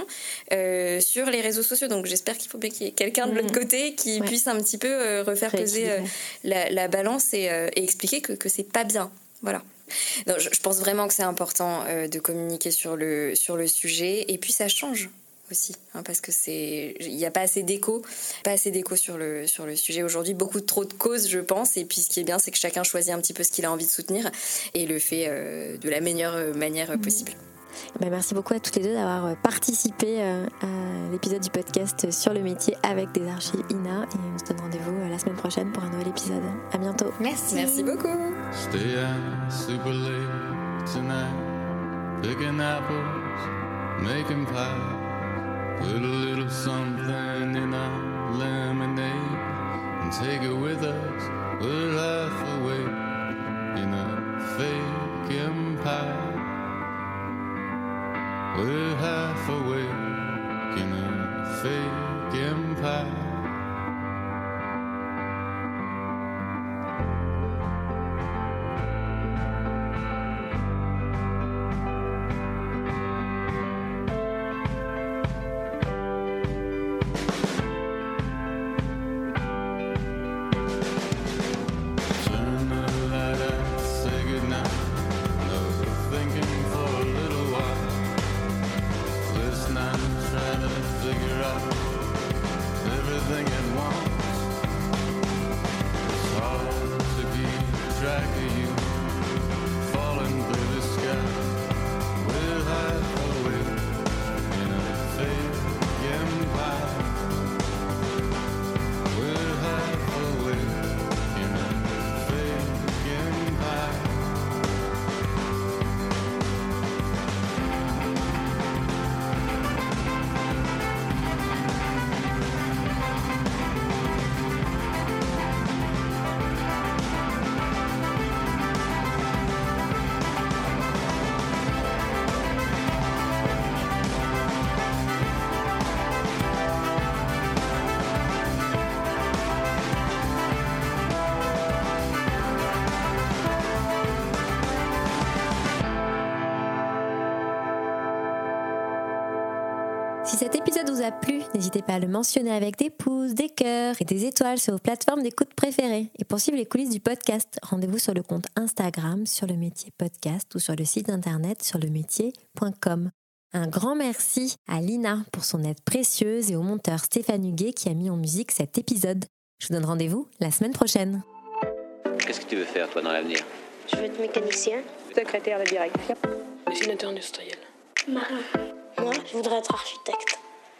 euh, 0.53 0.99
sur 1.01 1.25
les 1.33 1.41
réseaux 1.41 1.63
sociaux. 1.63 1.87
Donc 1.87 2.05
j'espère 2.05 2.37
qu'il 2.37 2.49
faut 2.49 2.57
bien 2.57 2.69
qu'il 2.69 2.85
y 2.85 2.89
ait 2.89 2.93
quelqu'un 2.93 3.27
de 3.27 3.33
l'autre 3.35 3.51
côté 3.53 3.95
qui 3.95 4.19
Ouais. 4.21 4.25
puisse 4.25 4.47
un 4.47 4.57
petit 4.57 4.77
peu 4.77 4.87
euh, 4.91 5.23
refaire 5.23 5.51
peser 5.51 5.91
euh, 5.91 5.99
la, 6.43 6.69
la 6.69 6.87
balance 6.87 7.33
et, 7.33 7.43
et 7.75 7.83
expliquer 7.83 8.21
que, 8.21 8.33
que 8.33 8.47
c'est 8.49 8.63
pas 8.77 8.83
bien. 8.85 9.11
Voilà. 9.41 9.61
Non, 10.27 10.35
je, 10.39 10.49
je 10.51 10.59
pense 10.61 10.77
vraiment 10.79 11.07
que 11.07 11.13
c'est 11.13 11.23
important 11.23 11.83
de 12.15 12.19
communiquer 12.19 12.71
sur 12.71 12.95
le, 12.95 13.35
sur 13.35 13.55
le 13.57 13.67
sujet 13.67 14.25
et 14.29 14.37
puis 14.37 14.51
ça 14.53 14.67
change 14.67 15.09
aussi 15.51 15.75
hein, 15.93 16.03
parce 16.03 16.21
que 16.21 16.31
c'est 16.31 16.95
il 16.99 17.15
n'y 17.15 17.25
a 17.25 17.31
pas 17.31 17.41
assez 17.41 17.63
d'écho 17.63 18.01
pas 18.43 18.51
assez 18.51 18.71
d'écho 18.71 18.95
sur 18.95 19.17
le 19.17 19.47
sur 19.47 19.65
le 19.65 19.75
sujet 19.75 20.03
aujourd'hui 20.03 20.33
beaucoup 20.33 20.61
trop 20.61 20.85
de 20.85 20.93
causes 20.93 21.27
je 21.29 21.39
pense 21.39 21.77
et 21.77 21.85
puis 21.85 22.01
ce 22.01 22.09
qui 22.09 22.19
est 22.19 22.23
bien 22.23 22.39
c'est 22.39 22.51
que 22.51 22.57
chacun 22.57 22.83
choisit 22.83 23.13
un 23.13 23.19
petit 23.19 23.33
peu 23.33 23.43
ce 23.43 23.51
qu'il 23.51 23.65
a 23.65 23.71
envie 23.71 23.85
de 23.85 23.91
soutenir 23.91 24.29
et 24.73 24.85
le 24.85 24.99
fait 24.99 25.25
euh, 25.27 25.77
de 25.77 25.89
la 25.89 26.01
meilleure 26.01 26.55
manière 26.55 26.91
euh, 26.91 26.97
possible 26.97 27.31
Eh 27.95 27.99
ben, 27.99 28.09
merci 28.09 28.33
beaucoup 28.33 28.53
à 28.53 28.59
toutes 28.59 28.75
les 28.77 28.83
deux 28.83 28.93
d'avoir 28.93 29.25
euh, 29.25 29.33
participé 29.41 30.21
euh, 30.21 30.45
à 30.61 31.11
l'épisode 31.11 31.41
du 31.41 31.49
podcast 31.49 32.11
sur 32.11 32.33
le 32.33 32.41
métier 32.41 32.75
avec 32.83 33.11
des 33.11 33.27
archives 33.27 33.63
INA. 33.69 34.03
Et 34.03 34.17
on 34.33 34.39
se 34.39 34.45
donne 34.45 34.61
rendez-vous 34.61 35.09
la 35.09 35.19
semaine 35.19 35.35
prochaine 35.35 35.71
pour 35.71 35.83
un 35.83 35.89
nouvel 35.89 36.07
épisode. 36.09 36.43
À 36.71 36.77
bientôt. 36.77 37.11
Merci. 37.19 37.55
Merci 37.55 37.83
beaucoup. 37.83 38.07
Stay 38.51 38.97
out 38.97 39.51
super 39.51 39.93
late 39.93 40.85
tonight, 40.91 42.21
picking 42.21 42.59
apples, 42.59 43.03
making 44.01 44.45
pie. 44.45 44.94
Put 45.79 46.01
a 46.01 46.15
little 46.25 46.49
something 46.49 47.55
in 47.55 47.73
our 47.73 48.31
lemonade 48.31 49.39
and 50.01 50.11
take 50.11 50.41
it 50.41 50.53
with 50.53 50.83
us. 50.83 51.23
We're 51.61 51.91
half 51.91 52.37
awake 52.57 52.95
in 53.81 53.93
a 53.93 54.07
fake 54.57 55.37
empire. 55.39 56.31
We're 58.57 58.95
half 58.95 59.49
awake 59.49 60.79
in 60.81 60.93
a 60.93 61.59
fake 61.61 62.41
empire. 62.41 63.24
A 151.05 151.11
plu, 151.11 151.41
n'hésitez 151.53 151.83
pas 151.83 151.93
à 151.93 151.99
le 151.99 152.07
mentionner 152.07 152.51
avec 152.51 152.77
des 152.77 152.89
pouces, 152.89 153.35
des 153.35 153.49
cœurs 153.49 153.95
et 153.99 154.05
des 154.05 154.25
étoiles 154.25 154.57
sur 154.57 154.73
vos 154.73 154.79
plateformes 154.79 155.21
d'écoute 155.21 155.53
préférées. 155.53 156.09
Et 156.17 156.25
pour 156.25 156.39
suivre 156.39 156.57
les 156.57 156.65
coulisses 156.65 156.89
du 156.89 156.99
podcast, 156.99 157.59
rendez-vous 157.61 157.99
sur 157.99 158.15
le 158.15 158.23
compte 158.23 158.47
Instagram 158.55 159.27
sur 159.27 159.45
le 159.45 159.55
métier 159.55 159.91
podcast 159.99 160.55
ou 160.55 160.59
sur 160.59 160.75
le 160.75 160.83
site 160.83 161.11
internet 161.11 161.63
sur 161.63 161.77
le 161.77 161.89
métier.com. 161.89 163.11
Un 163.53 163.67
grand 163.67 163.95
merci 163.95 164.55
à 164.67 164.81
Lina 164.81 165.23
pour 165.31 165.45
son 165.45 165.63
aide 165.63 165.79
précieuse 165.85 166.49
et 166.49 166.55
au 166.55 166.63
monteur 166.63 166.97
Stéphane 166.97 167.45
Huguet 167.45 167.73
qui 167.73 167.87
a 167.87 167.93
mis 167.93 168.09
en 168.09 168.17
musique 168.17 168.51
cet 168.51 168.79
épisode. 168.79 169.25
Je 169.59 169.67
vous 169.67 169.75
donne 169.75 169.85
rendez-vous 169.85 170.27
la 170.39 170.49
semaine 170.49 170.73
prochaine. 170.73 171.21
Qu'est-ce 172.17 172.41
que 172.41 172.49
tu 172.49 172.55
veux 172.55 172.65
faire, 172.65 172.89
toi, 172.89 173.03
dans 173.03 173.11
l'avenir? 173.11 173.37
Je 173.91 173.97
veux 173.97 174.05
être 174.05 174.19
mécanicien. 174.19 174.77
Secrétaire 175.15 175.59
de 175.59 175.65
direction. 175.65 176.15
Dessinateur 176.67 177.11
industriel. 177.11 177.57
Marin. 178.07 178.39
Moi, 178.97 179.13
je 179.31 179.37
voudrais 179.37 179.59
être 179.59 179.71
architecte. 179.71 180.39